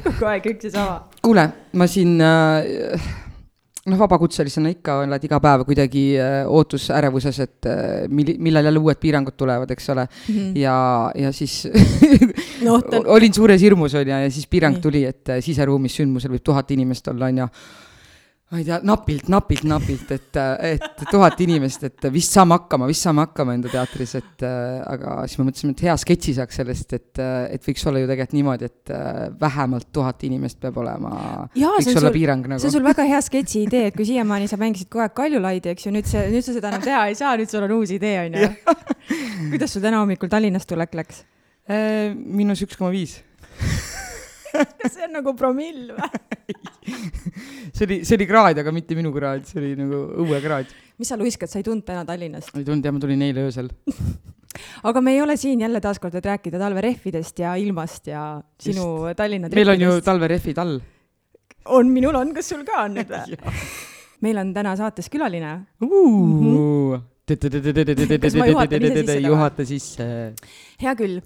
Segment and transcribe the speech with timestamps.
[0.06, 0.98] kogu aeg üks ja sama.
[1.22, 1.46] kuule,
[1.76, 3.06] ma siin äh,
[3.86, 9.00] noh, vabakutselisena ikka oled iga päev kuidagi äh, ootusärevuses, et äh, mil-, millal jälle uued
[9.02, 10.34] piirangud tulevad, eks ole mm.
[10.34, 10.58] -hmm.
[10.58, 10.76] ja,
[11.14, 11.68] ja siis
[12.66, 12.80] no,
[13.16, 16.70] olin suures hirmus, on ju, ja siis piirang tuli, et äh, siseruumis sündmusel võib tuhat
[16.70, 17.48] inimest olla, on ju
[18.46, 23.02] ma ei tea, napilt, napilt, napilt, et, et tuhat inimest, et vist saame hakkama, vist
[23.02, 27.22] saame hakkama enda teatris, et aga siis me mõtlesime, et hea sketši saaks sellest, et,
[27.56, 28.94] et võiks olla ju tegelikult niimoodi, et
[29.40, 31.16] vähemalt tuhat inimest peab olema,
[31.56, 32.62] võiks olla sul, piirang nagu.
[32.62, 35.74] see on sul väga hea sketši idee, et kui siiamaani sa mängisid kogu aeg Kaljulaidi,
[35.74, 37.96] eks ju, nüüd see, nüüd sa seda enam teha ei saa, nüüd sul on uus
[37.98, 38.52] idee, on ju.
[39.56, 41.24] kuidas sul täna hommikul Tallinnast tulek läks?
[41.66, 43.18] miinus üks koma viis
[44.94, 46.56] see on nagu promill või
[47.76, 50.72] see oli, see oli kraad, aga mitte minu kraad, see oli nagu õuekraad.
[51.00, 52.54] mis sa luiskad, sa ei tulnud täna Tallinnast?
[52.56, 53.70] ei tulnud jah, ma tulin eile öösel
[54.90, 58.28] aga me ei ole siin jälle taaskord, et rääkida talverehvidest ja ilmast ja
[58.60, 59.18] sinu Just.
[59.18, 60.78] Tallinna meil on ju talverehvid all.
[61.64, 63.52] on, minul on, kas sul ka on nüüd või
[64.24, 65.52] meil on täna saates külaline
[65.84, 65.90] uh.
[65.90, 67.04] Mm -hmm
[69.26, 70.06] juhata sisse.
[70.82, 71.20] hea küll.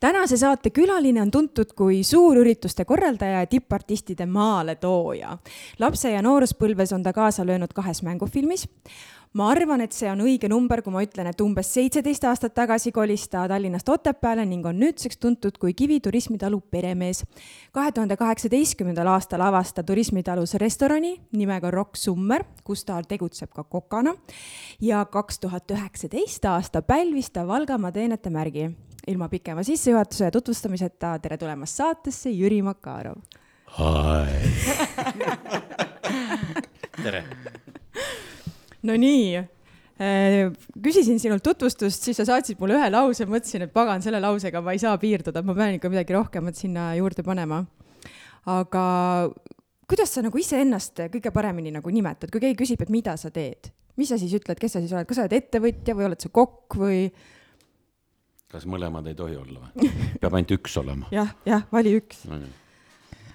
[0.00, 5.38] tänase saate külaline on tuntud kui suurürituste korraldaja ja tippartistide maaletooja.
[5.78, 8.68] lapse- ja nooruspõlves on ta kaasa löönud kahes mängufilmis
[9.36, 12.92] ma arvan, et see on õige number, kui ma ütlen, et umbes seitseteist aastat tagasi
[12.94, 17.24] kolis ta Tallinnast Otepääle ning on nüüdseks tuntud kui Kivi turismitalu peremees.
[17.72, 23.64] kahe tuhande kaheksateistkümnendal aastal avas ta turismitalus restorani nimega Rock Summer, kus ta tegutseb ka
[23.64, 24.14] kokana
[24.80, 28.70] ja kaks tuhat üheksateist aasta pälvis ta Valgamaa teenete märgi.
[29.06, 33.16] ilma pikema sissejuhatuse ja tutvustamiseta tere tulemast saatesse, Jüri Makarov.
[37.02, 37.24] tere
[38.86, 39.40] no nii,
[40.00, 40.38] äh,
[40.82, 44.76] küsisin sinult tutvustust, siis sa saatsid mulle ühe lause, mõtlesin, et pagan, selle lausega ma
[44.76, 47.64] ei saa piirduda, ma pean ikka midagi rohkemat sinna juurde panema.
[48.46, 48.82] aga
[49.90, 53.70] kuidas sa nagu iseennast kõige paremini nagu nimetad, kui keegi küsib, et mida sa teed,
[53.98, 56.30] mis sa siis ütled, kes sa siis oled, kas sa oled ettevõtja või oled sa
[56.34, 57.00] kokk või?
[58.52, 59.90] kas mõlemad ei tohi olla või?
[60.22, 61.10] peab ainult üks olema.
[61.16, 62.24] Jah, jah, vali üks.
[62.30, 62.38] No,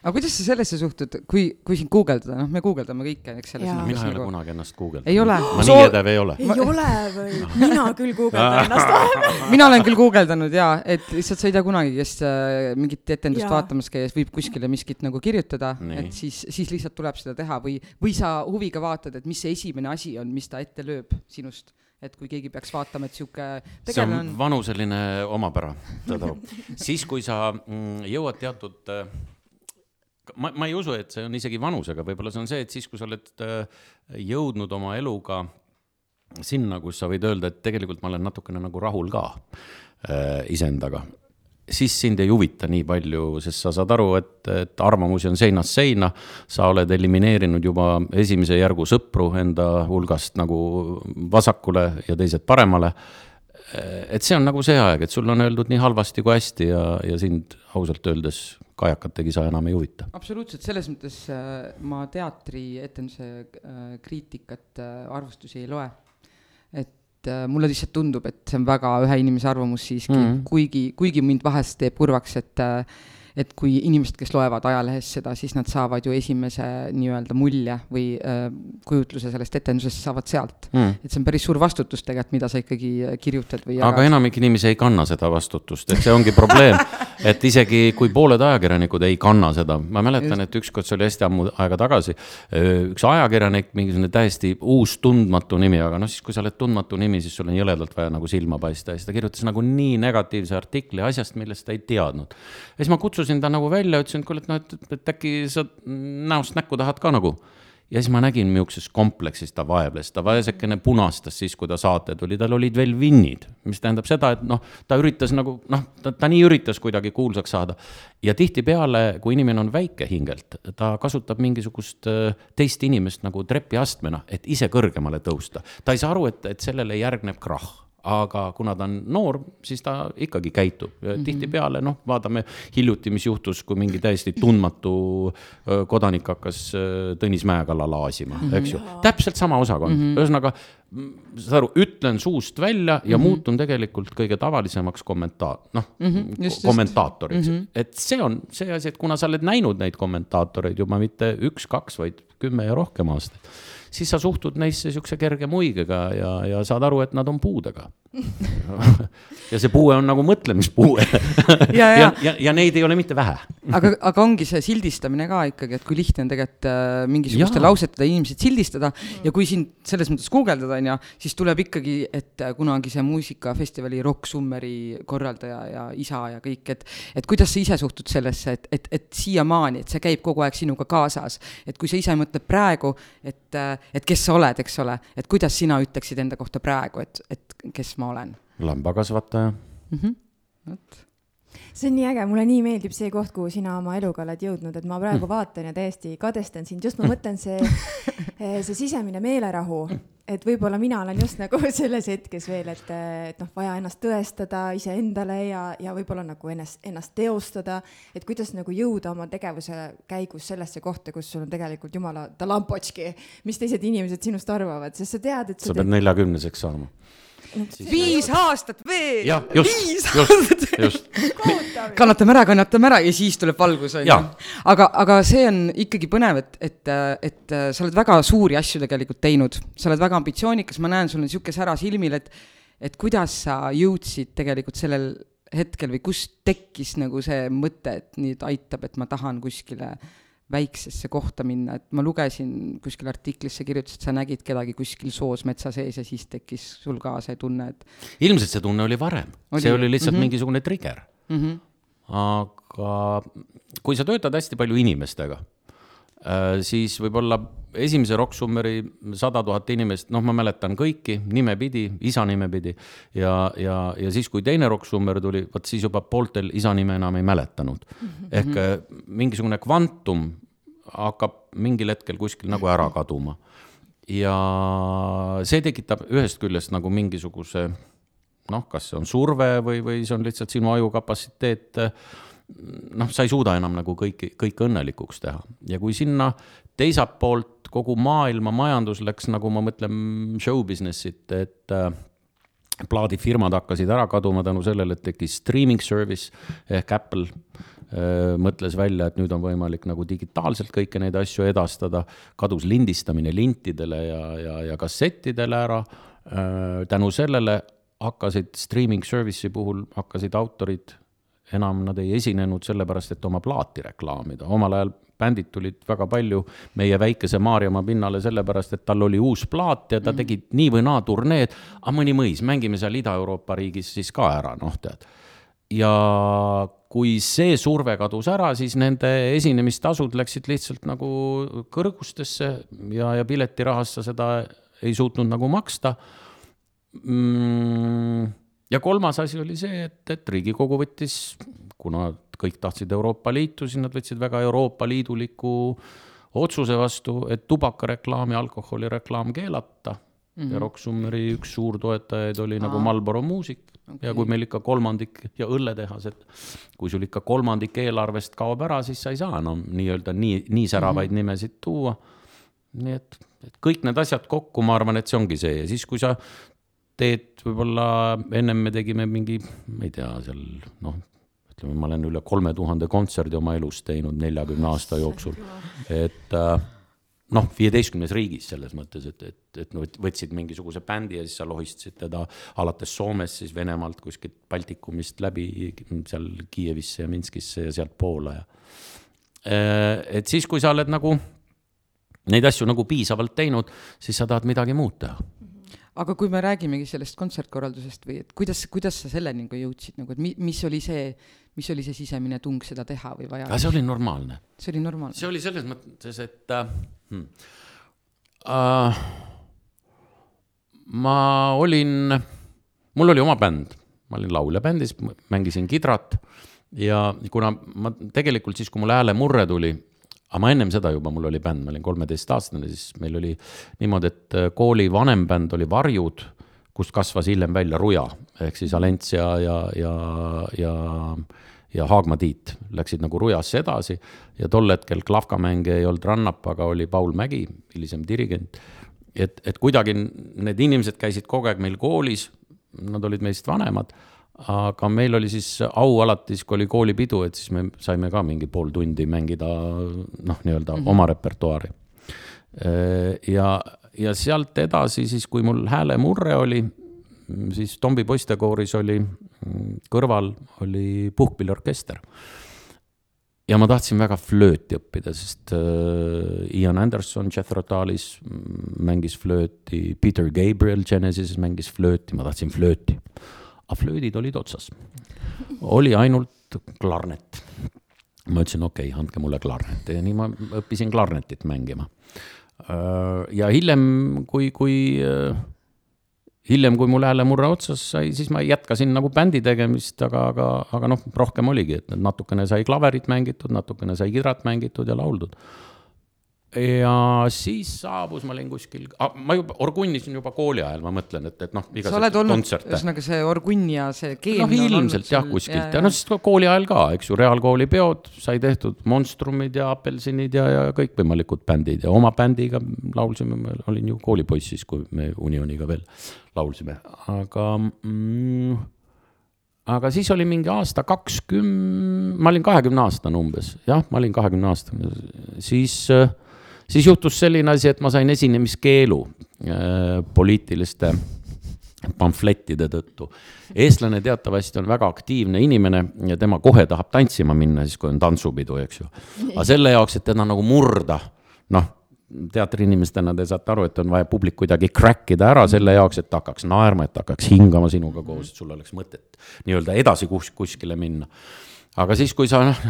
[0.02, 3.70] aga kuidas sa sellesse suhtud, kui, kui sind guugeldada, noh, me guugeldame kõike, eks selles
[3.70, 3.90] mõttes.
[3.92, 4.30] mina ei ole nagu...
[4.32, 5.10] kunagi ennast guugeldanud.
[5.12, 5.36] ei ole?
[5.42, 6.38] ma nii edev ei ole.
[6.42, 6.86] ei ole
[7.16, 7.42] või?
[7.62, 11.94] mina küll guugeldan ennast mina olen küll guugeldanud jaa, et lihtsalt sa ei tea kunagi,
[12.00, 13.52] kes äh, mingit etendust ja.
[13.54, 17.78] vaatamas käies võib kuskile miskit nagu kirjutada, et siis, siis lihtsalt tuleb seda teha või,
[18.02, 21.76] või sa huviga vaatad, et mis see esimene asi on, mis ta ette lööb sinust
[22.02, 23.48] et kui keegi peaks vaatama, et sihuke
[23.86, 24.98] see on, on vanuseline
[25.30, 25.76] omapära,
[26.08, 26.42] ta toob.
[26.74, 29.06] siis, kui sa mm, jõuad teatud äh,
[30.36, 32.88] ma, ma ei usu, et see on isegi vanusega, võib-olla see on see, et siis,
[32.90, 33.82] kui sa oled äh,
[34.32, 35.44] jõudnud oma eluga
[36.46, 41.04] sinna, kus sa võid öelda, et tegelikult ma olen natukene nagu rahul ka äh, iseendaga,
[41.72, 45.76] siis sind ei huvita nii palju, sest sa saad aru, et, et arvamusi on seinast
[45.78, 46.12] seina,
[46.50, 50.62] sa oled elimineerinud juba esimese järgu sõpru enda hulgast nagu
[51.32, 52.92] vasakule ja teised paremale.
[54.12, 56.84] Et see on nagu see aeg, et sul on öeldud nii halvasti kui hästi ja,
[57.08, 58.42] ja sind ausalt öeldes
[58.82, 60.10] kajakategi sa enam ei huvita.
[60.18, 65.88] absoluutselt, selles mõttes äh, ma teatrietenduse äh, kriitikat äh,, arvustusi ei loe.
[66.72, 70.44] et mulle lihtsalt tundub, et see on väga ühe inimese arvamus siiski mm, -hmm.
[70.48, 73.02] kuigi, kuigi mind vahest teeb kurvaks, et äh,
[73.36, 78.06] et kui inimesed, kes loevad ajalehest seda, siis nad saavad ju esimese nii-öelda mulje või
[78.18, 78.44] äh,
[78.88, 80.70] kujutluse sellest etendusest saavad sealt.
[80.72, 80.98] Mm..
[81.04, 84.40] et see on päris suur vastutus tegelikult, mida sa ikkagi äh, kirjutad või aga enamik
[84.42, 86.80] inimesi ei kanna seda vastutust, et see ongi probleem.
[87.22, 91.26] Et isegi kui pooled ajakirjanikud ei kanna seda, ma mäletan, et ükskord, see oli hästi
[91.28, 92.16] ammu aega tagasi,
[92.96, 97.22] üks ajakirjanik, mingisugune täiesti uus tundmatu nimi, aga noh, siis kui sa oled tundmatu nimi,
[97.22, 100.58] siis sul on jõledalt vaja nagu silma paista ja siis ta kirjutas nagu nii negatiivse
[100.58, 102.34] artikli asjast, millest ta ei teadnud.
[102.34, 105.10] ja siis ma kutsusin kutsusin ta nagu välja, ütlesin, et kuule, et noh, et, et
[105.14, 107.38] äkki sa näost näkku tahad ka nagu.
[107.92, 112.16] ja siis ma nägin, milliseks kompleksis ta vaevles, ta vaesekene punastas siis, kui ta saate
[112.16, 116.14] tuli, tal olid veel vinnid, mis tähendab seda, et noh, ta üritas nagu noh, ta,
[116.16, 117.76] ta nii üritas kuidagi kuulsaks saada.
[118.24, 124.24] ja tihtipeale, kui inimene on väike hingelt, ta kasutab mingisugust äh, teist inimest nagu trepiastmena,
[124.28, 125.62] et ise kõrgemale tõusta.
[125.86, 129.82] ta ei saa aru, et, et sellele järgneb krahh aga kuna ta on noor, siis
[129.86, 131.26] ta ikkagi käitub ja mm -hmm.
[131.26, 132.44] tihtipeale noh, vaatame
[132.76, 135.34] hiljuti, mis juhtus, kui mingi täiesti tundmatu
[135.88, 136.72] kodanik hakkas
[137.20, 138.58] Tõnis Mäekalla laasima mm, -hmm.
[138.58, 138.80] eks ju.
[139.02, 140.20] täpselt sama osakond mm, -hmm.
[140.20, 140.54] ühesõnaga
[141.40, 143.28] saad aru, ütlen suust välja ja mm -hmm.
[143.28, 147.58] muutun tegelikult kõige tavalisemaks kommentaar, noh mm -hmm, kommentaatoriks mm.
[147.58, 147.68] -hmm.
[147.76, 152.00] et see on see asi, et kuna sa oled näinud neid kommentaatoreid juba mitte üks-kaks,
[152.00, 153.40] vaid kümme ja rohkem aastaid
[153.92, 157.90] siis sa suhtud neisse siukse kerge muigega ja, ja saad aru, et nad on puudega
[159.52, 161.06] ja see puue on nagu mõtlemispuue.
[161.72, 163.38] Ja, ja, ja, ja neid ei ole mitte vähe.
[163.72, 168.08] Aga, aga ongi see sildistamine ka ikkagi, et kui lihtne on tegelikult äh, mingisuguste lausetega
[168.08, 169.22] inimesed sildistada mm.
[169.28, 173.06] ja kui siin selles mõttes guugeldada, on ju, siis tuleb ikkagi, et äh, kunagi see
[173.06, 174.74] muusikafestivali Rock Summeri
[175.08, 176.84] korraldaja ja isa ja kõik, et
[177.16, 180.58] et kuidas sa ise suhtud sellesse, et, et, et siiamaani, et see käib kogu aeg
[180.58, 182.92] sinuga kaasas, et kui sa ise mõtled praegu,
[183.24, 187.06] et äh, et kes sa oled, eks ole, et kuidas sina ütleksid enda kohta praegu,
[187.06, 188.36] et, et kes ma olen?
[188.60, 190.00] lambakasvataja mm.
[190.00, 190.16] -hmm.
[190.70, 191.06] vot
[191.74, 194.78] see on nii äge, mulle nii meeldib see koht, kuhu sina oma eluga oled jõudnud,
[194.78, 195.32] et ma praegu mm.
[195.32, 197.60] vaatan ja täiesti kadestan sind, just ma mõtlen see,
[198.66, 199.82] see sisemine meelerahu,
[200.32, 202.92] et võib-olla mina olen just nagu selles hetkes veel, et,
[203.32, 207.82] et noh, vaja ennast tõestada iseendale ja, ja võib-olla nagu ennast, ennast teostada,
[208.16, 213.12] et kuidas nagu jõuda oma tegevuse käigus sellesse kohta, kus sul on tegelikult jumala talampotški,
[213.50, 216.88] mis teised inimesed sinust arvavad, sest sa tead, et sa, sa pead neljakümneseks saama
[217.90, 219.26] viis aastat veel.
[219.54, 221.10] just, just, just.
[222.00, 224.18] kannatame ära, kannatame ära ja siis tuleb valgus, on ju.
[224.74, 226.94] aga, aga see on ikkagi põnev, et, et,
[227.32, 231.22] et sa oled väga suuri asju tegelikult teinud, sa oled väga ambitsioonikas, ma näen, sul
[231.22, 232.32] on niisugune sära silmil, et,
[232.82, 235.14] et kuidas sa jõudsid tegelikult sellel
[235.52, 240.12] hetkel või kust tekkis nagu see mõte, et nüüd aitab, et ma tahan kuskile äh,
[240.52, 245.46] väiksesse kohta minna, et ma lugesin kuskil artiklis, sa kirjutasid, sa nägid kedagi kuskil soos
[245.48, 249.32] metsa sees ja siis tekkis sul ka see tunne, et ilmselt see tunne oli varem,
[249.58, 250.28] see oli lihtsalt mm -hmm.
[250.28, 251.40] mingisugune trigger mm.
[251.40, 251.60] -hmm.
[252.08, 253.22] aga
[253.82, 255.40] kui sa töötad hästi palju inimestega,
[256.62, 257.40] siis võib-olla
[257.74, 258.82] esimese Rock Summeri
[259.16, 262.74] sada tuhat inimest, noh, ma mäletan kõiki nimepidi, isa nimepidi
[263.18, 266.98] ja, ja, ja siis, kui teine Rock Summer tuli, vot siis juba pooltel isa nime
[267.00, 268.08] enam ei mäletanud mm.
[268.08, 268.32] -hmm.
[268.32, 268.74] ehk äh,
[269.08, 270.32] mingisugune kvantum
[270.92, 273.38] hakkab mingil hetkel kuskil nagu ära kaduma.
[274.08, 274.36] ja
[275.44, 277.70] see tekitab ühest küljest nagu mingisuguse
[278.52, 281.78] noh, kas see on surve või, või see on lihtsalt sinu aju kapatsiteet
[282.98, 286.32] noh, sa ei suuda enam nagu kõiki, kõike õnnelikuks teha ja kui sinna
[286.80, 291.90] teiselt poolt kogu maailma majandus läks, nagu ma mõtlen show business'it, et äh,
[292.90, 296.32] plaadifirmad hakkasid ära kaduma tänu sellele, et tekkis streaming service
[296.72, 302.04] ehk Apple äh, mõtles välja, et nüüd on võimalik nagu digitaalselt kõiki neid asju edastada,
[302.40, 306.88] kadus lindistamine lintidele ja, ja, ja kassettidele ära äh,.
[306.90, 307.62] tänu sellele
[308.02, 310.98] hakkasid streaming service'i puhul, hakkasid autorid
[311.54, 316.42] enam nad ei esinenud sellepärast, et oma plaati reklaamida, omal ajal bändid tulid väga palju
[316.82, 320.18] meie väikese Maarjamaa pinnale sellepärast, et tal oli uus plaat ja ta mhm.
[320.22, 324.56] tegi nii või naa turneed, aga mõni mõis, mängime seal Ida-Euroopa riigis siis ka ära,
[324.62, 325.06] noh tead.
[325.72, 325.92] ja
[326.92, 329.08] kui see surve kadus ära, siis nende
[329.38, 331.08] esinemistasud läksid lihtsalt nagu
[331.72, 332.50] kõrgustesse
[332.92, 334.34] ja, ja piletirahast sa seda
[334.82, 335.96] ei suutnud nagu maksta
[337.06, 338.41] mm
[338.72, 341.36] ja kolmas asi oli see, et, et Riigikogu võttis,
[341.82, 342.12] kuna
[342.42, 345.54] kõik tahtsid Euroopa Liitu, siis nad võtsid väga Euroopa Liiduliku
[346.42, 350.44] otsuse vastu, et tubakareklaam ja alkoholireklaam keelata mm.
[350.44, 350.54] -hmm.
[350.54, 352.68] ja Rock Summeri üks suurtoetajaid oli Aa.
[352.68, 354.10] nagu Marlboro muusik okay.
[354.10, 356.24] ja kui meil ikka kolmandik ja õlletehased,
[356.78, 360.68] kui sul ikka kolmandik eelarvest kaob ära, siis sa ei saa enam nii-öelda nii, nii
[360.68, 361.26] säravaid mm -hmm.
[361.26, 361.96] nimesid tuua.
[362.74, 365.86] nii et, et kõik need asjad kokku, ma arvan, et see ongi see ja siis,
[365.86, 366.16] kui sa
[366.98, 367.86] teed võib-olla,
[368.38, 369.40] ennem me tegime mingi,
[369.72, 370.42] ma ei tea, seal
[370.86, 371.00] noh,
[371.54, 375.38] ütleme, ma olen üle kolme tuhande kontserdi oma elus teinud neljakümne aasta jooksul,
[375.90, 376.54] et äh,
[377.38, 381.98] noh, viieteistkümnes riigis selles mõttes, et, et, et võtsid mingisuguse bändi ja siis sa lohistasid
[382.04, 382.24] teda
[382.62, 385.48] alates Soomest, siis Venemaalt kuskilt Baltikumist läbi
[386.10, 388.36] seal Kiievisse ja Minskisse ja sealtpoole.
[388.36, 388.44] Ja
[389.46, 391.16] äh, et siis, kui sa oled nagu
[392.32, 395.41] neid asju nagu piisavalt teinud, siis sa tahad midagi muud teha
[396.00, 400.16] aga kui me räägimegi sellest kontsertkorraldusest või et kuidas, kuidas sa selleni nagu jõudsid nagu,
[400.16, 401.10] et mi-, mis oli see,
[401.60, 403.50] mis oli see sisemine tung seda teha või vaja?
[403.58, 404.40] see oli normaalne.
[404.60, 405.18] see oli normaalne?
[405.20, 406.72] see oli selles mõttes, et äh,
[407.12, 407.28] hmm,
[408.56, 409.04] äh,
[411.04, 411.18] ma
[411.60, 412.16] olin,
[412.96, 413.76] mul oli oma bänd,
[414.12, 414.96] ma olin lauljabändis,
[415.32, 416.16] mängisin kidrat
[416.72, 419.74] ja kuna ma tegelikult siis, kui mul häälemurre tuli
[420.32, 423.32] aga ma ennem seda juba, mul oli bänd, ma olin kolmeteistaastane, siis meil oli
[423.84, 426.24] niimoodi, et äh, kooli vanem bänd oli Varjud,
[426.74, 428.06] kust kasvas hiljem välja Ruja
[428.42, 429.94] ehk siis Alencia ja, ja,
[430.58, 430.76] ja,
[431.76, 433.98] ja Haagma Tiit läksid nagu Rujasse edasi
[434.40, 437.44] ja tol hetkel klavkamänge ei olnud Rannap, aga oli Paul Mägi,
[437.76, 438.62] hilisem dirigent.
[439.16, 442.30] et, et kuidagi need inimesed käisid kogu aeg meil koolis,
[442.80, 443.92] nad olid meist vanemad
[444.50, 448.24] aga meil oli siis au alati, siis kui oli koolipidu, et siis me saime ka
[448.26, 450.90] mingi pool tundi mängida noh, nii-öelda mm -hmm.
[450.90, 451.70] oma repertuaari.
[453.28, 453.62] ja,
[453.98, 456.64] ja sealt edasi siis, kui mul häälemurre oli,
[457.54, 459.02] siis Tombi poistekooris oli
[459.92, 462.00] kõrval oli puhkpilliorkester.
[463.48, 468.20] ja ma tahtsin väga flööti õppida, sest äh, Ian Anderson Jethro Tullis
[468.80, 472.98] mängis flööti, Peter Gabriel Genesises mängis flööti, ma tahtsin flööti
[473.72, 474.70] aga flöödid olid otsas.
[475.62, 477.44] oli ainult klarnet.
[478.28, 480.28] ma ütlesin, okei okay,, andke mulle klarnet ja nii ma
[480.60, 481.88] õppisin klarnetit mängima.
[483.32, 485.00] ja hiljem, kui, kui
[486.50, 490.48] hiljem, kui mul häälemurre otsas sai, siis ma jätkasin nagu bändi tegemist, aga, aga,
[490.78, 495.38] aga noh, rohkem oligi, et natukene sai klaverit mängitud, natukene sai kidrat mängitud ja lauldud
[496.60, 496.94] ja
[497.32, 501.38] siis saabus, ma olin kuskil ah,, ma juba orgunnisin juba kooli ajal, ma mõtlen, et,
[501.48, 502.68] et noh, igasuguseid kontserte.
[502.68, 504.42] ühesõnaga see orgunn ja see keel.
[504.44, 508.10] noh, ilmselt jah, kuskilt ja, ja, noh, siis kooli ajal ka, eks ju, reaalkooli peod
[508.20, 512.60] sai tehtud Monstrumid ja Apelsinid ja, ja kõikvõimalikud bändid ja oma bändiga
[513.00, 515.86] laulsime, ma olin ju koolipoiss siis, kui me Unioniga veel
[516.36, 516.82] laulsime,
[517.16, 518.58] aga mm,
[519.72, 524.52] aga siis oli mingi aasta kakskümmend, ma olin kahekümne aastane umbes, jah, ma olin kahekümne
[524.52, 524.92] aastane,
[525.40, 526.12] siis äh,
[526.72, 530.94] siis juhtus selline asi, et ma sain esinemiskeelu äh, poliitiliste
[531.98, 533.08] pamflettide tõttu.
[533.56, 538.00] eestlane teatavasti on väga aktiivne inimene ja tema kohe tahab tantsima minna, siis kui on
[538.00, 538.90] tantsupidu, eks ju.
[539.32, 541.00] aga selle jaoks, et teda nagu murda,
[541.58, 541.70] noh,
[542.34, 546.10] teatriinimestena te saate aru, et on vaja publik kuidagi crack ida ära selle jaoks, et
[546.12, 550.10] ta hakkaks naerma, et ta hakkaks hingama sinuga koos, et sul oleks mõtet nii-öelda edasi
[550.12, 551.08] kus, kuskile minna.
[551.82, 552.66] aga siis, kui sa noh,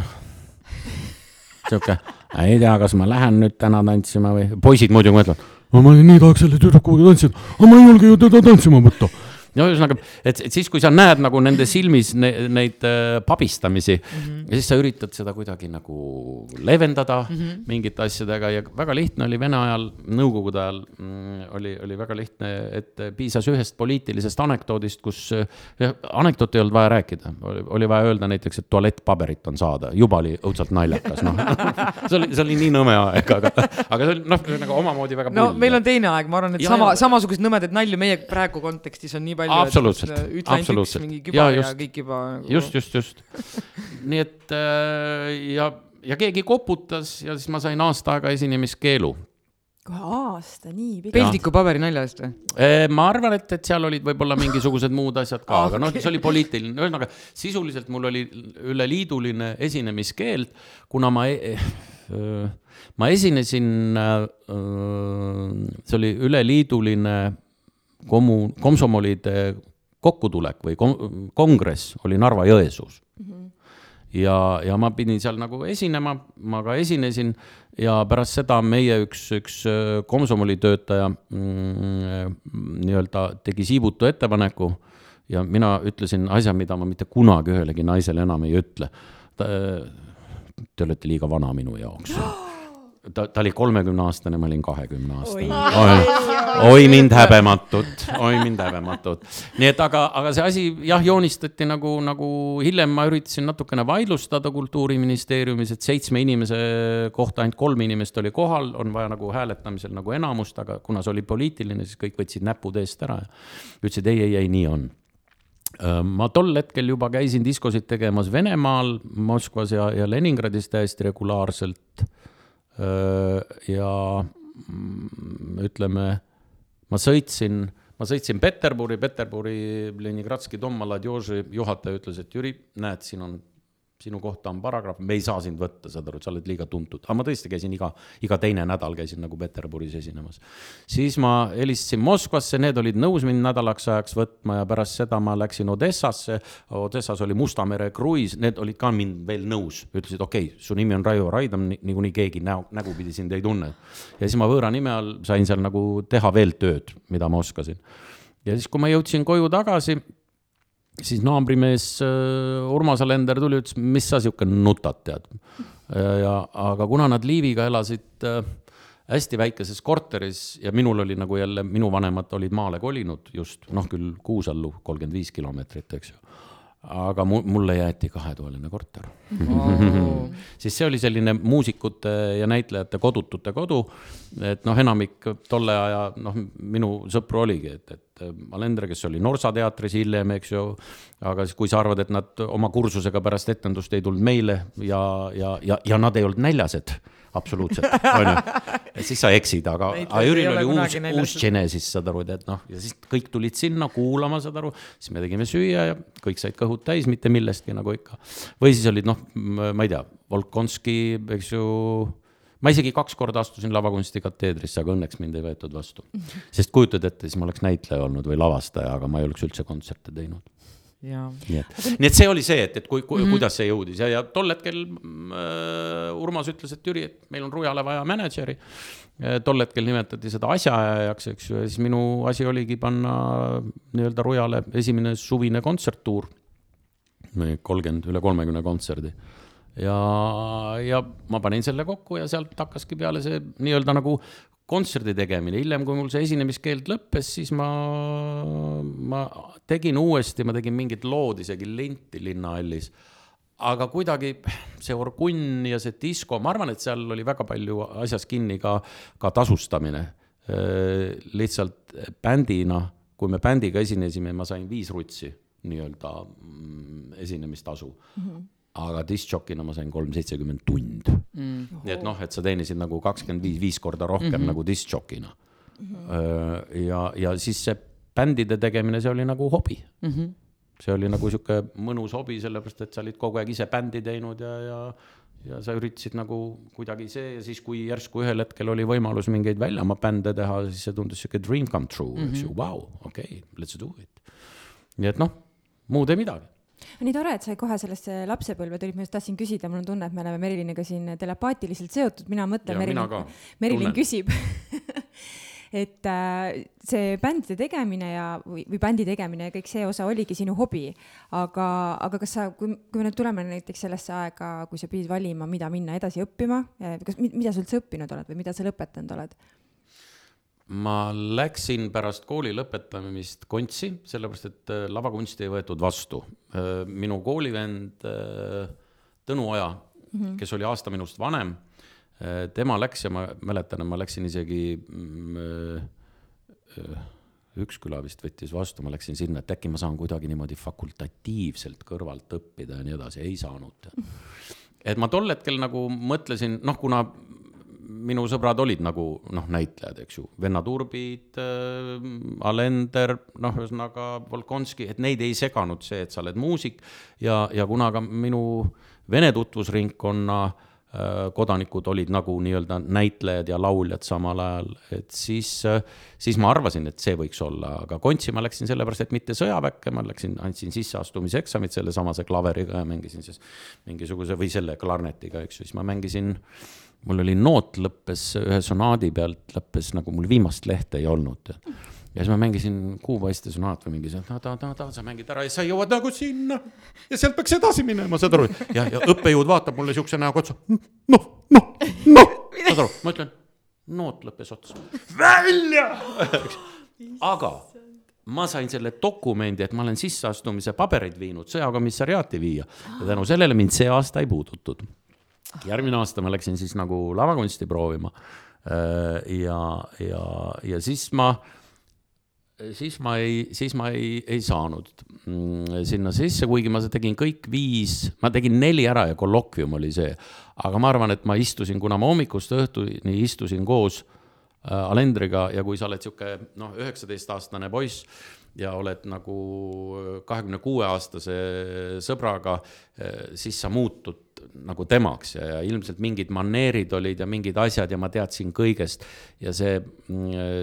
[1.69, 1.97] sihuke
[2.41, 6.45] ei tea, kas ma lähen nüüd täna tantsima või, poisid muidugi mõtlevad, ma nii tahaks
[6.45, 9.09] selle tüdrukuga tantsida, aga ma ei julge ju teda tantsima võtta
[9.57, 13.97] no ühesõnaga, et, et siis, kui sa näed nagu nende silmis ne, neid äh, pabistamisi
[13.97, 14.41] mm, -hmm.
[14.49, 17.63] ja siis sa üritad seda kuidagi nagu leevendada mm -hmm.
[17.67, 22.47] mingite asjadega ja väga lihtne oli Vene ajal, Nõukogude ajal mm, oli, oli väga lihtne,
[22.71, 27.33] et piisas ühest poliitilisest anekdoodist, kus äh, anekdooti ei olnud vaja rääkida,
[27.67, 31.35] oli vaja öelda näiteks, et tualettpaberit on saada, juba oli õudselt naljakas, noh
[32.09, 33.51] see oli, see oli nii nõme aeg, aga,
[33.89, 35.33] aga see oli noh, nagu omamoodi väga.
[35.35, 38.19] no pull, meil on teine aeg, ma arvan, et ja, sama, samasuguseid nõmedaid nalju meie
[38.29, 39.40] praegu kontekstis on nii palju.
[39.49, 40.13] Absoluutselt,
[40.45, 41.05] absoluutselt.
[41.05, 42.51] mingi kübar ja, just, ja kõik juba nagu....
[42.51, 43.23] just, just, just.
[44.11, 45.71] nii et äh, ja,
[46.05, 49.11] ja keegi koputas ja siis ma sain aasta aega esinemiskeelu
[49.81, 51.15] kohe aasta, nii pikk.
[51.15, 52.31] peldiku paberinalja eest või?
[52.53, 56.11] Äh, ma arvan, et, et seal olid võib-olla mingisugused muud asjad ka, aga noh, see
[56.11, 58.27] oli poliitiline, ühesõnaga sisuliselt mul oli
[58.71, 60.53] üleliiduline esinemiskeeld,
[60.91, 61.55] kuna ma e
[62.99, 64.27] ma esinesin, äh,
[65.85, 67.15] see oli üleliiduline
[68.09, 69.55] kommu-, komsomolide
[70.01, 73.25] kokkutulek või kon-, kongress oli Narva-Jõesuus mm.
[73.25, 73.49] -hmm.
[74.21, 77.33] ja, ja ma pidin seal nagu esinema, ma ka esinesin
[77.79, 82.37] ja pärast seda meie üks, üks äh, komsomoli töötaja mm,
[82.85, 84.71] nii-öelda tegi siibutu ettepaneku
[85.29, 88.89] ja mina ütlesin asja, mida ma mitte kunagi ühelegi naisele enam ei ütle.
[89.37, 92.11] Te olete liiga vana minu jaoks
[93.13, 96.30] ta, ta oli kolmekümne aastane, ma olin kahekümne aastane.
[96.61, 99.23] Oi, mind häbematut, oi mind häbematut.
[99.59, 102.29] nii et aga, aga see asi jah, joonistati nagu, nagu
[102.63, 106.61] hiljem ma üritasin natukene vaidlustada kultuuriministeeriumis, et seitsme inimese
[107.15, 111.15] kohta ainult kolm inimest oli kohal, on vaja nagu hääletamisel nagu enamust, aga kuna see
[111.15, 113.29] oli poliitiline, siis kõik võtsid näpud eest ära ja
[113.81, 114.89] ütlesid ei, ei, ei, nii on.
[116.03, 122.03] Ma tol hetkel juba käisin diskosid tegemas Venemaal, Moskvas ja, ja Leningradis täiesti regulaarselt.
[123.71, 126.09] Ja mm, ütleme,
[126.91, 127.63] ma sõitsin,
[127.99, 129.55] ma sõitsin Peterburi, Peterburi
[129.97, 133.39] Leningradski Dom Maladjoži juhataja ütles, et Jüri, näed, siin on
[134.01, 136.65] sinu kohta on paragrahv, me ei saa sind võtta, saad aru, et sa oled liiga
[136.69, 137.03] tuntud.
[137.05, 137.91] aga ma tõesti käisin iga,
[138.25, 140.39] iga teine nädal käisin nagu Peterburis esinemas.
[140.87, 145.35] siis ma helistasin Moskvasse, need olid nõus mind nädalaks ajaks võtma ja pärast seda ma
[145.37, 146.39] läksin Odessasse.
[146.77, 150.77] Odessas oli Musta mere kruiis, need olid ka mind veel nõus, ütlesid, okei okay,, su
[150.77, 153.73] nimi on Raivo Raidam, niikuinii keegi näo, nägupidi sind ei tunne.
[154.19, 157.77] ja siis ma võõra nime all sain seal nagu teha veel tööd, mida ma oskasin.
[158.45, 159.99] ja siis, kui ma jõudsin koju tagasi
[160.99, 165.29] siis naabrimees äh, Urmas Alender tuli, ütles, mis sa sihuke nutad, tead.
[165.91, 168.41] ja, aga kuna nad Liiviga elasid äh,
[169.11, 173.87] hästi väikeses korteris ja minul oli nagu jälle, minu vanemad olid maale kolinud just, noh
[173.91, 176.21] küll Kuusallu, kolmkümmend viis kilomeetrit, eks ju
[176.81, 180.25] aga mu-, mulle jäeti kahetoaline korter Wow.
[180.61, 183.85] siis see oli selline muusikute ja näitlejate kodutute kodu.
[184.41, 188.10] et noh, enamik tolle aja noh, minu sõpru oligi, et, et
[188.57, 190.65] Alendre, kes oli Norsa teatris hiljem, eks ju.
[191.27, 195.01] aga siis, kui sa arvad, et nad oma kursusega pärast etendust ei tulnud meile ja,
[195.37, 196.95] ja, ja, ja nad ei olnud näljased
[197.33, 197.87] absoluutselt,
[198.19, 198.35] onju.
[199.05, 202.79] siis sa eksid, aga, aga Jüril oli uus, uus Genesis, saad aru, et noh, ja
[202.81, 204.73] siis kõik tulid sinna kuulama, saad aru.
[204.99, 208.19] siis me tegime süüa ja kõik said kõhud täis, mitte millestki nagu ikka.
[208.61, 210.97] või siis olid noh, ma ei tea, Volkonski,
[211.37, 211.63] eks ju.
[212.61, 216.05] Ma isegi kaks korda astusin lavakunsti kateedrisse, aga õnneks mind ei võetud vastu.
[216.51, 219.67] sest kujutad ette, siis ma oleks näitleja olnud või lavastaja, aga ma ei oleks üldse
[219.67, 220.45] kontserte teinud
[221.01, 223.33] nii et, nii et see oli see, et, et kui, kui mm, -hmm.
[223.33, 227.53] kuidas see jõudis ja, ja tol hetkel äh, Urmas ütles, et Jüri, et meil on
[227.53, 228.57] Rujale vaja mänedžeri.
[229.45, 233.11] tol hetkel nimetati seda asjaajajaks, eks ju, ja siis minu asi oligi panna
[233.93, 236.25] nii-öelda Rujale esimene suvine kontserttuur.
[237.63, 239.13] kolmkümmend, üle kolmekümne kontserdi.
[239.79, 239.97] Ja,
[240.83, 241.01] ja
[241.31, 244.17] ma panin selle kokku ja sealt hakkaski peale see nii-öelda nagu
[244.71, 247.67] kontserdi tegemine, hiljem, kui mul see esinemiskeeld lõppes, siis ma,
[249.11, 249.25] ma
[249.67, 252.91] tegin uuesti, ma tegin mingit lood isegi linti Linnahallis.
[253.67, 254.31] aga kuidagi
[254.81, 258.79] see orgunn ja see disko, ma arvan, et seal oli väga palju asjas kinni ka,
[259.19, 260.07] ka tasustamine.
[261.37, 262.79] lihtsalt bändina,
[263.15, 265.29] kui me bändiga esinesime, ma sain viis rutsi
[265.69, 268.23] nii-öelda mm, esinemistasu mm.
[268.23, 268.49] -hmm
[268.79, 271.81] aga diskjokina ma sain kolm seitsekümmend tund mm..
[271.83, 274.51] nii et noh, et sa teenisid nagu kakskümmend viis, viis korda rohkem mm -hmm.
[274.53, 275.31] nagu diskjokina
[275.79, 275.87] mm.
[275.95, 276.77] -hmm.
[276.87, 277.75] ja, ja siis see
[278.15, 280.09] bändide tegemine, see oli nagu hobi mm.
[280.09, 280.29] -hmm.
[280.79, 284.39] see oli nagu sihuke mõnus hobi, sellepärast et sa olid kogu aeg ise bändi teinud
[284.39, 284.93] ja, ja
[285.45, 286.37] ja sa üritasid nagu
[286.75, 290.83] kuidagi see ja siis, kui järsku ühel hetkel oli võimalus mingeid väljamaa bände teha, siis
[290.83, 292.29] see tundus sihuke dream come true mm, -hmm.
[292.29, 294.21] eks ju, vau, okei okay,, let's do it.
[294.97, 295.31] nii et noh,
[295.87, 296.50] muud ei midagi
[297.01, 300.09] nii tore, et sa kohe sellesse lapsepõlve tulid, ma just tahtsin küsida, mul on tunne,
[300.09, 303.23] et me oleme Meriliniga siin telepaatiliselt seotud, mina mõtlen, Merilin,
[303.63, 304.31] Merilin küsib.
[305.71, 310.35] Et äh, see bändide tegemine ja, või, või bändi tegemine ja kõik see osa oligi
[310.35, 310.89] sinu hobi,
[311.39, 315.07] aga, aga kas sa, kui, kui me nüüd tuleme näiteks sellesse aega, kui sa pidid
[315.07, 316.59] valima, mida minna edasi õppima,
[317.07, 319.37] kas, mida sa üldse õppinud oled või mida sa lõpetanud oled?
[320.71, 326.21] Ma läksin pärast kooli lõpetamist kontsi, sellepärast et äh, lavakunsti ei võetud vastu.
[326.55, 328.69] Äh, minu koolivend äh,
[329.27, 330.37] Tõnu Oja mm, -hmm.
[330.39, 331.55] kes oli aasta minust vanem,
[332.53, 335.37] tema läks ja ma mäletan, et ma läksin isegi mm,
[337.61, 342.33] Üksküla vist võttis vastu, ma läksin sinna, et äkki ma saan kuidagi niimoodi fakultatiivselt kõrvalt
[342.37, 343.89] õppida ja nii edasi, ei saanud.
[344.85, 347.01] et ma tol hetkel nagu mõtlesin, noh, kuna
[347.81, 351.93] minu sõbrad olid nagu noh, näitlejad, eks ju, vennad Urbid äh,,
[352.47, 356.81] Alender, noh, ühesõnaga Volkonski, et neid ei seganud see, et sa oled muusik.
[357.23, 358.41] Ja, ja kuna ka minu
[359.11, 365.81] vene tutvusringkonna äh, kodanikud olid nagu nii-öelda näitlejad ja lauljad samal ajal, et siis äh,,
[366.21, 369.93] siis ma arvasin, et see võiks olla, aga kontsi ma läksin sellepärast, et mitte sõjaväkke,
[369.95, 373.41] ma läksin, andsin sisseastumiseksamid sellesamase klaveriga ja mängisin siis
[373.89, 376.35] mingisuguse või selle klarnetiga, eks ju, siis ma mängisin
[377.07, 381.53] mul oli noot lõppes ühe sonaadi pealt, lõppes nagu mul viimast lehte ei olnud.
[381.55, 385.91] ja siis ma mängisin Kuupaiste sonaat või mingi ta-ta-ta-ta, sa mängid ära ja sa jõuad
[385.91, 386.59] nagu sinna.
[387.09, 388.49] ja sealt peaks edasi minema, saad aru.
[388.75, 390.57] ja, ja õppejõud vaatab mulle siukse näoga otsa.
[390.69, 391.73] noh, noh,
[392.05, 392.37] noh,
[392.67, 393.33] saad aru, ma ütlen,
[393.97, 394.77] noot lõppes otsa.
[395.17, 395.89] välja
[397.25, 397.55] aga
[398.31, 403.57] ma sain selle dokumendi, et ma olen sisseastumise pabereid viinud sõjakomissariaati viia ja tänu sellele
[403.57, 404.83] mind see aasta ei puudutud
[405.67, 408.11] järgmine aasta ma läksin siis nagu lavakunsti proovima.
[408.61, 409.61] Äh, ja,
[409.99, 410.21] ja,
[410.63, 411.31] ja siis ma,
[412.77, 414.89] siis ma ei, siis ma ei, ei saanud
[415.25, 419.91] mm, sinna sisse, kuigi ma tegin kõik viis, ma tegin neli ära ja kollokvium oli
[419.95, 420.13] see.
[420.61, 424.20] aga ma arvan, et ma istusin, kuna ma hommikust õhtuni istusin koos äh,
[424.69, 428.05] Alendriga ja kui sa oled sihuke noh, üheksateistaastane poiss
[428.59, 429.35] ja oled nagu
[430.27, 431.37] kahekümne kuue aastase
[432.03, 432.57] sõbraga,
[433.33, 437.99] siis sa muutud nagu temaks ja, ja ilmselt mingid maneerid olid ja mingid asjad ja
[438.01, 439.05] ma teadsin kõigest.
[439.39, 439.79] ja see,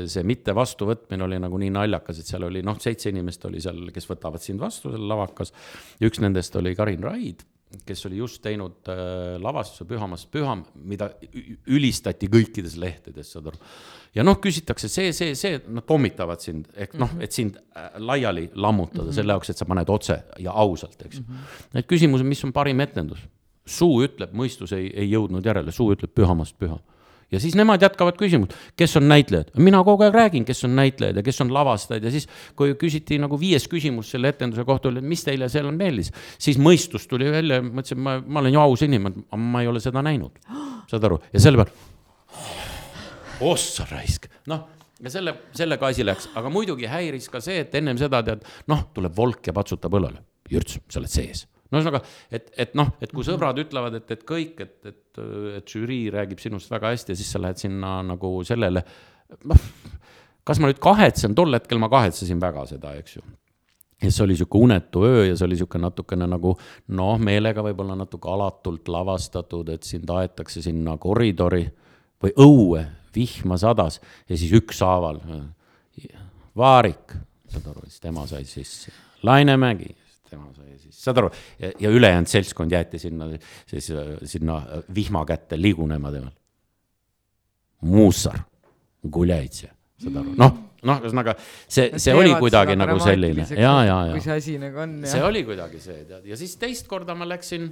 [0.06, 3.88] see mitte vastuvõtmine oli nagu nii naljakas, et seal oli noh, seitse inimest oli seal,
[3.94, 5.54] kes võtavad sind vastu seal lavakas.
[6.04, 7.46] üks nendest oli Karin Raid
[7.87, 11.11] kes oli just teinud äh, lavastuse Pühamast püham, mida
[11.68, 13.61] ülistati kõikides lehtedes, saad aru.
[14.16, 18.48] ja noh, küsitakse see, see, see, nad pommitavad sind, ehk noh, et sind äh, laiali
[18.54, 19.18] lammutada mm -hmm.
[19.20, 21.74] selle jaoks, et sa paned otse ja ausalt, eks mm -hmm..
[21.74, 23.20] Need küsimused, mis on parim etendus?
[23.68, 26.78] suu ütleb, mõistus ei, ei jõudnud järele, suu ütleb Pühamast püha.
[27.32, 31.20] Ja siis nemad jätkavad küsimust, kes on näitlejad, mina kogu aeg räägin, kes on näitlejad
[31.20, 35.02] ja kes on lavastajad ja siis, kui küsiti nagu viies küsimus selle etenduse kohta, oli,
[35.04, 39.26] mis teile seal meeldis, siis mõistus tuli välja, mõtlesin, ma, ma olen ju aus inimene,
[39.36, 40.40] ma ei ole seda näinud,
[40.90, 41.86] saad aru, ja selle peale.
[43.52, 44.66] ossa raisk, noh
[45.02, 48.88] ja selle, sellega asi läks, aga muidugi häiris ka see, et ennem seda tead, noh,
[48.94, 50.24] tuleb volk ja patsutab õlale.
[50.50, 51.44] Jürts, sa oled sees.
[51.70, 52.02] No ühesõnaga,
[52.35, 55.22] et, et noh, et kui sõbrad ütlevad, et, et kõik, et, et,
[55.59, 58.85] et žürii räägib sinust väga hästi ja siis sa lähed sinna nagu sellele,
[59.50, 59.66] noh,
[60.48, 63.24] kas ma nüüd kahetsen, tol hetkel ma kahetsesin väga seda, eks ju.
[63.98, 66.52] Ja see oli sihuke unetu öö ja see oli sihuke natukene nagu
[66.94, 71.64] noh, meelega võib-olla natuke alatult lavastatud, et sind aetakse sinna koridori
[72.22, 75.20] või õue vihma sadas ja siis ükshaaval,
[76.59, 77.12] Vaarik,
[77.50, 78.92] saad aru, siis tema sai sisse,
[79.26, 79.92] Lainemägi,
[80.31, 80.67] tema sai
[80.98, 81.32] saad aru,
[81.62, 83.30] ja, ülejäänud seltskond jäeti sinna,
[83.70, 83.90] siis
[84.30, 84.61] sinna
[84.94, 86.34] vihma kätte ligunema temal.
[87.88, 88.40] Mussar,
[89.06, 89.70] Guljaitse,
[90.02, 90.56] saad aru, noh,
[90.87, 94.16] noh, ühesõnaga see, see oli kuidagi nagu selline ja, ja, ja.
[94.16, 94.98] kui see asi nagu on.
[95.08, 97.70] see oli kuidagi see, tead, ja siis teist korda ma läksin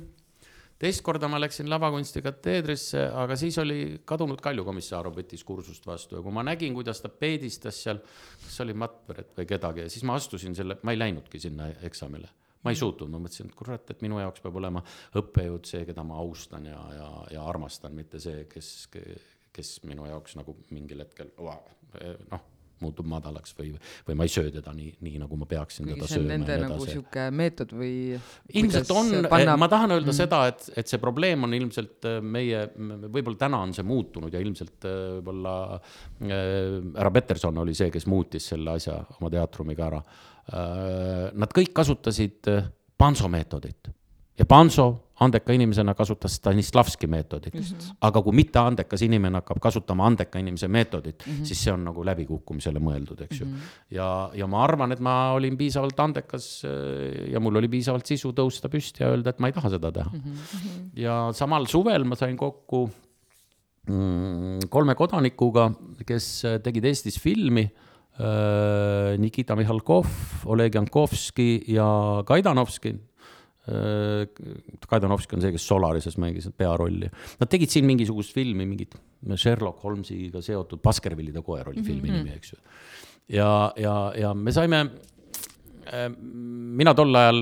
[0.81, 6.19] teist korda ma läksin lavakunsti kateedrisse, aga siis oli kadunud Kalju Komissarov võttis kursust vastu
[6.19, 8.03] ja kui ma nägin, kuidas ta peedistas seal,
[8.43, 11.71] kas see oli Matveret või kedagi ja siis ma astusin selle, ma ei läinudki sinna
[11.87, 12.29] eksamile.
[12.65, 14.83] Ma ei suutnud, ma mõtlesin, et kurat, et minu jaoks peab olema
[15.21, 18.75] õppejõud see, keda ma austan ja, ja, ja armastan, mitte see, kes,
[19.55, 23.71] kes minu jaoks nagu mingil hetkel, noh muutub madalaks või,
[24.07, 26.29] või ma ei söö teda nii, nii nagu ma peaksin teda sööma.
[26.35, 27.93] Nende nagu sihuke meetod või?
[28.61, 30.19] ilmselt on panna..., ma tahan öelda mm.
[30.19, 34.43] seda, et, et see probleem on ilmselt äh, meie, võib-olla täna on see muutunud ja
[34.45, 36.33] ilmselt äh, võib-olla äh,
[36.99, 40.03] härra Peterson oli see, kes muutis selle asja oma teatrumiga ära.
[40.47, 42.47] Nad kõik kasutasid
[42.99, 43.91] Panso meetodit
[44.39, 44.87] ja Panso
[45.25, 47.61] andeka inimesena kasutas Stanislavski meetodit mm.
[47.61, 47.95] -hmm.
[48.01, 51.45] aga kui mitteandekas inimene hakkab kasutama andeka inimese meetodit mm, -hmm.
[51.45, 53.53] siis see on nagu läbikukkumisele mõeldud, eks ju mm.
[53.53, 53.81] -hmm.
[53.91, 58.33] ja, ja ma arvan, et ma olin piisavalt andekas äh, ja mul oli piisavalt sisu
[58.33, 60.21] tõusta püsti ja öelda, et ma ei taha seda teha mm.
[60.21, 60.91] -hmm.
[60.97, 62.91] ja samal suvel ma sain kokku
[63.89, 65.71] mm, kolme kodanikuga,
[66.07, 67.86] kes tegid Eestis filmi äh,
[68.17, 70.07] Nikita Mihhalkov,
[70.49, 71.87] Oleg Jankovski ja
[72.27, 72.95] Kaidanovski
[73.67, 74.29] Äh,
[74.87, 77.09] Kaidanovski on see, kes Solarises mängis pearolli.
[77.41, 78.95] Nad tegid siin mingisugust filmi, mingit
[79.35, 81.87] Sherlock Holmesiga seotud, Baskervillide koer oli mm -hmm.
[81.87, 82.59] filmi nimi, eks ju.
[83.29, 85.16] ja, ja, ja me saime Äh,
[86.77, 87.41] mina tol ajal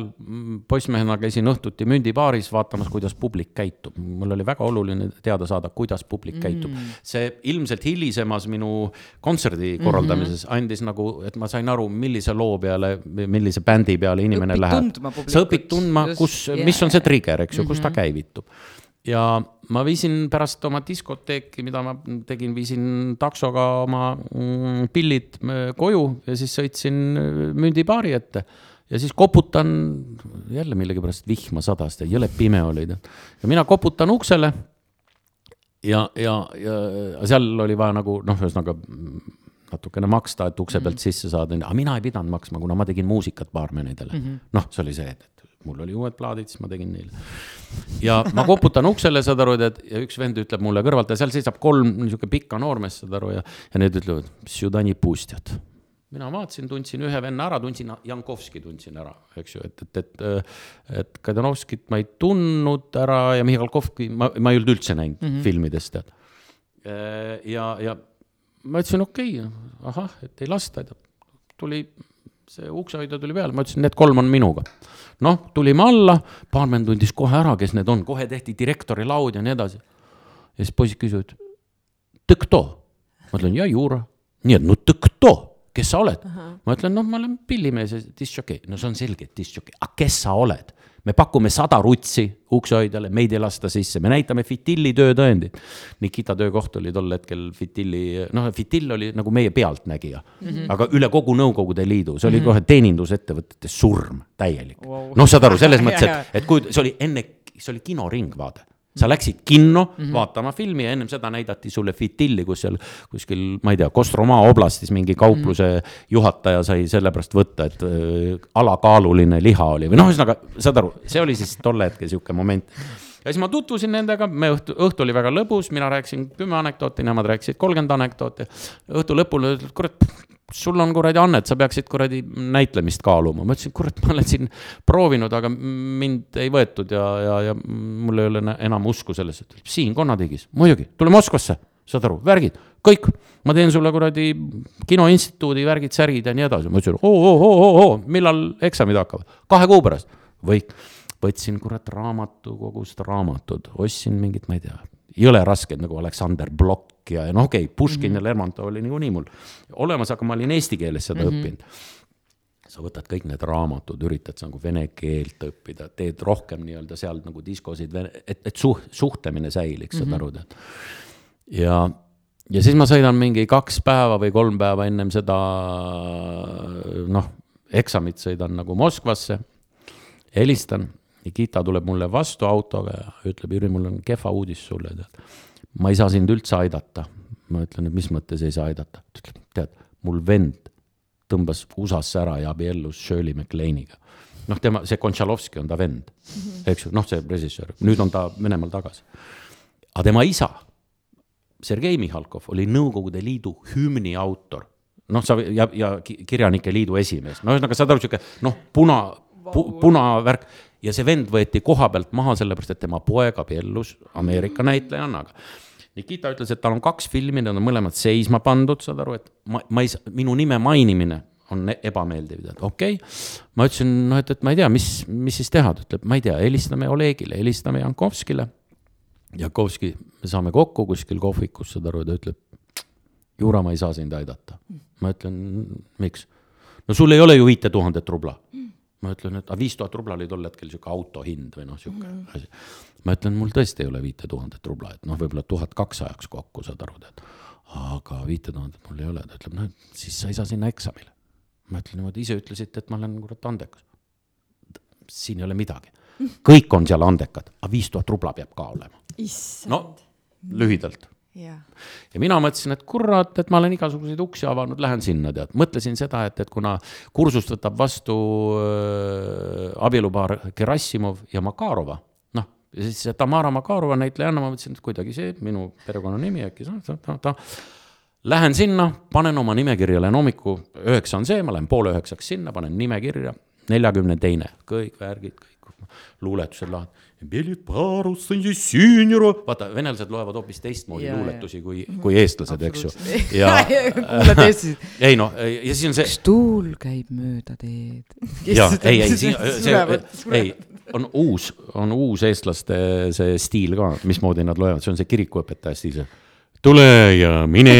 [0.68, 3.96] poissmehena käisin õhtuti mündibaaris vaatamas, kuidas publik käitub.
[3.98, 6.76] mul oli väga oluline teada saada, kuidas publik käitub mm.
[6.76, 7.00] -hmm.
[7.02, 10.56] see ilmselt hilisemas minu kontserdi korraldamises mm -hmm.
[10.56, 15.28] andis nagu, et ma sain aru, millise loo peale, millise bändi peale inimene õpid läheb.
[15.28, 17.68] sa õpid tundma, kus, mis on see trigger, eks ju mm, -hmm.
[17.68, 17.94] kus ta mhm.
[17.94, 18.44] käivitub
[19.08, 19.22] ja
[19.74, 21.94] ma viisin pärast oma diskoteeki, mida ma
[22.28, 28.44] tegin, viisin taksoga oma mm, pillid äh, koju ja siis sõitsin äh, mündibaari ette.
[28.90, 29.68] ja siis koputan,
[30.52, 32.86] jälle millegipärast vihma sadas jõle pime oli.
[32.88, 34.52] ja mina koputan uksele.
[35.84, 38.76] ja, ja, ja seal oli vaja nagu noh, ühesõnaga
[39.74, 41.02] natukene maksta, et ukse pealt mm -hmm.
[41.02, 44.38] sisse saada, aga mina ei pidanud maksma, kuna ma tegin muusikat baarmenidele mm -hmm..
[44.52, 45.33] noh, see oli see, et
[45.68, 47.24] mul oli uued plaadid, siis ma tegin neile.
[48.04, 51.34] ja ma koputan uksele, saad aru, tead, ja üks vend ütleb mulle kõrvalt ja seal
[51.34, 54.30] seisab kolm niisugune pikka noormeest, saad aru, ja, ja need ütlevad,
[56.14, 60.56] mina vaatasin, tundsin ühe venna ära, tundsin Jankovski tundsin ära, eks ju, et, et, et,
[61.02, 65.30] et Kadanovskit ma ei tundnud ära ja Mihhalkovki ma, ma ei olnud üldse näinud mm
[65.30, 65.42] -hmm.
[65.46, 66.12] filmides, tead.
[67.50, 67.96] ja, ja
[68.64, 69.50] ma ütlesin, okei okay,,
[69.90, 70.84] ahah, et ei lasta,
[71.58, 71.82] tuli
[72.50, 74.64] see uksehoidja tuli peale, ma ütlesin, need kolm on minuga
[75.22, 76.16] noh, tulime alla,
[76.52, 79.78] baarmen tundis kohe ära, kes need on, kohe tehti direktori laud ja nii edasi.
[79.78, 81.34] ja siis poisid küsivad,
[82.28, 82.62] tõkto?
[83.30, 84.00] ma ütlen, ja Jura.
[84.44, 85.34] nii et no tõkto,
[85.74, 86.24] kes sa oled?
[86.26, 89.92] ma ütlen, noh, ma olen pillimees ja discjockey, no see on selge, et discjockey, aga
[90.04, 90.74] kes sa oled?
[91.04, 95.58] Me pakume sada rutsi uksehoidjale, meid ei lasta sisse, me näitame Fitilli töötõendit.
[96.04, 98.04] Nikita töökoht oli tol hetkel Fitilli,
[98.36, 100.66] noh, Fitill oli nagu meie pealtnägija mm, -hmm.
[100.72, 102.46] aga üle kogu Nõukogude Liidu, see oli mm -hmm.
[102.46, 105.12] kohe teenindusettevõtete surm täielik wow..
[105.16, 107.24] noh, saad aru, selles mõttes, et, et kui see oli enne,
[107.58, 108.64] see oli kinoring, vaata
[108.96, 110.12] sa läksid kinno mm -hmm.
[110.12, 112.76] vaatama filmi ja ennem seda näidati sulle Fitilli, kus seal
[113.10, 116.06] kuskil, ma ei tea, Kostroma oblastis mingi kaupluse mm -hmm.
[116.10, 121.20] juhataja sai sellepärast võtta, et äh, alakaaluline liha oli või noh, ühesõnaga, saad aru, see
[121.20, 122.64] oli siis tol hetkel sihuke moment.
[123.24, 127.06] Ja siis ma tutvusin nendega, me õhtu, õhtu oli väga lõbus, mina rääkisin kümme anekdooti,
[127.06, 128.46] nemad rääkisid kolmkümmend anekdooti.
[129.00, 130.04] õhtu lõpul, kurat,
[130.52, 133.44] sul on kuradi annet, sa peaksid kuradi näitlemist kaaluma.
[133.44, 134.50] ma ütlesin, kurat, ma olen siin
[134.86, 139.48] proovinud, aga mind ei võetud ja, ja, ja mul ei ole enam usku sellesse.
[139.62, 141.56] Siim Konnatigis, muidugi, tule Moskvasse.
[141.84, 143.10] saad aru, värgid, kõik,
[143.44, 144.30] ma teen sulle kuradi
[144.88, 148.96] kinoinstituudi värgid, särgid ja nii edasi, ma ütlesin oo, oo, oo, oo, oo, millal eksamid
[148.96, 150.08] hakkavad, kahe kuu pärast,
[150.48, 150.72] kõik.
[151.24, 154.76] Võtsin kurat raamatukogust raamatud, ostsin mingit, ma ei tea,
[155.24, 158.20] jõle rasked nagu Aleksander Blok ja, ja noh, okei okay,, Puškin mm -hmm.
[158.20, 159.28] ja Lermontov oli niikuinii mul
[159.72, 161.40] olemas, aga ma olin eesti keeles seda mm -hmm.
[161.40, 161.92] õppinud
[162.74, 167.42] sa võtad kõik need raamatud, üritad nagu vene keelt õppida, teed rohkem nii-öelda seal nagu
[167.44, 167.94] diskosid,
[168.26, 170.10] et, et suh-, suhtlemine säiliks mm, -hmm.
[170.10, 170.32] saad aru,
[171.54, 171.76] ja,
[172.50, 175.38] ja siis ma sõidan mingi kaks päeva või kolm päeva ennem seda
[177.06, 177.30] noh,
[177.70, 179.38] eksamit sõidan nagu Moskvasse,
[180.34, 180.88] helistan
[181.24, 185.22] Nikita tuleb mulle vastu autoga ja ütleb, Jüri, mul on kehva uudis sulle, tead.
[185.80, 187.06] ma ei saa sind üldse aidata.
[187.48, 189.00] ma ütlen, et mis mõttes ei saa aidata?
[189.00, 190.70] ta ütleb, tead, mul vend
[191.30, 193.96] tõmbas USA-sse ära ja abiellus Shirley MacLane'iga.
[194.48, 196.68] noh, tema, see Kontšalovski on ta vend mm, -hmm.
[196.72, 199.02] eks ju, noh, see režissöör, nüüd on ta Venemaal tagasi.
[199.94, 200.50] aga tema isa,
[201.62, 204.66] Sergei Mihhalkov, oli Nõukogude Liidu hümni autor
[205.08, 208.98] noh, sa ja, ja Kirjanike Liidu esimees, no ühesõnaga saad aru, sihuke noh, puna
[209.52, 210.46] pu,, punavärk
[210.84, 215.34] ja see vend võeti koha pealt maha, sellepärast et tema poeg abiellus Ameerika näitlejannaga.
[215.94, 219.30] Nikita ütles, et tal on kaks filmi, need on mõlemad seisma pandud, saad aru, et
[219.46, 221.20] ma, ma ei saa, minu nime mainimine
[221.54, 223.14] on ebameeldiv, tead, okei okay..
[223.54, 226.18] ma ütlesin, noh, et, et ma ei tea, mis, mis siis teha, ta ütleb, ma
[226.18, 228.48] ei tea, helistame Olegile, helistame Jankovskile.
[229.38, 232.40] Jankovski, me saame kokku kuskil kohvikus, saad aru, ta ütleb,
[233.38, 234.58] Jura, ma ei saa sind aidata.
[235.02, 235.36] ma ütlen,
[236.02, 236.26] miks?
[236.88, 238.34] no sul ei ole ju viite tuhandet rubla
[239.04, 241.80] ma ütlen, et aga viis tuhat rubla oli tol hetkel sihuke auto hind või noh,
[241.80, 242.36] sihuke mm -hmm.
[242.36, 242.48] asi.
[243.04, 246.30] ma ütlen, mul tõesti ei ole viite tuhandet rubla, et noh, võib-olla tuhat kaks ajaks
[246.32, 247.24] kokku, saad aru, tead.
[247.80, 251.10] aga viite tuhandet mul ei ole, ta ütleb, noh, siis sa ei saa sinna eksamile.
[251.70, 253.84] ma ütlen niimoodi, ise ütlesite, et ma olen kurat andekas.
[255.10, 255.90] siin ei ole midagi,
[256.50, 259.00] kõik on seal andekad, aga viis tuhat rubla peab ka olema.
[259.66, 259.96] no
[260.50, 261.54] lühidalt ja.
[262.14, 265.54] ja mina mõtlesin, et kurat, et ma olen igasuguseid uksi avanud, lähen sinna, tead.
[265.58, 266.74] mõtlesin seda, et, et kuna
[267.16, 268.16] kursust võtab vastu
[268.58, 271.98] äh, abielupaar Gerassimov ja Makarova,
[272.38, 276.98] noh, ja siis Tamara Makarova näitlejanna, ma mõtlesin, et kuidagi see minu perekonnanimi äkki, ta,
[277.02, 277.34] ta, ta.
[278.24, 282.54] Lähen sinna, panen oma nimekirja, lähen hommiku, üheksa on see, ma lähen poole üheksaks sinna,
[282.56, 283.34] panen nimekirja,
[283.68, 285.52] neljakümne teine, kõik värgid, kõik
[286.24, 289.33] luuletused lahti Белит парусом синера.
[289.45, 291.99] vaata, venelased loevad hoopis teistmoodi ja, luuletusi kui, mhm.
[291.99, 292.91] kui eestlased, eks ju.
[293.41, 293.57] ja
[294.99, 296.07] ei noh, ja siis on see.
[296.07, 298.07] üks tuul käib mööda teed.
[298.47, 299.99] ja ei, ei, siin, see,
[300.31, 300.53] ei,
[300.95, 302.79] on uus, on uus eestlaste
[303.15, 306.07] see stiil ka, mismoodi nad loevad, see on see kirikuõpetaja stiil, see
[306.64, 307.74] tule ja mine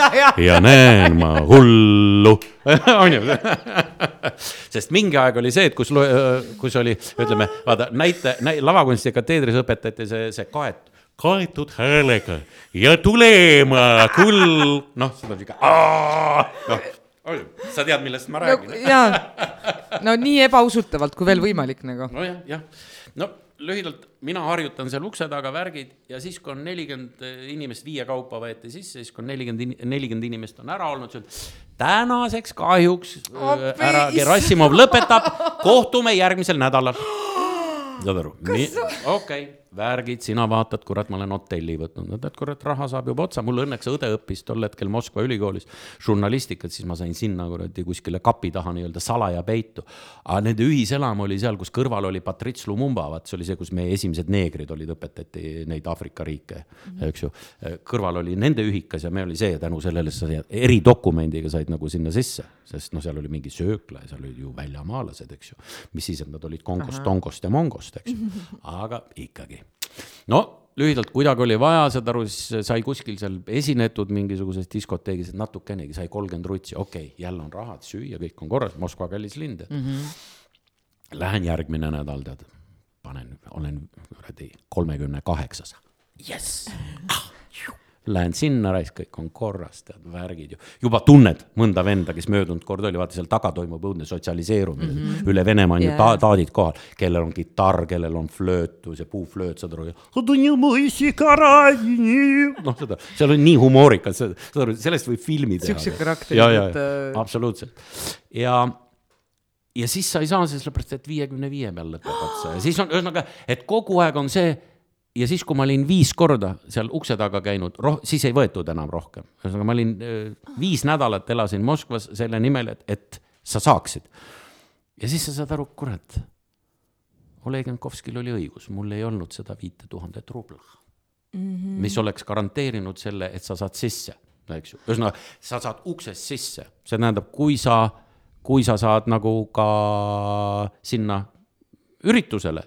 [0.48, 2.36] ja näen ma hullu.
[3.02, 3.22] On ju?
[4.70, 5.90] Sest mingi aeg oli see, et kus,
[6.60, 10.82] kus oli, ütleme, vaata näite, näite, lavakunsti kateedris õpetati see, see kaet,
[11.20, 12.40] kaetud häälega.
[12.76, 15.58] Ja tulema küll, noh, seda on sihuke,
[16.70, 16.88] noh,
[17.74, 18.70] sa tead, millest ma räägin.
[18.70, 18.80] no,.
[18.86, 22.10] jaa, no nii ebausutavalt kui veel võimalik nagu.
[22.14, 22.66] nojah, jah,
[23.18, 28.06] no lühidalt, mina harjutan seal ukse taga värgid ja siis, kui on nelikümmend inimest viie
[28.08, 33.16] kaupa võeti sisse, siis kui on nelikümmend, nelikümmend inimest on ära olnud, siis tänaseks kahjuks
[33.80, 35.30] härra Gerassimov lõpetab,
[35.62, 36.98] kohtume järgmisel nädalal.
[38.04, 38.36] saad aru?
[39.16, 43.28] okei värgid, sina vaatad, kurat, ma olen hotelli võtnud, no tead, kurat, raha saab juba
[43.28, 45.68] otsa, mul õnneks õde õppis tol hetkel Moskva ülikoolis
[46.02, 49.84] žurnalistikat, siis ma sain sinna kuradi kuskile kapi taha nii-öelda salaja peitu.
[50.24, 53.70] aga nende ühiselam oli seal, kus kõrval oli Patrice Lumumba, vaat see oli see, kus
[53.76, 57.08] meie esimesed neegrid olid, õpetati neid Aafrika riike mm, -hmm.
[57.08, 57.30] eks ju.
[57.86, 61.88] kõrval oli nende ühikas ja me oli see ja tänu sellele sa eridokumendiga said nagu
[61.88, 65.62] sinna sisse, sest noh, seal oli mingi söökla ja seal olid ju väljamaalased, eks ju.
[65.92, 68.30] mis siis, et nad olid Kongost, Tongost ja Mongost, eks ju,
[68.82, 69.59] aga ikkagi
[70.30, 70.40] no
[70.80, 75.96] lühidalt kuidagi oli vaja, saad aru, siis sai kuskil seal esinetud mingisuguses diskoteegis, et natukenegi
[75.96, 79.58] sai kolmkümmend rutsi, okei okay,, jälle on rahad, süüa, kõik on korras, Moskva kallis linn,
[79.60, 79.82] tead mm.
[79.86, 81.18] -hmm.
[81.20, 82.44] Lähen järgmine nädal, tead,
[83.02, 83.82] panen, olen
[84.14, 85.74] kuradi kolmekümne kaheksas,
[86.28, 86.70] jess
[87.08, 87.30] ah
[88.08, 90.58] Lähen sinna, raisk, kõik on korras, tead, värgid ju.
[90.80, 95.02] juba tunned mõnda venda, kes möödunud kord oli, vaata seal taga toimub õudne sotsialiseerumine mm.
[95.02, 95.28] -hmm.
[95.28, 95.92] üle Venemaa on yeah.
[95.92, 99.90] ju ta taadid kohal, kellel on kitarr, kellel on flöötu, see puuflööt, saad aru.
[102.64, 105.74] noh, seda, seal on nii humoorikas, saad aru, sellest võib filmi teha.
[105.74, 106.40] siukse karakteri.
[106.40, 106.88] ja, ja, ja,
[107.20, 107.76] absoluutselt.
[108.32, 108.62] ja
[109.76, 112.90] ja siis sa ei saa, sellepärast et viiekümne viie peal lõpeb otsa ja siis on
[112.90, 114.56] ühesõnaga, et kogu aeg on see
[115.20, 118.90] ja siis, kui ma olin viis korda seal ukse taga käinud, siis ei võetud enam
[118.90, 119.26] rohkem.
[119.42, 119.94] ühesõnaga, ma olin
[120.60, 124.08] viis nädalat elasin Moskvas selle nimel, et, et sa saaksid.
[125.02, 126.20] ja siis sa saad aru, kurat,
[127.48, 130.60] Oleg Jankovskil oli õigus, mul ei olnud seda viite tuhandet rubla.
[131.32, 131.80] mm, -hmm.
[131.80, 134.14] mis oleks garanteerinud selle, et sa saad sisse,
[134.48, 134.78] eks ju.
[134.88, 137.90] ühesõnaga, sa saad uksest sisse, see tähendab, kui sa,
[138.42, 141.24] kui sa saad nagu ka sinna
[142.04, 142.62] üritusele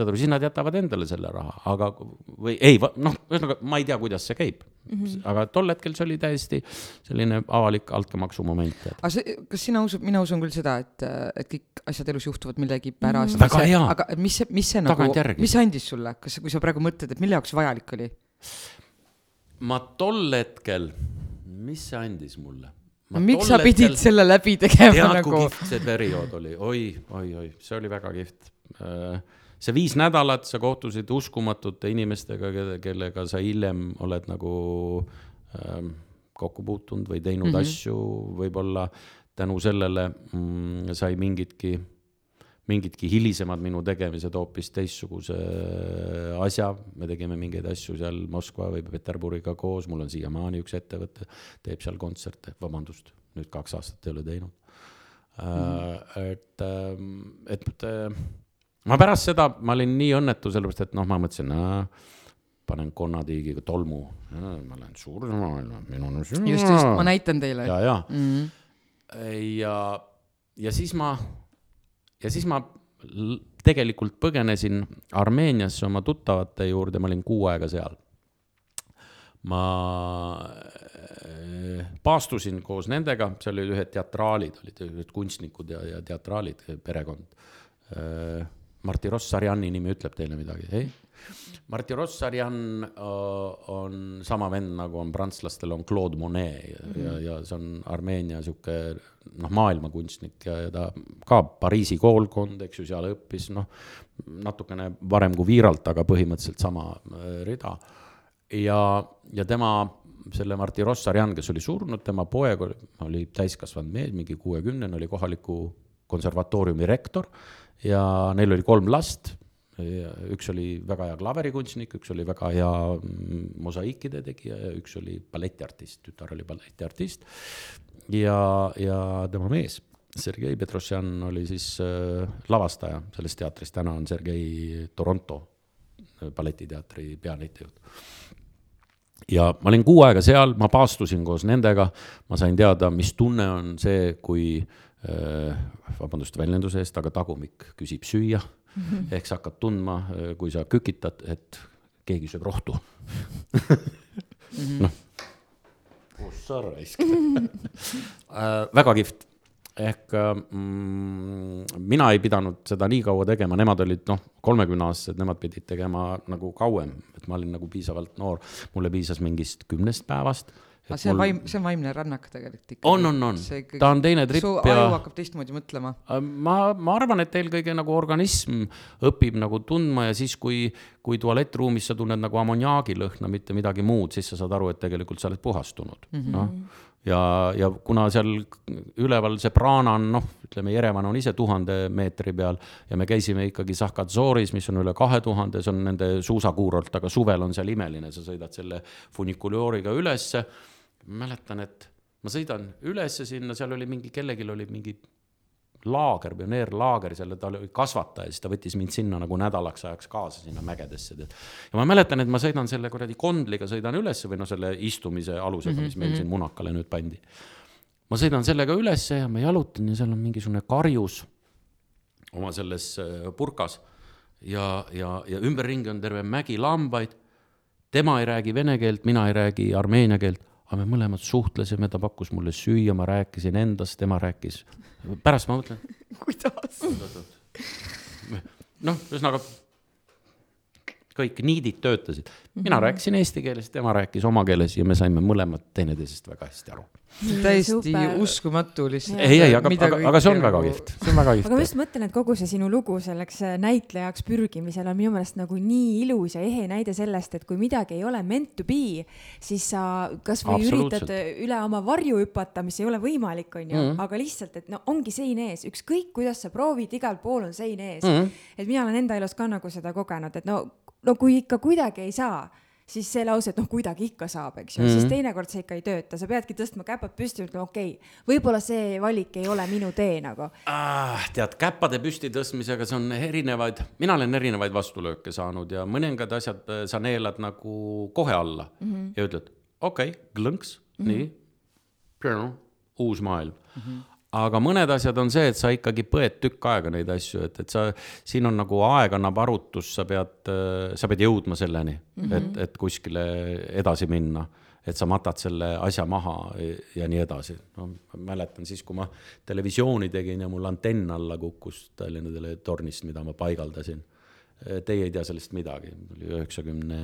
[0.00, 3.86] saad aru, siis nad jätavad endale selle raha, aga või ei, noh, ühesõnaga ma ei
[3.88, 5.04] tea, kuidas see käib mm.
[5.04, 5.20] -hmm.
[5.32, 6.62] aga tol hetkel see oli täiesti
[7.06, 8.88] selline avalik altkäemaksu moment.
[8.96, 12.60] aga see, kas sina usud, mina usun küll seda, et, et kõik asjad elus juhtuvad
[12.62, 13.54] millegipärast mm.
[13.54, 13.86] -hmm.
[13.94, 17.12] aga mis see, mis see nagu, mis see andis sulle, kas, kui sa praegu mõtled,
[17.12, 18.10] et mille jaoks vajalik oli?
[19.70, 20.92] ma tol hetkel,
[21.46, 22.72] mis see andis mulle?
[23.10, 23.98] no miks sa pidid hetkel...
[23.98, 25.30] selle läbi tegema tead, nagu?
[25.30, 29.20] kui kihvt see periood oli, oi, oi, oi, see oli väga kihvt äh,
[29.60, 34.52] see viis nädalat, sa kohtusid uskumatute inimestega, kellega sa hiljem oled nagu
[35.60, 35.94] ähm,
[36.40, 37.60] kokku puutunud või teinud mm -hmm.
[37.60, 37.96] asju,
[38.40, 38.88] võib-olla
[39.36, 41.74] tänu sellele mm, sai mingitki,
[42.70, 45.36] mingitki hilisemad minu tegemised hoopis teistsuguse
[46.40, 46.74] asja.
[46.96, 51.28] me tegime mingeid asju seal Moskva või Peterburiga koos, mul on siiamaani üks ettevõte,
[51.62, 55.44] teeb seal kontserte, vabandust, nüüd kaks aastat ei ole teinud mm.
[55.44, 56.30] -hmm.
[56.32, 57.84] et, ähm, et, et
[58.88, 61.52] ma pärast seda, ma olin nii õnnetu, sellepärast et noh, ma mõtlesin,
[62.70, 66.44] panen konnatiigiga tolmu, ma lähen suurde maailma, minul on süda.
[66.46, 67.66] just, just, ma näitan teile.
[67.66, 69.32] ja, ja mm, -hmm.
[69.58, 69.74] ja,
[70.56, 71.16] ja siis ma,
[72.22, 72.62] ja siis ma
[73.64, 77.96] tegelikult põgenesin Armeeniasse oma tuttavate juurde, ma olin kuu aega seal.
[79.42, 79.62] ma
[80.44, 87.38] äh, paastusin koos nendega, seal olid ühed teatraalid, olid ühed kunstnikud ja, ja teatraalid, perekond
[88.82, 90.88] Marti Rossarjani nimi ütleb teile midagi, ei?
[91.70, 97.04] Marti Rossarjan äh, on sama vend, nagu on prantslastel on Claude Monet ja mm, -hmm.
[97.04, 98.96] ja, ja see on Armeenia sihuke
[99.38, 100.88] noh, maailmakunstnik ja, ja ta
[101.26, 103.68] ka Pariisi koolkond, eks ju, seal õppis, noh,
[104.44, 107.76] natukene varem kui Viiralt, aga põhimõtteliselt sama äh, rida.
[108.52, 109.88] ja, ja tema,
[110.32, 112.74] selle Marti Rossarjan, kes oli surnud, tema poeg oli,
[113.06, 115.62] oli täiskasvanud mees, mingi kuuekümnene, oli kohaliku
[116.06, 117.26] konservatooriumi rektor
[117.84, 118.02] ja
[118.36, 119.36] neil oli kolm last.
[119.80, 125.16] üks oli väga hea klaverikunstnik, üks oli väga hea mm, mosaiikide tegija ja üks oli
[125.20, 127.24] balletiartist, tütar oli balletiartist.
[128.12, 128.40] ja,
[128.76, 128.98] ja
[129.32, 129.80] tema mees,
[130.16, 137.80] Sergei Petrosjan oli siis äh, lavastaja selles teatris, täna on Sergei Toronto äh, balletiteatri peanäitejuht
[139.30, 141.88] ja ma olin kuu aega seal, ma paastusin koos nendega,
[142.28, 144.60] ma sain teada, mis tunne on see, kui
[146.00, 148.40] vabandust väljenduse eest, aga tagumik küsib süüa.
[148.40, 148.82] Mm.
[148.90, 149.14] -hmm.
[149.14, 151.60] ehk sa hakkad tundma, äh, kui sa kükitad, et
[152.06, 152.76] keegi sööb rohtu.
[154.80, 154.92] Noh,
[156.16, 159.26] kus sa raisk äh, väga kihvt.
[159.80, 165.64] Ehk mm, mina ei pidanud seda nii kaua tegema, nemad olid noh, kolmekümneaastased, nemad pidid
[165.64, 168.42] tegema nagu kauem, et ma olin nagu piisavalt noor,
[168.74, 170.52] mulle piisas mingist kümnest päevast
[170.90, 171.22] aga see on mul...
[171.24, 172.90] vaim, see on vaimne rännak tegelikult ikkagi.
[172.90, 173.40] on, on, on,
[173.78, 174.74] ta on teine tripp su ja.
[174.74, 175.94] aju hakkab teistmoodi mõtlema.
[176.10, 178.66] Äh, ma, ma arvan, et eelkõige nagu organism
[179.06, 180.66] õpib nagu tundma ja siis, kui,
[181.06, 185.22] kui tualettruumis sa tunned nagu ammoniaagilõhna, mitte midagi muud, siis sa saad aru, et tegelikult
[185.22, 186.36] sa oled puhastunud mm, -hmm.
[186.36, 187.20] noh ja,
[187.56, 188.32] ja kuna seal
[189.00, 192.58] üleval see Prana on noh, ütleme Jerevan on ise tuhande meetri peal
[192.90, 197.12] ja me käisime ikkagi Sahkatsooris, mis on üle kahe tuhande, see on nende suusakuurort, aga
[197.12, 198.82] suvel on seal imeline, sa sõidad selle
[199.16, 200.44] funikulioriga ülesse
[201.06, 201.88] mäletan, et
[202.22, 204.94] ma sõidan ülesse sinna, seal oli mingi, kellelgi oli mingi
[205.88, 210.42] laager, pioneerlaager seal, ta oli kasvataja, siis ta võttis mind sinna nagu nädalaks ajaks kaasa
[210.44, 214.48] sinna mägedesse, ja ma mäletan, et ma sõidan selle kuradi kondliga, sõidan ülesse või noh,
[214.48, 217.20] selle istumise alusega, mis meil siin Munakale nüüd pandi.
[218.10, 221.22] ma sõidan sellega ülesse ja ma jalutan ja seal on mingisugune karjus
[222.32, 223.80] oma selles äh, purkas
[224.40, 227.16] ja, ja, ja ümberringi on terve mägi lambaid.
[227.90, 231.98] tema ei räägi vene keelt, mina ei räägi armeenia keelt aga me mõlemad suhtlesime, ta
[232.02, 234.62] pakkus mulle süüa, ma rääkisin endast, tema rääkis.
[235.22, 235.80] pärast ma mõtlen.
[236.24, 236.84] kuidas?
[238.80, 239.42] noh, ühesõnaga
[241.20, 242.30] kõik niidid töötasid.
[242.54, 242.84] mina mhm.
[242.84, 246.88] rääkisin eesti keeles, tema rääkis oma keeles ja me saime mõlemad teineteisest väga hästi aru
[247.42, 249.20] täiesti uskumatu lihtsalt.
[249.20, 250.70] ei, ei, aga, aga, aga see on väga nagu...
[250.70, 251.48] kihvt, see on väga kihvt.
[251.48, 255.12] aga ma just mõtlen, et kogu see sinu lugu selleks äh, näitlejaks pürgimisel on minu
[255.16, 258.64] meelest nagu nii ilus ja ehe näide sellest, et kui midagi ei ole meant to
[258.68, 259.04] be,
[259.42, 259.82] siis sa
[260.24, 264.04] kasvõi üritad äh, üle oma varju hüpata, mis ei ole võimalik, onju mm, -hmm.
[264.06, 267.80] aga lihtsalt, et no ongi sein ees, ükskõik kuidas sa proovid, igal pool on sein
[267.80, 268.16] ees mm.
[268.16, 268.46] -hmm.
[268.56, 270.62] et mina olen enda elus ka nagu seda kogenud, et no,
[271.06, 272.48] no kui ikka kuidagi ei saa
[272.90, 274.98] siis see lause, et noh, kuidagi ikka saab, eks ju mm, -hmm.
[274.98, 278.14] siis teinekord see ikka ei tööta, sa peadki tõstma käpad püsti ja ütlema, okei okay,,
[278.32, 281.28] võib-olla see valik ei ole minu tee nagu ah,.
[281.36, 286.66] tead, käppade püsti tõstmisega, see on erinevaid, mina olen erinevaid vastulööke saanud ja mõningad asjad
[286.66, 289.12] äh, sa neelad nagu kohe alla mm -hmm.
[289.16, 291.08] ja ütled, okei okay,, klõnks mm, -hmm.
[291.14, 292.50] nii,
[292.98, 293.82] uus maailm mm.
[293.82, 297.60] -hmm aga mõned asjad on see, et sa ikkagi põed tükk aega neid asju, et,
[297.64, 297.88] et sa,
[298.26, 300.50] siin on nagu aeg annab arutus, sa pead,
[300.98, 302.36] sa pead jõudma selleni mm, -hmm.
[302.38, 303.24] et, et kuskile
[303.82, 304.46] edasi minna.
[304.86, 306.54] et sa matad selle asja maha
[306.96, 307.56] ja nii edasi.
[307.76, 309.06] no ma mäletan siis, kui ma
[309.46, 314.02] televisiooni tegin ja mul antenn alla kukkus Tallinna teletornist, mida ma paigaldasin
[314.60, 316.98] Teie ei tea sellest midagi, oli üheksakümne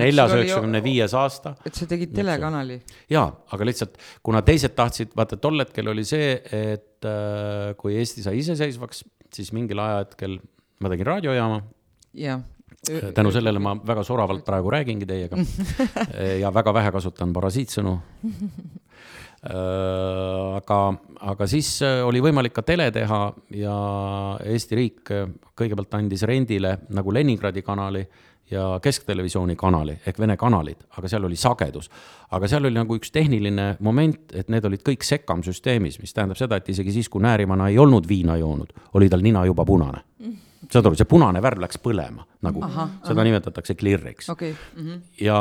[0.00, 1.52] neljas, üheksakümne viies aasta.
[1.68, 2.78] et sa tegid telekanali.
[3.12, 8.24] jaa, aga lihtsalt kuna teised tahtsid, vaata tol hetkel oli see, et äh, kui Eesti
[8.24, 9.04] sai iseseisvaks,
[9.34, 10.38] siis mingil ajahetkel
[10.80, 11.60] ma tegin raadiojaama.
[12.16, 12.46] jah
[13.12, 15.36] tänu sellele ma väga soravalt praegu räägingi teiega
[16.42, 18.87] ja väga vähe kasutan parasiitsõnu Äh,
[19.46, 20.78] aga,
[21.30, 23.20] aga siis äh, oli võimalik ka tele teha
[23.54, 23.74] ja
[24.42, 25.28] Eesti riik äh,
[25.58, 28.02] kõigepealt andis rendile nagu Leningradi kanali
[28.50, 31.90] ja Kesktelevisiooni kanali ehk Vene kanalid, aga seal oli sagedus.
[32.30, 36.40] aga seal oli nagu üks tehniline moment, et need olid kõik sekkam süsteemis, mis tähendab
[36.40, 40.02] seda, et isegi siis, kui Näärimann ei olnud viina joonud, oli tal nina juba punane
[40.18, 43.26] mm saad aru, see punane värv läks põlema nagu, seda aha.
[43.28, 44.54] nimetatakse klirriks okay..
[44.76, 45.00] Mm -hmm.
[45.24, 45.38] ja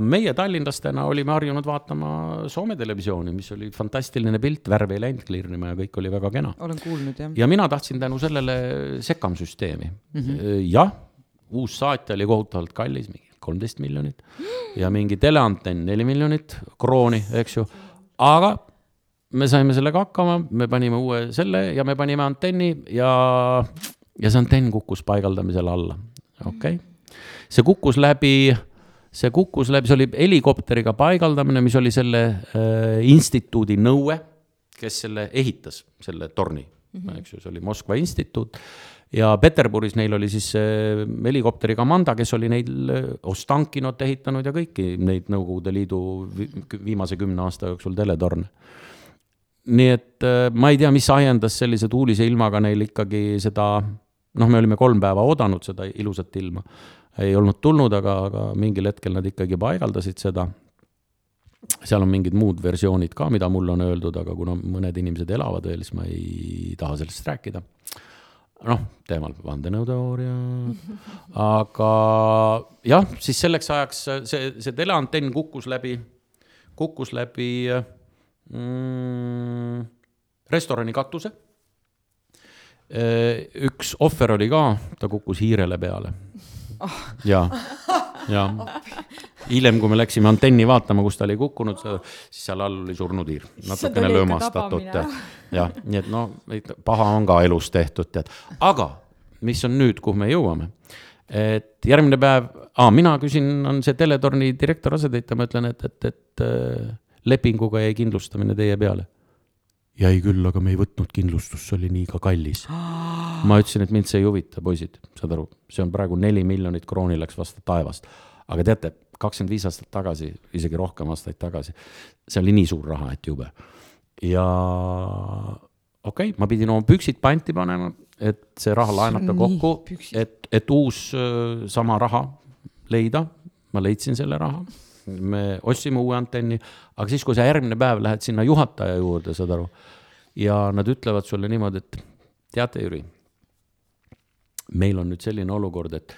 [0.00, 2.10] meie tallinlastena olime harjunud vaatama
[2.48, 6.54] Soome televisiooni, mis oli fantastiline pilt, värv ei läinud klirrima ja kõik oli väga kena.
[6.58, 7.32] olen kuulnud, jah.
[7.36, 8.56] ja mina tahtsin tänu sellele
[9.00, 10.20] sekkamsüsteemi mm.
[10.20, 10.60] -hmm.
[10.70, 10.92] jah,
[11.50, 14.22] uus saatja oli kohutavalt kallis, mingi kolmteist miljonit
[14.76, 17.66] ja mingi teleantenn neli miljonit krooni, eks ju,
[18.18, 18.56] aga
[19.34, 23.10] me saime sellega hakkama, me panime uue selle ja me panime antenni ja
[24.22, 25.98] ja see antenn kukkus paigaldamisel alla,
[26.44, 26.76] okei.
[26.76, 27.16] Okay..
[27.48, 28.54] see kukkus läbi,
[29.14, 34.18] see kukkus läbi, see oli helikopteriga paigaldamine, mis oli selle äh, instituudi nõue,
[34.78, 36.64] kes selle ehitas, selle torni.
[36.94, 37.18] Mm, -hmm.
[37.18, 38.56] eks ju, see oli Moskva instituut.
[39.14, 44.52] Ja Peterburis neil oli siis äh, helikopteri komanda, kes oli neil äh, Ostankinot ehitanud ja
[44.54, 46.00] kõiki neid Nõukogude Liidu
[46.84, 48.48] viimase kümne aasta jooksul teletorne.
[49.64, 53.82] Nii et äh, ma ei tea, mis ajendas sellise tuulise ilmaga neil ikkagi seda
[54.40, 56.62] noh, me olime kolm päeva oodanud seda ilusat ilma.
[57.22, 60.48] ei olnud tulnud, aga, aga mingil hetkel nad ikkagi paigaldasid seda.
[61.84, 65.64] seal on mingid muud versioonid ka, mida mulle on öeldud, aga kuna mõned inimesed elavad
[65.64, 67.62] veel, siis ma ei taha sellest rääkida.
[68.64, 70.34] noh, teemal vandenõuteooria,
[71.44, 71.92] aga
[72.88, 75.98] jah, siis selleks ajaks see, see teleantenn kukkus läbi,
[76.74, 77.50] kukkus läbi
[78.50, 79.84] mm,
[80.50, 81.30] restorani katuse
[82.90, 84.64] üks ohver oli ka,
[85.00, 86.12] ta kukkus hiirele peale.
[87.24, 87.46] ja,
[88.28, 88.42] ja
[89.48, 93.30] hiljem, kui me läksime antenni vaatama, kus ta oli kukkunud, siis seal all oli surnud
[93.30, 94.84] hiir, natukene löömastatud,
[95.54, 96.26] jah, nii et no
[96.84, 98.28] paha on ka elus tehtud, tead,
[98.60, 98.90] aga
[99.44, 100.70] mis on nüüd, kuhu me jõuame?
[101.24, 102.50] et järgmine päev
[102.92, 106.92] mina küsin, on see teletorni direktor asetäitja, ma ütlen, et, et, et äh,
[107.24, 109.06] lepinguga jäi kindlustamine teie peale
[110.00, 112.64] jäi küll, aga me ei võtnud kindlustust, see oli liiga kallis.
[113.46, 116.86] ma ütlesin, et mind see ei huvita, poisid, saad aru, see on praegu neli miljonit
[116.88, 118.08] krooni läks vastu taevast.
[118.48, 121.74] aga teate, kakskümmend viis aastat tagasi, isegi rohkem aastaid tagasi,
[122.28, 123.50] see oli nii suur raha, et jube.
[124.22, 124.46] ja
[126.02, 129.76] okei okay,, ma pidin oma püksid panti panema, et see raha laenata kokku,
[130.14, 131.06] et, et uus
[131.70, 132.26] sama raha
[132.90, 133.24] leida,
[133.72, 134.64] ma leidsin selle raha
[135.06, 136.58] me ostsime uue antenni,
[136.96, 139.68] aga siis, kui sa järgmine päev lähed sinna juhataja juurde, saad aru,
[140.40, 141.98] ja nad ütlevad sulle niimoodi, et
[142.54, 143.02] teate, Jüri,
[144.80, 146.16] meil on nüüd selline olukord, et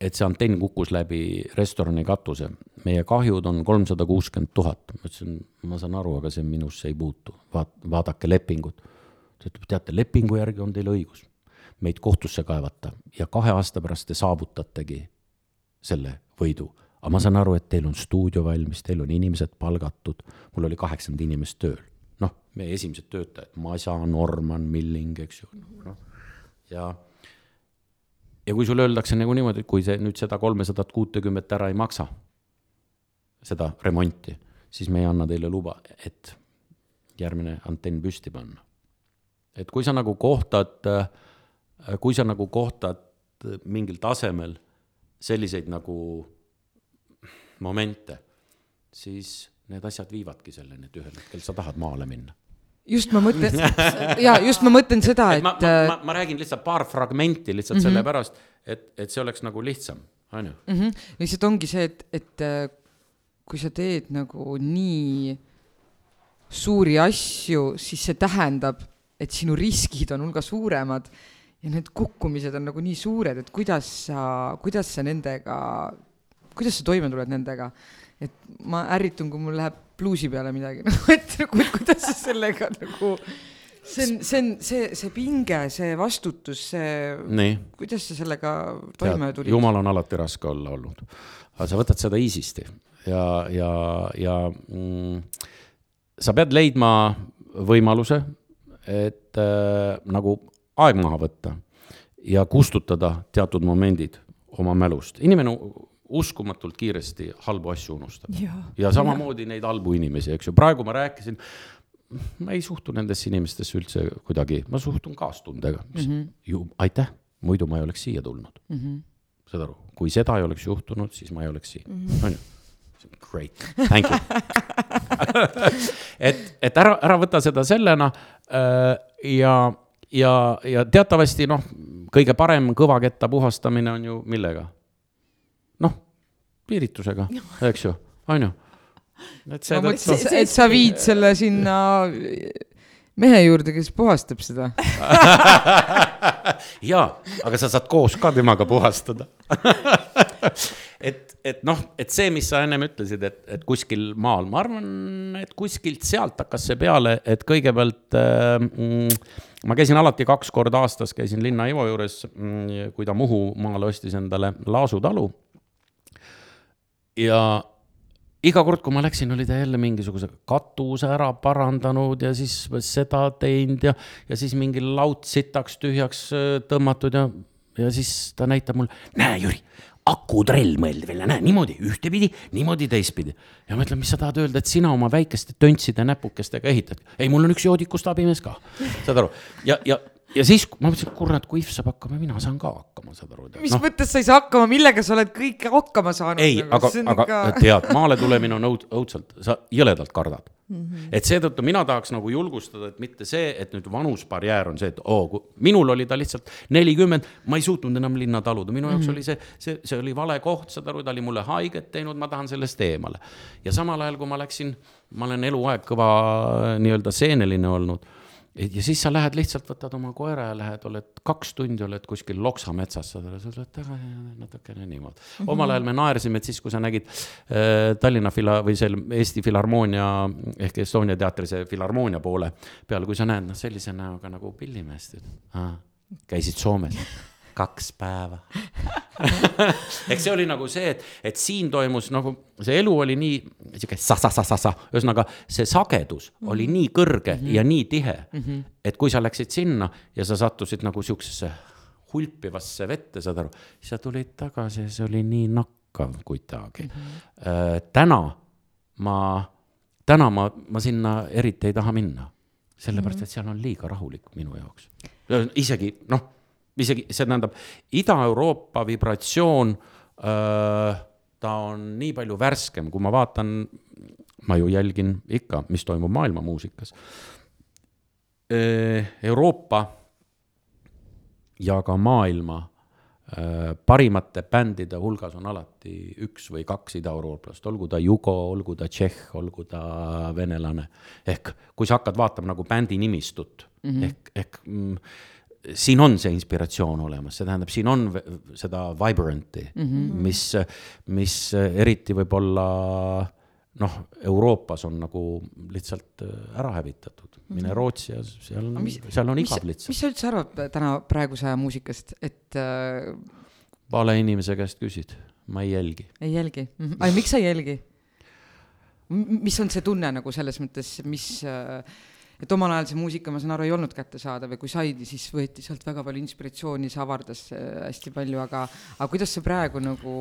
[0.00, 2.46] et see antenn kukkus läbi restorani katuse,
[2.86, 4.94] meie kahjud on kolmsada kuuskümmend tuhat.
[4.96, 5.34] ma ütlesin,
[5.68, 8.80] ma saan aru, aga see minusse ei puutu, vaat-, vaadake lepingut.
[9.36, 11.26] ta ütleb, teate, lepingu järgi on teil õigus
[11.80, 15.00] meid kohtusse kaevata ja kahe aasta pärast te saavutategi
[15.82, 16.68] selle võidu
[17.00, 20.22] aga ma saan aru, et teil on stuudio valmis, teil on inimesed palgatud,
[20.56, 21.78] mul oli kaheksakümmend inimest tööl.
[22.20, 25.48] noh, meie esimesed töötajad, Masa, Norman, Milling, eks ju,
[25.84, 25.96] noh,
[26.70, 26.90] ja
[28.46, 31.76] ja kui sulle öeldakse nagu niimoodi, et kui see nüüd seda kolmesadat kuutekümmet ära ei
[31.78, 32.06] maksa,
[33.46, 34.34] seda remonti,
[34.70, 36.34] siis me ei anna teile luba, et
[37.20, 38.60] järgmine antenn püsti panna.
[39.56, 40.86] et kui sa nagu kohtad,
[42.00, 43.00] kui sa nagu kohtad
[43.64, 44.54] mingil tasemel
[45.20, 45.96] selliseid nagu
[47.60, 48.18] momente,
[48.92, 52.34] siis need asjad viivadki selleni, et ühel hetkel sa tahad maale minna
[52.90, 53.58] just ma mõtlen
[54.26, 55.44] ja just ma mõtlen seda, et.
[55.44, 57.90] ma, ma, ma, ma räägin lihtsalt paar fragmenti lihtsalt mm -hmm.
[57.90, 59.98] sellepärast, et, et see oleks nagu lihtsam.
[60.32, 60.52] on ju.
[60.66, 60.92] -hmm.
[61.18, 62.68] lihtsalt ongi see, et, et äh,
[63.44, 65.38] kui sa teed nagu nii
[66.50, 68.80] suuri asju, siis see tähendab,
[69.20, 71.10] et sinu riskid on hulga suuremad
[71.62, 75.56] ja need kukkumised on nagu nii suured, et kuidas sa, kuidas sa nendega,
[76.56, 77.70] kuidas sa toime tuled nendega.
[78.20, 78.32] et
[78.68, 83.14] ma ärritun, kui mul läheb bluusi peale midagi, nagu et nagu, kuidas sa sellega nagu
[83.82, 88.54] see on, see on see, see pinge, see vastutus, see, kuidas sa sellega
[89.00, 89.52] toime tulid?
[89.52, 91.02] jumal on alati raske olla olnud,
[91.56, 92.66] aga sa võtad seda easy'sti
[93.08, 93.72] ja, ja,
[94.20, 95.22] ja mm,
[96.20, 96.92] sa pead leidma
[97.70, 98.20] võimaluse,
[98.86, 100.36] et äh, nagu
[100.80, 101.54] aeg maha võtta
[102.24, 104.18] ja kustutada teatud momendid
[104.60, 105.20] oma mälust.
[105.20, 105.52] inimene
[106.10, 108.34] uskumatult kiiresti halbu asju unustab.
[108.78, 109.54] ja samamoodi ja.
[109.54, 111.38] neid halbu inimesi, eks ju, praegu ma rääkisin,
[112.44, 116.00] ma ei suhtu nendesse inimestesse üldse kuidagi, ma suhtun kaastundega mm.
[116.00, 116.26] -hmm.
[116.46, 118.76] ju aitäh, muidu ma ei oleks siia tulnud mm.
[118.76, 119.02] -hmm.
[119.50, 122.26] saad aru, kui seda ei oleks juhtunud, siis ma ei oleks siin mm, -hmm.
[122.26, 122.38] on ju.
[123.30, 123.52] Great,
[123.88, 124.18] thank you
[126.28, 128.10] et, et ära, ära võta seda sellena
[128.52, 129.72] äh, ja,
[130.12, 131.62] ja, ja teatavasti noh,
[132.12, 134.66] kõige parem kõvaketta puhastamine on ju millega?
[136.70, 137.28] Piiritusega,
[137.68, 137.94] eks ju,
[138.30, 138.50] on ju?
[139.52, 141.76] Et see mõtlesin, et, et sa viid selle sinna
[143.20, 144.70] mehe juurde, kes puhastab seda.
[146.90, 147.06] Jaa,
[147.46, 149.28] aga sa saad koos ka temaga puhastada.
[151.00, 154.88] Et, et noh, et see, mis sa ennem ütlesid, et, et kuskil maal, ma arvan,
[155.40, 158.60] et kuskilt sealt hakkas see peale, et kõigepealt äh,
[159.64, 163.88] ma käisin alati kaks korda aastas, käisin linna Ivo juures, mm, kui ta Muhu maale
[163.88, 165.30] ostis endale Laasu talu.
[167.18, 167.40] Ja
[168.46, 173.26] iga kord, kui ma läksin, oli ta jälle mingisuguse katuse ära parandanud ja siis seda
[173.40, 173.94] teinud ja,
[174.28, 177.26] ja siis mingi laud sitaks tühjaks äh, tõmmatud ja,
[177.80, 179.60] ja siis ta näitab mulle, näe, Jüri,
[180.10, 183.34] akutrell mõeldi välja, näe, niimoodi ühtepidi, niimoodi teistpidi.
[183.68, 187.02] ja ma ütlen, mis sa tahad öelda, et sina oma väikeste töntside näpukestega ehitad.
[187.18, 188.56] ei, mul on üks joodikust abimees ka,
[189.04, 189.30] saad aru,
[189.68, 190.00] ja, ja
[190.36, 193.48] ja siis ma mõtlesin, kurat, kui IF saab hakkama, mina saan ka hakkama, saad aru.
[193.62, 193.82] mis no.
[193.82, 196.44] mõttes sa ei saa hakkama, millega sa oled kõike hakkama saanud?
[196.44, 197.42] ei, aga, aga ikka...
[197.64, 200.76] tead, maale tulemine on õud, õudselt, sa jõledalt kardad mm.
[200.76, 201.08] -hmm.
[201.18, 205.00] et seetõttu mina tahaks nagu julgustada, et mitte see, et nüüd vanusbarjäär on see, et
[205.04, 209.06] oo oh,, minul oli ta lihtsalt nelikümmend, ma ei suutnud enam linna taluda, minu jaoks
[209.06, 209.18] mm -hmm.
[209.18, 212.28] oli see, see, see oli vale koht, saad aru, ta oli mulle haiget teinud, ma
[212.28, 213.18] tahan sellest eemale.
[213.64, 214.76] ja samal ajal, kui ma läksin,
[215.14, 216.08] ma olen eluaeg kõva
[216.78, 218.06] nii-öelda seeneline olnud
[218.54, 222.40] ja siis sa lähed lihtsalt, võtad oma koera ja lähed, oled kaks tundi oled kuskil
[222.42, 225.30] Loksa metsas, sa tuled tagasi natukene niimoodi mm.
[225.38, 225.52] -hmm.
[225.54, 229.42] omal ajal me naersime, et siis, kui sa nägid äh, Tallinna fila- või seal Eesti
[229.42, 230.06] Filharmoonia
[230.58, 232.52] ehk Estonia teatri see Filharmoonia poole
[232.86, 235.18] peal, kui sa näed, noh, sellise näoga nagu pillimeest,
[236.26, 236.96] käisid Soomes
[237.60, 238.40] kaks päeva
[240.12, 242.32] eks see oli nagu see, et, et siin toimus nagu,
[242.62, 243.38] see elu oli nii
[243.76, 246.52] sihuke sa-sa-sa-sa-sa, ühesõnaga see sagedus mm -hmm.
[246.54, 247.54] oli nii kõrge mm -hmm.
[247.54, 248.62] ja nii tihe mm, -hmm.
[248.84, 251.50] et kui sa läksid sinna ja sa sattusid nagu sihukesesse
[252.12, 253.50] hulpivasse vette, saad aru,
[253.80, 256.90] siis sa tulid tagasi ja see oli nii nakkav kuidagi mm.
[256.90, 257.80] -hmm.
[257.92, 258.36] täna
[258.98, 259.50] ma,
[260.06, 262.30] täna ma, ma sinna eriti ei taha minna,
[262.76, 263.24] sellepärast mm -hmm.
[263.24, 264.88] et seal on liiga rahulik minu jaoks.
[265.54, 266.39] isegi noh
[266.80, 267.54] isegi, see tähendab,
[268.00, 269.74] Ida-Euroopa vibratsioon,
[271.40, 273.54] ta on nii palju värskem, kui ma vaatan,
[274.48, 276.92] ma ju jälgin ikka, mis toimub maailma muusikas.
[279.22, 279.84] Euroopa
[281.60, 282.60] ja ka maailma
[283.86, 285.92] parimate bändide hulgas on alati
[286.26, 289.82] üks või kaks idaeurooplast, olgu ta Jugo, olgu ta Tšehh, olgu ta
[290.34, 290.88] venelane.
[291.26, 294.04] ehk kui sa hakkad vaatama nagu bändi nimistut mm -hmm.
[294.04, 294.96] ehk, ehk mm,
[295.60, 298.06] siin on see inspiratsioon olemas, see tähendab, siin on
[298.56, 300.22] seda vibrant'i mm, -hmm.
[300.26, 300.44] mis,
[301.16, 302.66] mis eriti võib-olla
[303.80, 305.24] noh, Euroopas on nagu
[305.72, 306.24] lihtsalt
[306.58, 307.28] ära hävitatud.
[307.50, 307.74] mine mhm.
[307.74, 308.70] Rootsi ja seal,
[309.10, 309.90] seal on igav lihtsalt.
[309.90, 313.12] mis sa üldse arvad täna praeguse aja muusikast, et äh...?
[313.92, 315.16] vale inimese käest küsid,
[315.50, 316.06] ma ei jälgi.
[316.20, 316.96] ei jälgi mm, -hmm.
[317.00, 317.80] aga miks sa ei jälgi?
[319.10, 321.82] mis on see tunne nagu selles mõttes, mis äh,
[322.40, 325.28] et omal ajal see muusika, ma saan aru, ei olnud kättesaadav ja kui saidi, siis
[325.34, 328.64] võeti sealt väga palju inspiratsiooni, see avardas äh, hästi palju, aga,
[328.96, 330.14] aga kuidas see praegu nagu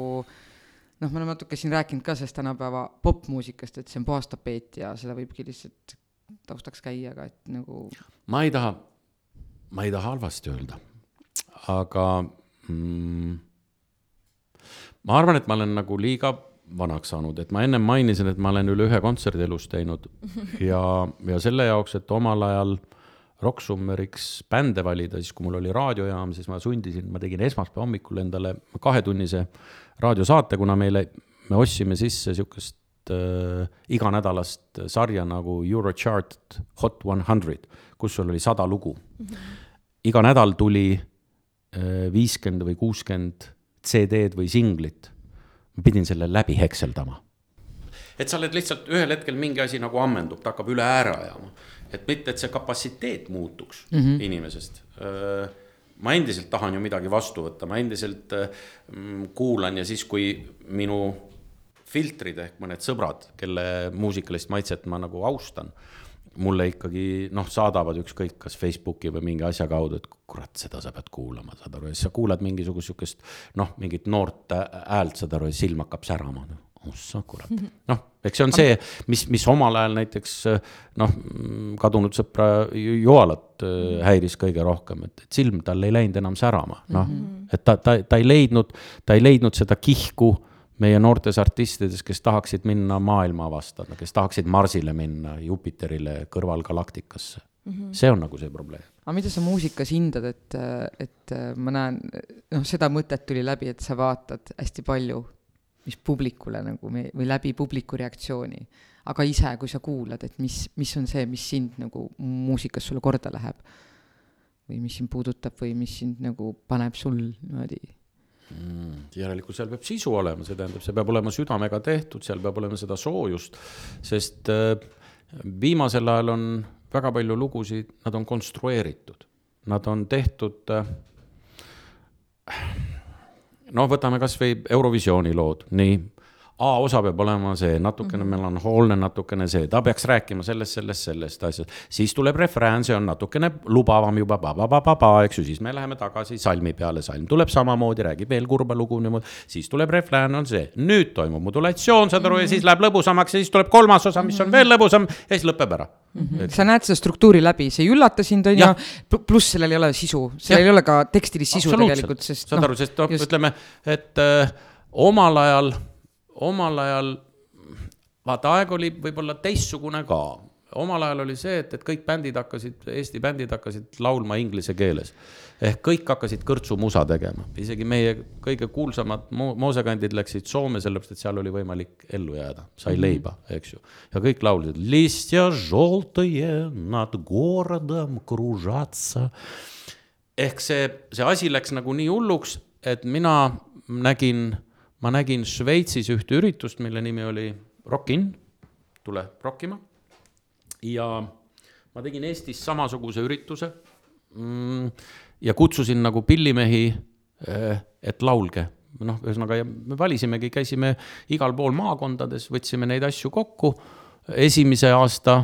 [1.00, 4.82] noh, me oleme natuke siin rääkinud ka sellest tänapäeva popmuusikast, et see on puhas tapeet
[4.82, 5.96] ja seda võibki lihtsalt
[6.50, 7.88] taustaks käia, aga et nagu.
[8.30, 8.74] ma ei taha,
[9.76, 10.80] ma ei taha halvasti öelda,
[11.72, 12.06] aga
[12.68, 13.40] mm,
[15.08, 16.36] ma arvan, et ma olen nagu liiga
[16.78, 20.06] vanaks saanud, et ma ennem mainisin, et ma olen üle ühe kontserdi elus teinud
[20.70, 20.82] ja,
[21.28, 22.78] ja selle jaoks, et omal ajal
[23.40, 28.20] Rock-Summeriks bände valida, siis kui mul oli raadiojaam, siis ma sundisin, ma tegin esmaspäeva hommikul
[28.26, 29.46] endale kahetunnise
[30.04, 31.06] raadiosaate, kuna meile,
[31.48, 33.64] me ostsime sisse sihukest äh,
[33.96, 38.96] iganädalast sarja nagu Eurochart Hot One Hundred, kus sul oli sada lugu.
[38.96, 39.38] -hmm.
[40.04, 43.54] iga nädal tuli äh, viiskümmend või kuuskümmend
[43.84, 45.12] CD-d või singlit.
[45.80, 47.22] Ma pidin selle läbi hekseldama.
[48.20, 51.54] et sa oled lihtsalt ühel hetkel mingi asi nagu ammendub, ta hakkab üle ääre ajama.
[51.94, 54.22] et mitte, et see kapatsiteet muutuks mm -hmm.
[54.28, 55.50] inimesest äh,
[56.00, 58.50] ma endiselt tahan ju midagi vastu võtta, ma endiselt äh,
[59.36, 60.32] kuulan ja siis, kui
[60.68, 61.00] minu
[61.90, 65.72] filtrid ehk mõned sõbrad, kelle muusikalist maitset ma nagu austan
[66.38, 67.04] mulle ikkagi
[67.36, 71.58] noh, saadavad ükskõik kas Facebooki või mingi asja kaudu, et kurat, seda sa pead kuulama,
[71.58, 73.24] saad aru, ja siis sa kuulad mingisugust sihukest
[73.60, 76.46] noh, mingit noort häält, saad aru, ja silm hakkab särama.
[76.88, 77.50] Ossa kurat,
[77.92, 78.76] noh, eks see on see,
[79.12, 80.36] mis, mis omal ajal näiteks
[81.02, 81.16] noh,
[81.82, 86.80] kadunud sõpra Joalat äh, häiris kõige rohkem, et, et silm tal ei läinud enam särama,
[86.96, 87.12] noh.
[87.52, 88.72] Et ta, ta, ta ei leidnud,
[89.04, 90.32] ta ei leidnud seda kihku
[90.80, 97.74] meie noortes artistides, kes tahaksid minna maailma avastada, kes tahaksid Marsile minna, Jupiterile, kõrvalgalaktikasse mm.
[97.74, 97.94] -hmm.
[97.94, 98.84] see on nagu see probleem.
[99.06, 100.56] aga mida sa muusikas hindad, et,
[101.00, 102.00] et ma näen,
[102.52, 105.24] noh, seda mõtet tuli läbi, et sa vaatad hästi palju,
[105.86, 108.68] mis publikule nagu või läbi publiku reaktsiooni.
[109.10, 113.02] aga ise, kui sa kuulad, et mis, mis on see, mis sind nagu muusikas sulle
[113.02, 113.56] korda läheb?
[114.70, 117.80] või mis sind puudutab või mis sind nagu paneb sul niimoodi
[118.52, 119.06] mm,?
[119.16, 122.80] järelikult seal peab sisu olema, see tähendab, see peab olema südamega tehtud, seal peab olema
[122.80, 123.58] seda soojust,
[124.06, 124.74] sest äh,
[125.62, 126.46] viimasel ajal on
[126.94, 129.26] väga palju lugusid, nad on konstrueeritud,
[129.70, 130.94] nad on tehtud äh,
[133.76, 136.00] noh, võtame kasvõi Eurovisiooni lood, nii
[136.60, 138.36] A-osa peab olema see natukene mm -hmm.
[138.36, 141.70] melanhoolne, natukene see, ta peaks rääkima sellest, sellest, sellest asjast.
[141.90, 146.38] siis tuleb refrään, see on natukene lubavam juba, pa-pa-pa-pa-pa, eks ju, siis me läheme tagasi
[146.38, 149.26] salmi peale, salm tuleb samamoodi, räägib veel kurba lugu niimoodi.
[149.48, 152.44] siis tuleb refrään, on see, nüüd toimub modulatsioon, saad aru mm, -hmm.
[152.44, 155.46] ja siis läheb lõbusamaks ja siis tuleb kolmas osa, mis on veel lõbusam ja siis
[155.48, 156.28] lõpeb ära mm.
[156.28, 156.50] -hmm.
[156.50, 159.94] sa näed seda struktuuri läbi, see ei üllata sind, on ju, pluss sellel ei ole
[159.94, 162.50] sisu, sellel ei ole ka tekstilist sisu tegelikult, sest.
[162.50, 163.54] saad aru, sest noh, ütleme,
[163.86, 164.52] et öö, äh,
[164.92, 165.74] omal ajal
[166.46, 167.16] omal ajal,
[168.28, 170.22] vaata aeg oli võib-olla teistsugune ka.
[170.80, 175.14] omal ajal oli see, et, et kõik bändid hakkasid, Eesti bändid hakkasid laulma inglise keeles.
[175.62, 178.16] ehk kõik hakkasid kõrtsumusa tegema, isegi meie
[178.46, 183.02] kõige kuulsamad mo moosekandid läksid Soome, sellepärast et seal oli võimalik ellu jääda, sai mhm.
[183.02, 183.84] leiba, eks ju.
[184.14, 184.80] ja kõik laulsid.
[190.40, 193.58] Ehk see, see asi läks nagu nii hulluks, et mina
[193.90, 194.54] nägin
[195.04, 197.48] ma nägin Šveitsis ühte üritust, mille nimi oli
[197.90, 198.30] Rock In,
[199.04, 199.80] tule rokkima.
[200.84, 201.06] ja
[201.96, 203.72] ma tegin Eestis samasuguse ürituse
[204.36, 204.92] mm,
[205.42, 206.84] ja kutsusin nagu pillimehi,
[207.48, 208.68] eh, et laulge.
[209.00, 210.96] noh, ühesõnaga me valisimegi, käisime
[211.32, 213.74] igal pool maakondades, võtsime neid asju kokku.
[214.36, 215.44] esimese aasta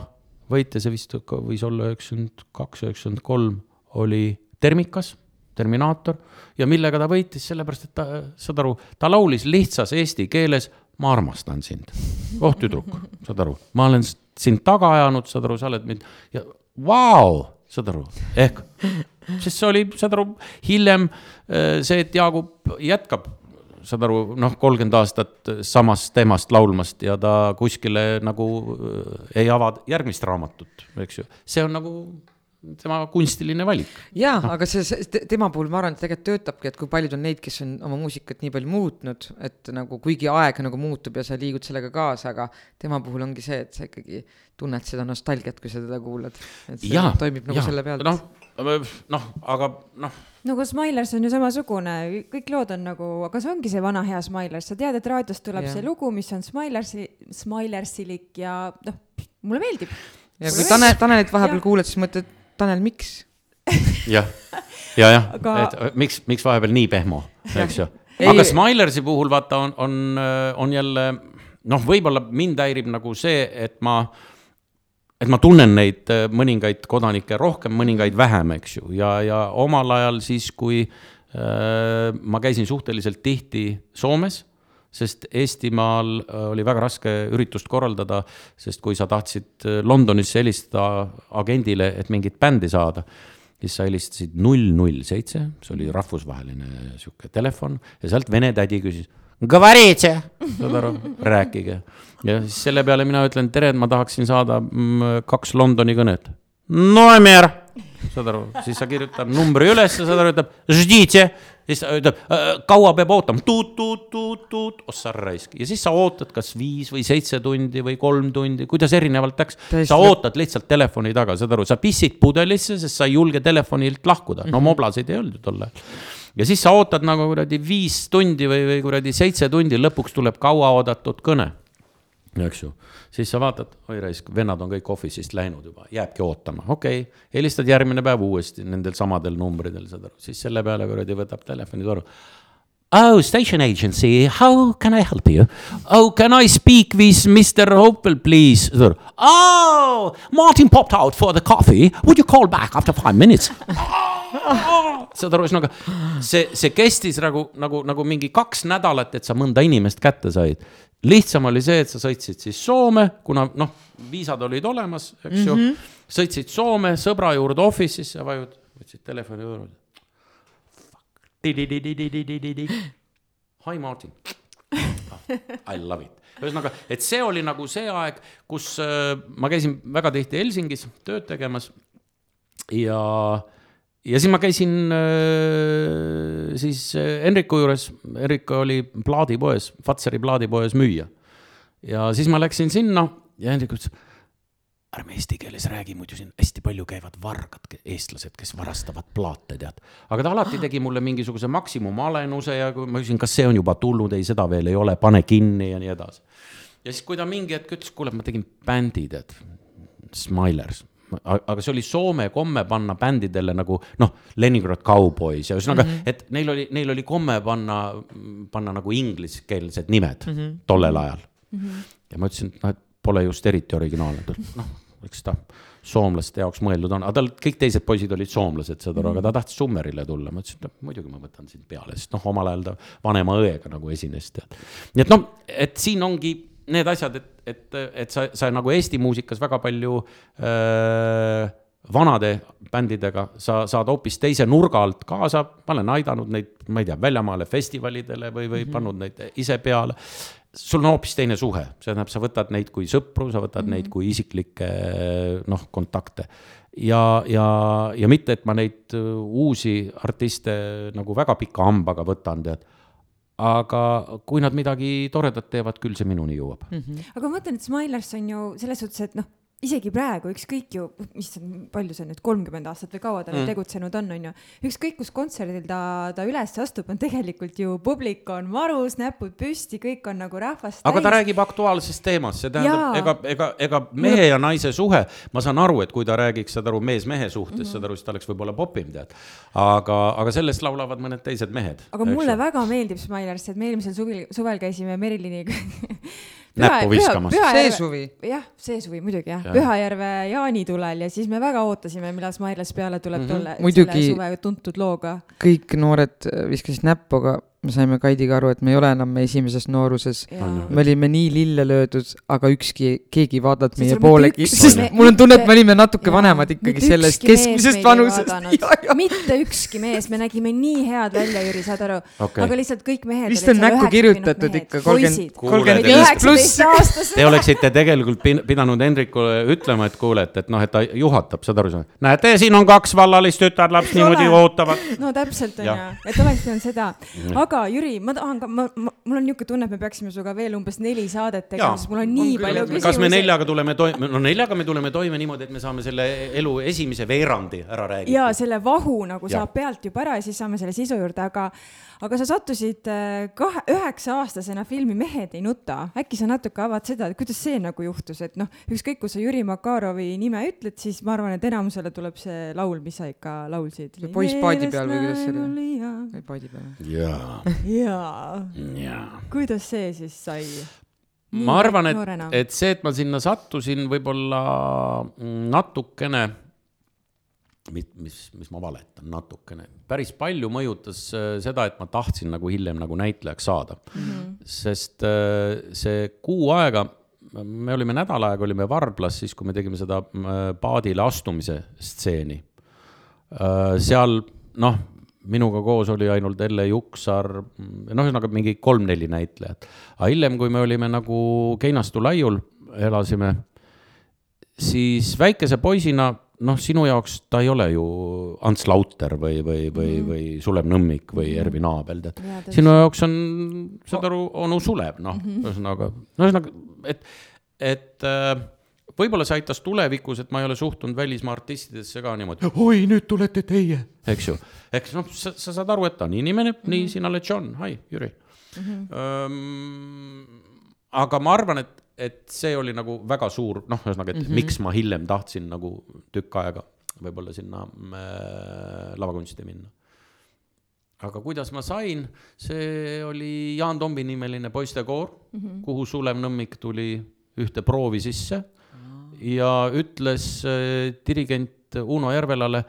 [0.51, 3.61] võitja, see vist võis olla üheksakümmend kaks, üheksakümmend kolm,
[3.95, 5.15] oli Termikas
[5.55, 6.17] Terminaator
[6.59, 8.05] ja millega ta võitis, sellepärast et ta,
[8.39, 11.91] saad aru, ta laulis lihtsas eesti keeles, ma armastan sind.
[12.41, 12.91] oh tüdruk,
[13.27, 16.43] saad aru, ma olen sind taga ajanud, saad aru, sa oled mind ja
[16.87, 18.05] vau, saad aru,
[18.39, 18.61] ehk,
[19.39, 20.29] sest see oli, saad aru,
[20.67, 23.27] hiljem äh, see, et Jaagup jätkab
[23.85, 29.73] saad aru, noh, kolmkümmend aastat samast teemast laulmast ja ta kuskile nagu äh, ei ava
[29.89, 31.27] järgmist raamatut, eks ju.
[31.45, 31.91] see on nagu
[32.81, 33.91] tema kunstiline valik.
[34.17, 37.17] jaa no., aga see, see, tema puhul ma arvan, et tegelikult töötabki, et kui paljud
[37.17, 41.19] on neid, kes on oma muusikat nii palju muutnud, et nagu kuigi aeg nagu muutub
[41.19, 42.49] ja sa liigud sellega kaasa, aga
[42.81, 44.23] tema puhul ongi see, et sa ikkagi
[44.59, 46.37] tunned seda nostalgiat, kui sa teda kuulad.
[46.71, 47.65] et see ja, toimib nagu ja.
[47.67, 48.05] selle pealt.
[48.05, 48.23] noh,
[49.11, 49.73] noh, aga
[50.05, 51.95] noh no aga Smilers on ju samasugune,
[52.31, 55.43] kõik lood on nagu, aga see ongi see vana hea Smilers, sa tead, et raadiost
[55.45, 55.75] tuleb yeah.
[55.75, 58.55] see lugu, mis on Smilersi, Smilersilik ja
[58.85, 58.99] noh,
[59.45, 59.93] mulle meeldib.
[60.43, 62.29] ja kui Tanel, Tanelit vahepeal kuuled, siis mõtled
[62.59, 63.23] Tanel, miks?
[64.15, 64.27] jah,
[64.99, 67.23] ja, jah Aga..., et äh, miks, miks vahepeal nii pehmo,
[67.55, 67.87] eks ju.
[68.29, 71.05] aga Smilersi puhul vaata, on, on, äh, on jälle
[71.71, 73.99] noh, võib-olla mind häirib nagu see, et ma,
[75.21, 79.97] et ma tunnen neid äh, mõningaid kodanikke rohkem, mõningaid vähem, eks ju, ja, ja omal
[79.97, 84.43] ajal siis, kui äh, ma käisin suhteliselt tihti Soomes
[84.95, 88.21] sest Eestimaal äh, oli väga raske üritust korraldada,
[88.59, 91.07] sest kui sa tahtsid äh, Londonisse helistada
[91.41, 93.03] agendile, et mingit bändi saada,
[93.59, 98.81] siis sa helistasid null null seitse, see oli rahvusvaheline sihuke telefon ja sealt vene tädi
[98.83, 99.09] küsis.
[100.55, 100.93] saad aru,
[101.35, 101.81] rääkige.
[102.23, 106.31] ja siis selle peale mina ütlen, tere, ma tahaksin saada mm, kaks Londoni kõnet.
[108.13, 110.55] Saad aru, siis sa kirjutad numbri üles, saad aru, ütleb,
[111.65, 112.19] siis ta ütleb,
[112.69, 115.55] kaua peab ootama, tuut-tuut-tuut-tuut, ossa raisk.
[115.59, 119.59] ja siis sa ootad kas viis või seitse tundi või kolm tundi, kuidas erinevalt läks.
[119.87, 124.05] sa ootad lihtsalt telefoni taga, saad aru, sa pissid pudelisse, sest sa ei julge telefonilt
[124.05, 124.69] lahkuda, no mhm.
[124.71, 125.83] moblasid ei olnud ju tol ajal
[126.35, 130.39] ja siis sa ootad nagu kuradi viis tundi või, või kuradi seitse tundi, lõpuks tuleb
[130.41, 131.51] kauaoodatud kõne
[132.43, 132.71] eks ju,
[133.15, 137.27] siis sa vaatad, oi raisk, vennad on kõik office'ist läinud juba, jääbki ootama, okei okay.,
[137.37, 141.87] helistad järgmine päev uuesti nendel samadel numbridel, saad aru, siis selle peale kuradi võtab telefoni
[141.87, 142.03] toru.
[142.95, 145.47] Oh, station agency, how can I help you?
[145.91, 148.69] Oh, can I speak with Mr Hopel, please?
[149.17, 153.51] Oh, Martin popped out for the coffee, would you call back after five minutes
[155.15, 155.69] saad aru, ühesõnaga
[156.23, 160.61] see, see kestis nagu, nagu, nagu mingi kaks nädalat, et sa mõnda inimest kätte said
[161.05, 163.73] lihtsam oli see, et sa sõitsid siis Soome, kuna noh,
[164.11, 165.61] viisad olid olemas, eks ju mm.
[165.61, 165.95] -hmm.
[166.17, 169.73] sõitsid Soome sõbra juurde office'isse, vajud, võtsid telefoni juurde.
[173.65, 174.11] Hi Martin
[175.73, 176.11] I love it.
[176.41, 181.25] ühesõnaga, et see oli nagu see aeg, kus äh, ma käisin väga tihti Helsingis tööd
[181.29, 181.71] tegemas
[182.71, 182.99] ja
[183.37, 183.54] äh,
[184.05, 191.07] ja siis ma käisin äh, siis Henriku juures, Henrik oli plaadipoes, Fatseri plaadipoes müüja.
[191.81, 193.07] ja siis ma läksin sinna
[193.41, 193.89] ja Henrik ütles,
[194.95, 199.81] ärme eesti keeles räägi, muidu siin hästi palju käivad vargad, eestlased, kes varastavad plaate, tead.
[200.09, 203.75] aga ta alati tegi mulle mingisuguse maksimumalenuse ja kui ma küsisin, kas see on juba
[203.81, 206.21] tulnud, ei, seda veel ei ole, pane kinni ja nii edasi.
[206.85, 209.35] ja siis, kui ta mingi hetk ütles, kuule, ma tegin bändi, tead,
[210.15, 210.85] Smilers
[211.23, 216.09] aga see oli Soome komme panna bändidele nagu noh, Leningrad Cowboys ja ühesõnaga mm, -hmm.
[216.09, 217.77] et neil oli, neil oli komme panna,
[218.51, 220.57] panna nagu ingliskeelsed nimed mm -hmm.
[220.67, 221.59] tollel ajal mm.
[221.59, 221.85] -hmm.
[222.11, 224.23] ja ma ütlesin, et noh, et pole just eriti originaalne,
[224.55, 224.73] noh,
[225.05, 225.35] eks ta
[225.85, 229.35] soomlaste jaoks mõeldud on, aga tal kõik teised poisid olid soomlased, saad aru, aga ta
[229.37, 232.49] tahtis Summerile tulla, ma ütlesin, et noh, muidugi ma võtan sind peale, sest noh, omal
[232.51, 232.75] ajal ta
[233.05, 234.57] vanema õega nagu esines, tead.
[234.95, 236.33] nii et noh, et siin ongi
[236.73, 239.99] need asjad, et, et, et sa, sa nagu Eesti muusikas väga palju
[240.41, 241.47] öö,
[241.93, 242.39] vanade
[242.71, 246.97] bändidega, sa saad hoopis teise nurga alt kaasa, ma olen aidanud neid, ma ei tea,
[247.01, 248.73] väljamaale festivalidele või, või mm -hmm.
[248.73, 249.93] pannud neid ise peale.
[250.55, 253.67] sul on hoopis teine suhe, see tähendab, sa võtad neid kui sõpru, sa võtad mm
[253.67, 253.75] -hmm.
[253.75, 254.69] neid kui isiklikke
[255.47, 256.27] noh, kontakte.
[256.77, 262.65] ja, ja, ja mitte, et ma neid uusi artiste nagu väga pika hambaga võtan, tead
[263.37, 266.79] aga kui nad midagi toredat teevad, küll see minuni jõuab mm.
[266.79, 267.09] -hmm.
[267.15, 269.27] aga ma mõtlen, et Smilers on ju selles suhtes, et noh,
[269.63, 270.85] isegi praegu ükskõik ju,
[271.15, 271.29] mis
[271.73, 273.37] palju see nüüd kolmkümmend aastat või kaua ta mm.
[273.39, 274.33] nüüd tegutsenud on, on ju.
[274.67, 275.79] ükskõik kus kontserdil ta,
[276.17, 280.81] ta üles astub, on tegelikult ju publik on marus, näpud püsti, kõik on nagu rahvast
[280.81, 280.91] täis.
[280.91, 285.45] aga ta räägib aktuaalsest teemast, see tähendab, ega, ega, ega mehe ja naise suhe, ma
[285.45, 287.71] saan aru, et kui ta räägiks, saad aru, mees mehe suhtes mm, -hmm.
[287.71, 289.15] saad aru, siis ta oleks võib-olla popim, tead.
[289.55, 291.87] aga, aga sellest laulavad mõned teised mehed.
[291.91, 292.43] aga mulle ju.
[292.43, 295.55] väga meeldib Smilers, et me eelmisel suvel, suvel käisime Meriliniga
[296.61, 297.33] näppu viskamas.
[297.35, 298.03] see suvi.
[298.23, 299.55] jah, see suvi muidugi jah ja.
[299.55, 303.57] Pühajärve jaanitulel ja siis me väga ootasime, millal Smiles peale tuleb mm -hmm.
[303.61, 305.19] tolle, selle suve tuntud looga.
[305.43, 309.67] kõik noored viskasid näppu, aga me saime Kaidiga aru, et me ei ole enam esimeses
[309.71, 310.25] nooruses.
[310.31, 315.11] me olime nii lille löödud, aga ükski, keegi ei vaadanud meie poolegi, sest me, mul
[315.11, 318.31] on tunne, et me olime natuke ja, vanemad ikkagi sellest keskmisest vanusest.
[318.95, 321.99] mitte ükski mees, me nägime nii head välja, Jüri, saad aru.
[322.27, 323.29] Okay., aga lihtsalt kõik mehed.
[323.33, 327.11] vist on näkku kirjutatud ikka kolmkümmend, kolmkümmend viis pluss.
[327.15, 331.61] Te oleksite tegelikult pidanud Hendrikule ütlema, et kuule, et, et noh, et ta juhatab, saad
[331.63, 334.89] aru, näete, siin on kaks vallalist tütarlapst niimoodi ootavad.
[335.01, 336.91] no täpselt on ju, et oleks pidanud seda,
[337.45, 340.11] aga aga Jüri, ma tahan ka, ma, ma, mul on niisugune tunne, et me peaksime
[340.13, 342.85] sinuga veel umbes neli saadet tegema, sest mul on nii on palju küsimusi.
[342.87, 346.05] kas me neljaga tuleme toime, no neljaga me tuleme toime niimoodi, et me saame selle
[346.41, 348.15] elu esimese veerandi ära räägida.
[348.17, 349.39] ja selle vahu nagu ja.
[349.39, 351.49] saab pealt juba ära ja siis saame selle sisu juurde, aga,
[352.03, 355.89] aga sa sattusid äh, kahe, üheksa-aastasena filmi Mehed ei nuta.
[355.97, 359.21] äkki sa natuke avad seda, et kuidas see nagu juhtus, et noh, ükskõik, kui sa
[359.21, 363.35] Jüri Makarovi nime ütled, siis ma arvan, et enamusele tuleb see laul, mis sa ikka
[363.53, 363.99] laulsid.
[364.13, 365.67] poiss paadi peal või kuidas see oli?
[366.15, 366.71] või paadi peal?
[366.91, 368.33] jaa.
[368.85, 369.21] jaa.
[369.33, 370.47] kuidas see siis sai?
[371.35, 374.41] ma arvan, et, et see, et ma sinna sattusin, võib-olla
[375.51, 376.27] natukene
[377.73, 382.49] mis, mis, mis ma valetan natukene, päris palju mõjutas äh, seda, et ma tahtsin nagu
[382.51, 384.01] hiljem nagu näitlejaks saada mm.
[384.01, 384.33] -hmm.
[384.57, 386.85] sest äh, see kuu aega,
[387.43, 392.43] me olime nädal aega olime Varblas, siis kui me tegime seda äh, paadile astumise stseeni.
[393.81, 394.21] seal
[394.61, 394.75] noh,
[395.25, 399.65] minuga koos oli ainult Elle Juksar, noh, ühesõnaga mingi kolm-neli näitlejat.
[399.97, 402.37] aga hiljem, kui me olime nagu Keinastu laiul,
[402.77, 403.33] elasime
[404.59, 406.13] siis väikese poisina
[406.43, 407.83] noh, sinu jaoks ta ei ole ju
[408.45, 410.09] Ants Lauter või, või, või mm, -hmm.
[410.09, 411.45] või Sulev Nõmmik või mm -hmm.
[411.45, 412.49] Ervin Aabel, tead.
[412.55, 413.13] sinu jaoks on,
[413.87, 416.51] saad aru, onu Sulev, noh mm -hmm., ühesõnaga, no ühesõnaga,
[416.91, 417.05] et,
[417.59, 418.33] et äh,
[418.99, 423.07] võib-olla see aitas tulevikus, et ma ei ole suhtunud välismaa artistidesse ka niimoodi, oi, nüüd
[423.07, 424.37] tulete teie, eks ju.
[424.73, 426.75] eks noh, sa, sa saad aru, et ta on inimene mm, -hmm.
[426.75, 428.63] nii, sina oled John, hai, Jüri mm.
[428.63, 429.25] -hmm.
[429.25, 430.27] Um,
[430.91, 434.39] aga ma arvan, et et see oli nagu väga suur, noh, ühesõnaga, et mm -hmm.
[434.41, 435.71] miks ma hiljem tahtsin nagu
[436.11, 436.63] tükk aega
[437.01, 439.69] võib-olla sinna äh, lavakunsti minna.
[441.05, 442.05] aga kuidas ma sain,
[442.37, 445.61] see oli Jaan Tombi nimeline poistekoor mm, -hmm.
[445.61, 447.01] kuhu Sulev Nõmmik tuli
[447.37, 448.43] ühte proovi sisse
[449.19, 452.63] ja ütles äh, dirigent Uno Järvelale,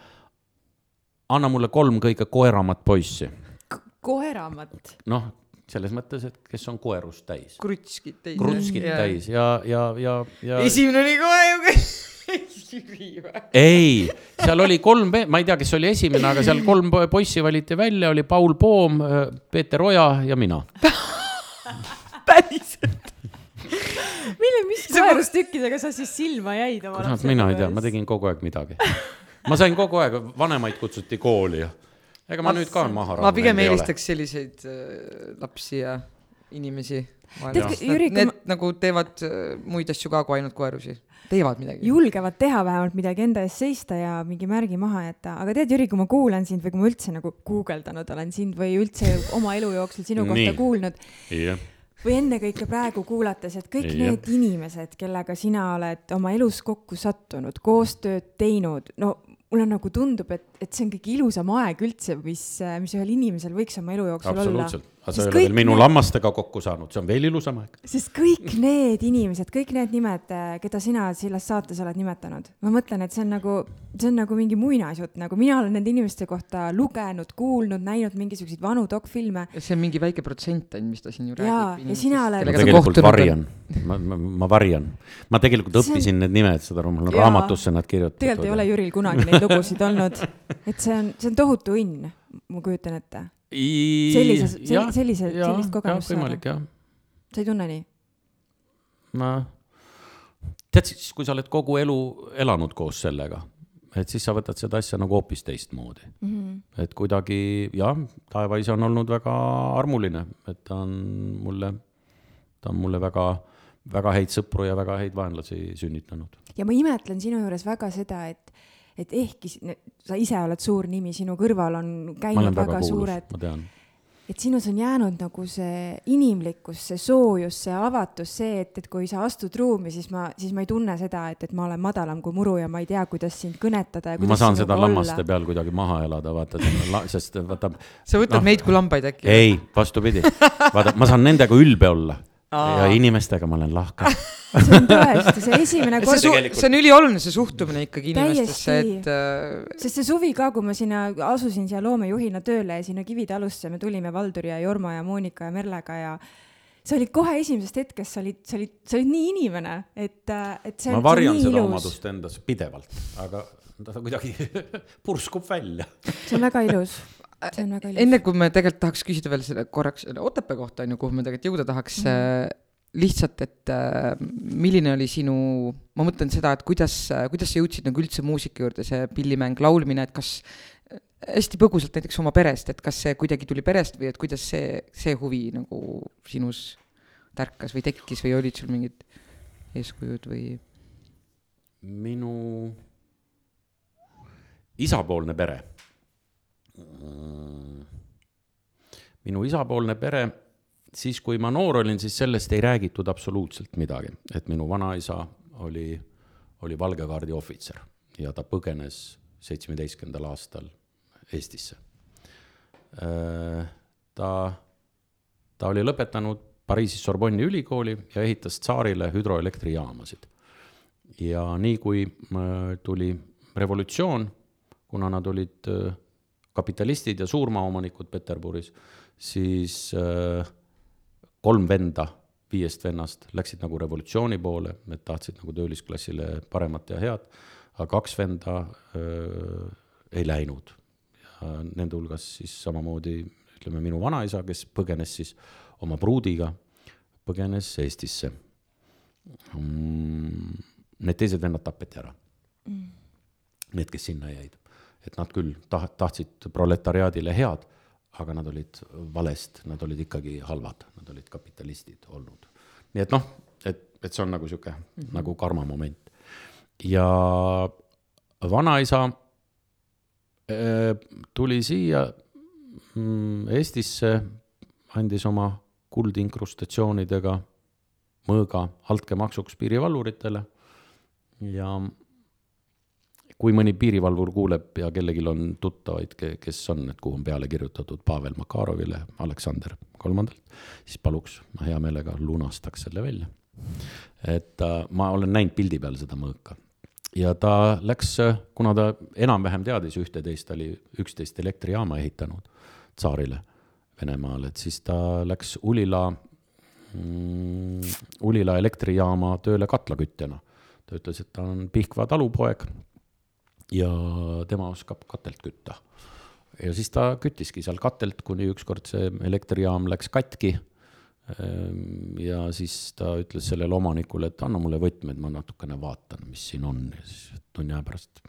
[1.29, 3.29] anna mulle kolm kõige koeramat poissi
[3.68, 3.79] K.
[4.01, 4.97] koeramat?
[5.07, 5.33] noh
[5.67, 7.57] selles mõttes, et kes on koerust täis.
[7.62, 8.39] krutskid täis.
[8.39, 8.99] krutskid ja.
[9.03, 10.61] täis ja, ja, ja, ja.
[10.67, 11.57] esimene oli kohe ju
[12.27, 13.35] Jüri või?
[13.55, 14.07] ei,
[14.41, 18.11] seal oli kolm, ma ei tea, kes oli esimene, aga seal kolm poissi valiti välja,
[18.11, 18.99] oli Paul Poom,
[19.51, 20.61] Peeter Oja ja mina
[22.27, 23.12] päriselt?
[24.41, 27.27] mille, mis koerustükkidega sa siis silma jäid oma lapsepõlves?
[27.31, 28.79] mina ei tea, ma tegin kogu aeg midagi.
[29.51, 31.71] ma sain kogu aeg, vanemaid kutsuti kooli ja
[32.29, 36.01] ega ma, ma nüüd ka maha ma pigem eelistaks selliseid äh, lapsi ja
[36.57, 37.03] inimesi.
[37.43, 40.95] Need, need nagu teevad äh, muid asju ka kui ainult koerusi,
[41.29, 41.83] teevad midagi.
[41.91, 45.89] julgevad teha vähemalt midagi enda eest seista ja mingi märgi maha jätta, aga tead, Jüri,
[45.91, 49.57] kui ma kuulan sind või kui ma üldse nagu guugeldanud olen sind või üldse oma
[49.59, 51.64] elu jooksul sinu kohta kuulnud yeah
[52.07, 53.97] või ennekõike praegu kuulates, et kõik ja.
[54.11, 59.16] need inimesed, kellega sina oled oma elus kokku sattunud, koostööd teinud, no
[59.53, 62.44] mulle nagu tundub, et, et see on kõige ilusam aeg üldse, mis,
[62.82, 64.68] mis ühel inimesel võiks oma elu jooksul olla.
[65.07, 65.80] Aga sa ei ole veel minu need...
[65.84, 67.78] lammastega kokku saanud, see on veel ilusam aeg.
[67.86, 70.32] sest kõik need inimesed, kõik need nimed,
[70.62, 73.57] keda sina selles saates oled nimetanud, ma mõtlen, et see on nagu,
[73.94, 78.62] see on nagu mingi muinasjutt, nagu mina olen nende inimeste kohta lugenud, kuulnud, näinud mingisuguseid
[78.62, 79.46] vanu dokfilme.
[79.59, 81.86] see on mingi väike protsent ainult, mis ta siin ju räägib.
[81.92, 82.50] ja sina oled.
[82.50, 83.46] ma tegelikult varjan,
[83.84, 84.90] ma, ma, ma varjan.
[85.30, 86.26] ma tegelikult õppisin on...
[86.26, 88.24] need nimed, saad aru, mul on raamatusse nad kirjutatud.
[88.24, 90.26] tegelikult ei ole Jüril kunagi neid lugusid olnud,
[90.66, 92.11] et see on, see on tohutu õnn,
[92.50, 94.49] ma kujutan ette sellise,
[94.92, 96.57] sellise, sellist kogemust saada.
[97.32, 97.82] sa ei tunne nii?
[99.20, 99.34] ma,
[100.74, 101.99] tead siis, kui sa oled kogu elu
[102.42, 103.38] elanud koos sellega,
[103.97, 106.30] et siis sa võtad seda asja nagu hoopis teistmoodi mm.
[106.30, 106.82] -hmm.
[106.82, 107.99] et kuidagi jah,
[108.32, 109.34] taevaisa on olnud väga
[109.78, 110.97] armuline, et ta on
[111.42, 111.72] mulle,
[112.61, 113.28] ta on mulle väga,
[113.92, 116.36] väga häid sõpru ja väga häid vaenlasi sünnitanud.
[116.57, 118.53] ja ma imetlen sinu juures väga seda, et
[118.99, 119.51] et ehkki
[120.07, 121.88] sa ise oled suur nimi, sinu kõrval on
[122.20, 123.34] käinud väga, väga suured,
[124.26, 129.07] et sinus on jäänud nagu see inimlikkus, see soojus, see avatus, see, et, et kui
[129.11, 132.22] sa astud ruumi, siis ma, siis ma ei tunne seda, et, et ma olen madalam
[132.24, 134.16] kui muru ja ma ei tea, kuidas sind kõnetada.
[134.18, 135.28] ma saan seda lammaste olla.
[135.30, 136.62] peal kuidagi maha elada, vaata,
[137.12, 137.70] sest vaata.
[138.03, 139.28] sa võtad no, meid kui lambaid äkki?
[139.30, 140.24] ei, vastupidi,
[140.74, 142.18] vaata, ma saan nendega ülbe olla
[142.53, 144.11] ja inimestega ma olen lahke
[144.66, 146.20] see on tõesti, see esimene kord.
[146.20, 146.61] see, tegelikult...
[146.61, 149.76] see on ülioluline, see suhtumine ikkagi inimestesse, et äh....
[149.82, 153.80] sest see suvi ka, kui ma sinna asusin siia loomejuhina tööle ja sinna Kivitalusse me
[153.82, 156.14] tulime Valduri ja Jorma ja Monika ja Merlega ja
[156.86, 160.57] sa olid kohe esimesest hetkest, sa olid, sa olid, sa olid nii inimene, et, äh,
[160.70, 161.66] et see ma varjan seda ilus.
[161.66, 163.42] omadust endas pidevalt, aga
[163.82, 164.32] ta kuidagi
[165.07, 165.88] purskub välja.
[166.07, 167.01] see on väga ilus
[167.45, 171.16] enne kui me tegelikult tahaks küsida veel selle korraks selle Otepää kohta, on ju, kuhu
[171.16, 172.14] me tegelikult jõuda tahaks mm.
[172.14, 172.62] -hmm
[172.97, 174.14] lihtsalt, et äh,
[174.57, 175.34] milline oli sinu,
[175.99, 176.95] ma mõtlen seda, et kuidas,
[177.28, 180.39] kuidas sa jõudsid nagu üldse muusika juurde, see pillimäng, laulmine, et kas
[181.26, 184.80] hästi põgusalt näiteks oma perest, et kas see kuidagi tuli perest või et kuidas see,
[184.97, 185.80] see huvi nagu
[186.28, 186.78] sinus
[187.37, 189.05] tärkas või tekkis või olid sul mingid
[189.76, 190.47] eeskujud või?
[191.87, 192.32] minu
[194.82, 195.61] isapoolne pere
[199.27, 200.22] minu isapoolne pere,
[200.95, 205.18] siis kui ma noor olin, siis sellest ei räägitud absoluutselt midagi, et minu vanaisa
[205.66, 206.01] oli,
[206.62, 207.81] oli valgekaardi ohvitser
[208.18, 210.68] ja ta põgenes seitsmeteistkümnendal aastal
[211.33, 211.77] Eestisse.
[214.14, 214.31] ta,
[215.59, 220.27] ta oli lõpetanud Pariisis Sorbonni ülikooli ja ehitas tsaarile hüdroelektrijaamasid.
[221.20, 223.14] ja nii, kui äh, tuli
[223.57, 224.27] revolutsioon,
[224.89, 225.95] kuna nad olid äh,
[226.57, 228.72] kapitalistid ja suurmaaomanikud Peterburis,
[229.18, 230.48] siis äh,
[231.44, 232.07] kolm venda
[232.52, 237.24] viiest vennast läksid nagu revolutsiooni poole, need tahtsid nagu töölisklassile paremat ja head,
[237.76, 238.54] aga kaks venda
[238.96, 239.66] öö,
[240.12, 240.70] ei läinud.
[241.22, 243.16] ja nende hulgas siis samamoodi
[243.57, 245.34] ütleme, minu vanaisa, kes põgenes siis
[245.82, 246.52] oma pruudiga,
[247.26, 248.30] põgenes Eestisse
[249.52, 250.62] mm,.
[250.96, 252.14] Need teised vennad tapeti ära
[252.70, 253.07] mm
[253.74, 254.57] need, kes sinna jäid.
[255.07, 257.64] Et nad küll taht-, tahtsid proletariaadile head,
[258.20, 258.80] aga nad olid
[259.14, 262.48] valest, nad olid ikkagi halvad, nad olid kapitalistid olnud.
[262.94, 263.24] nii et noh,
[263.64, 265.12] et, et see on nagu sihuke mm -hmm.
[265.12, 266.11] nagu karma moment.
[266.84, 267.09] ja
[268.50, 270.96] vanaisa äh,
[271.34, 272.12] tuli siia
[272.94, 274.22] mm, Eestisse,
[274.96, 275.50] andis oma
[275.90, 277.40] kuldinkrustatsioonidega
[278.28, 280.42] mõõga altkäemaksuks piirivalvuritele
[281.40, 281.80] ja
[283.39, 288.01] kui mõni piirivalvur kuuleb ja kellelgi on tuttavaid, kes on, et kuhu on peale kirjutatud
[288.05, 290.41] Pavel Makarovile, Aleksander kolmandalt,
[290.84, 293.26] siis paluks, ma hea meelega lunastaks selle välja.
[294.26, 296.57] et äh, ma olen näinud pildi peal seda mõõka
[297.16, 298.16] ja ta läks,
[298.55, 300.70] kuna ta enam-vähem teadis ühte-teist, ta oli
[301.01, 302.49] üksteist elektrijaama ehitanud
[302.97, 303.41] tsaarile
[303.97, 306.11] Venemaal, et siis ta läks Ulila
[306.93, 307.80] mm,,
[308.28, 310.39] Ulila elektrijaama tööle katlakütjana.
[310.87, 312.66] ta ütles, et ta on Pihkva talupoeg
[313.73, 313.91] ja
[314.49, 315.75] tema oskab katelt kütta.
[316.62, 320.57] ja siis ta küttiski seal katelt, kuni ükskord see elektrijaam läks katki.
[321.37, 326.45] Ehm, ja siis ta ütles sellele omanikule, et anna mulle võtmed, ma natukene vaatan, mis
[326.53, 328.23] siin on ja siis tunni aja pärast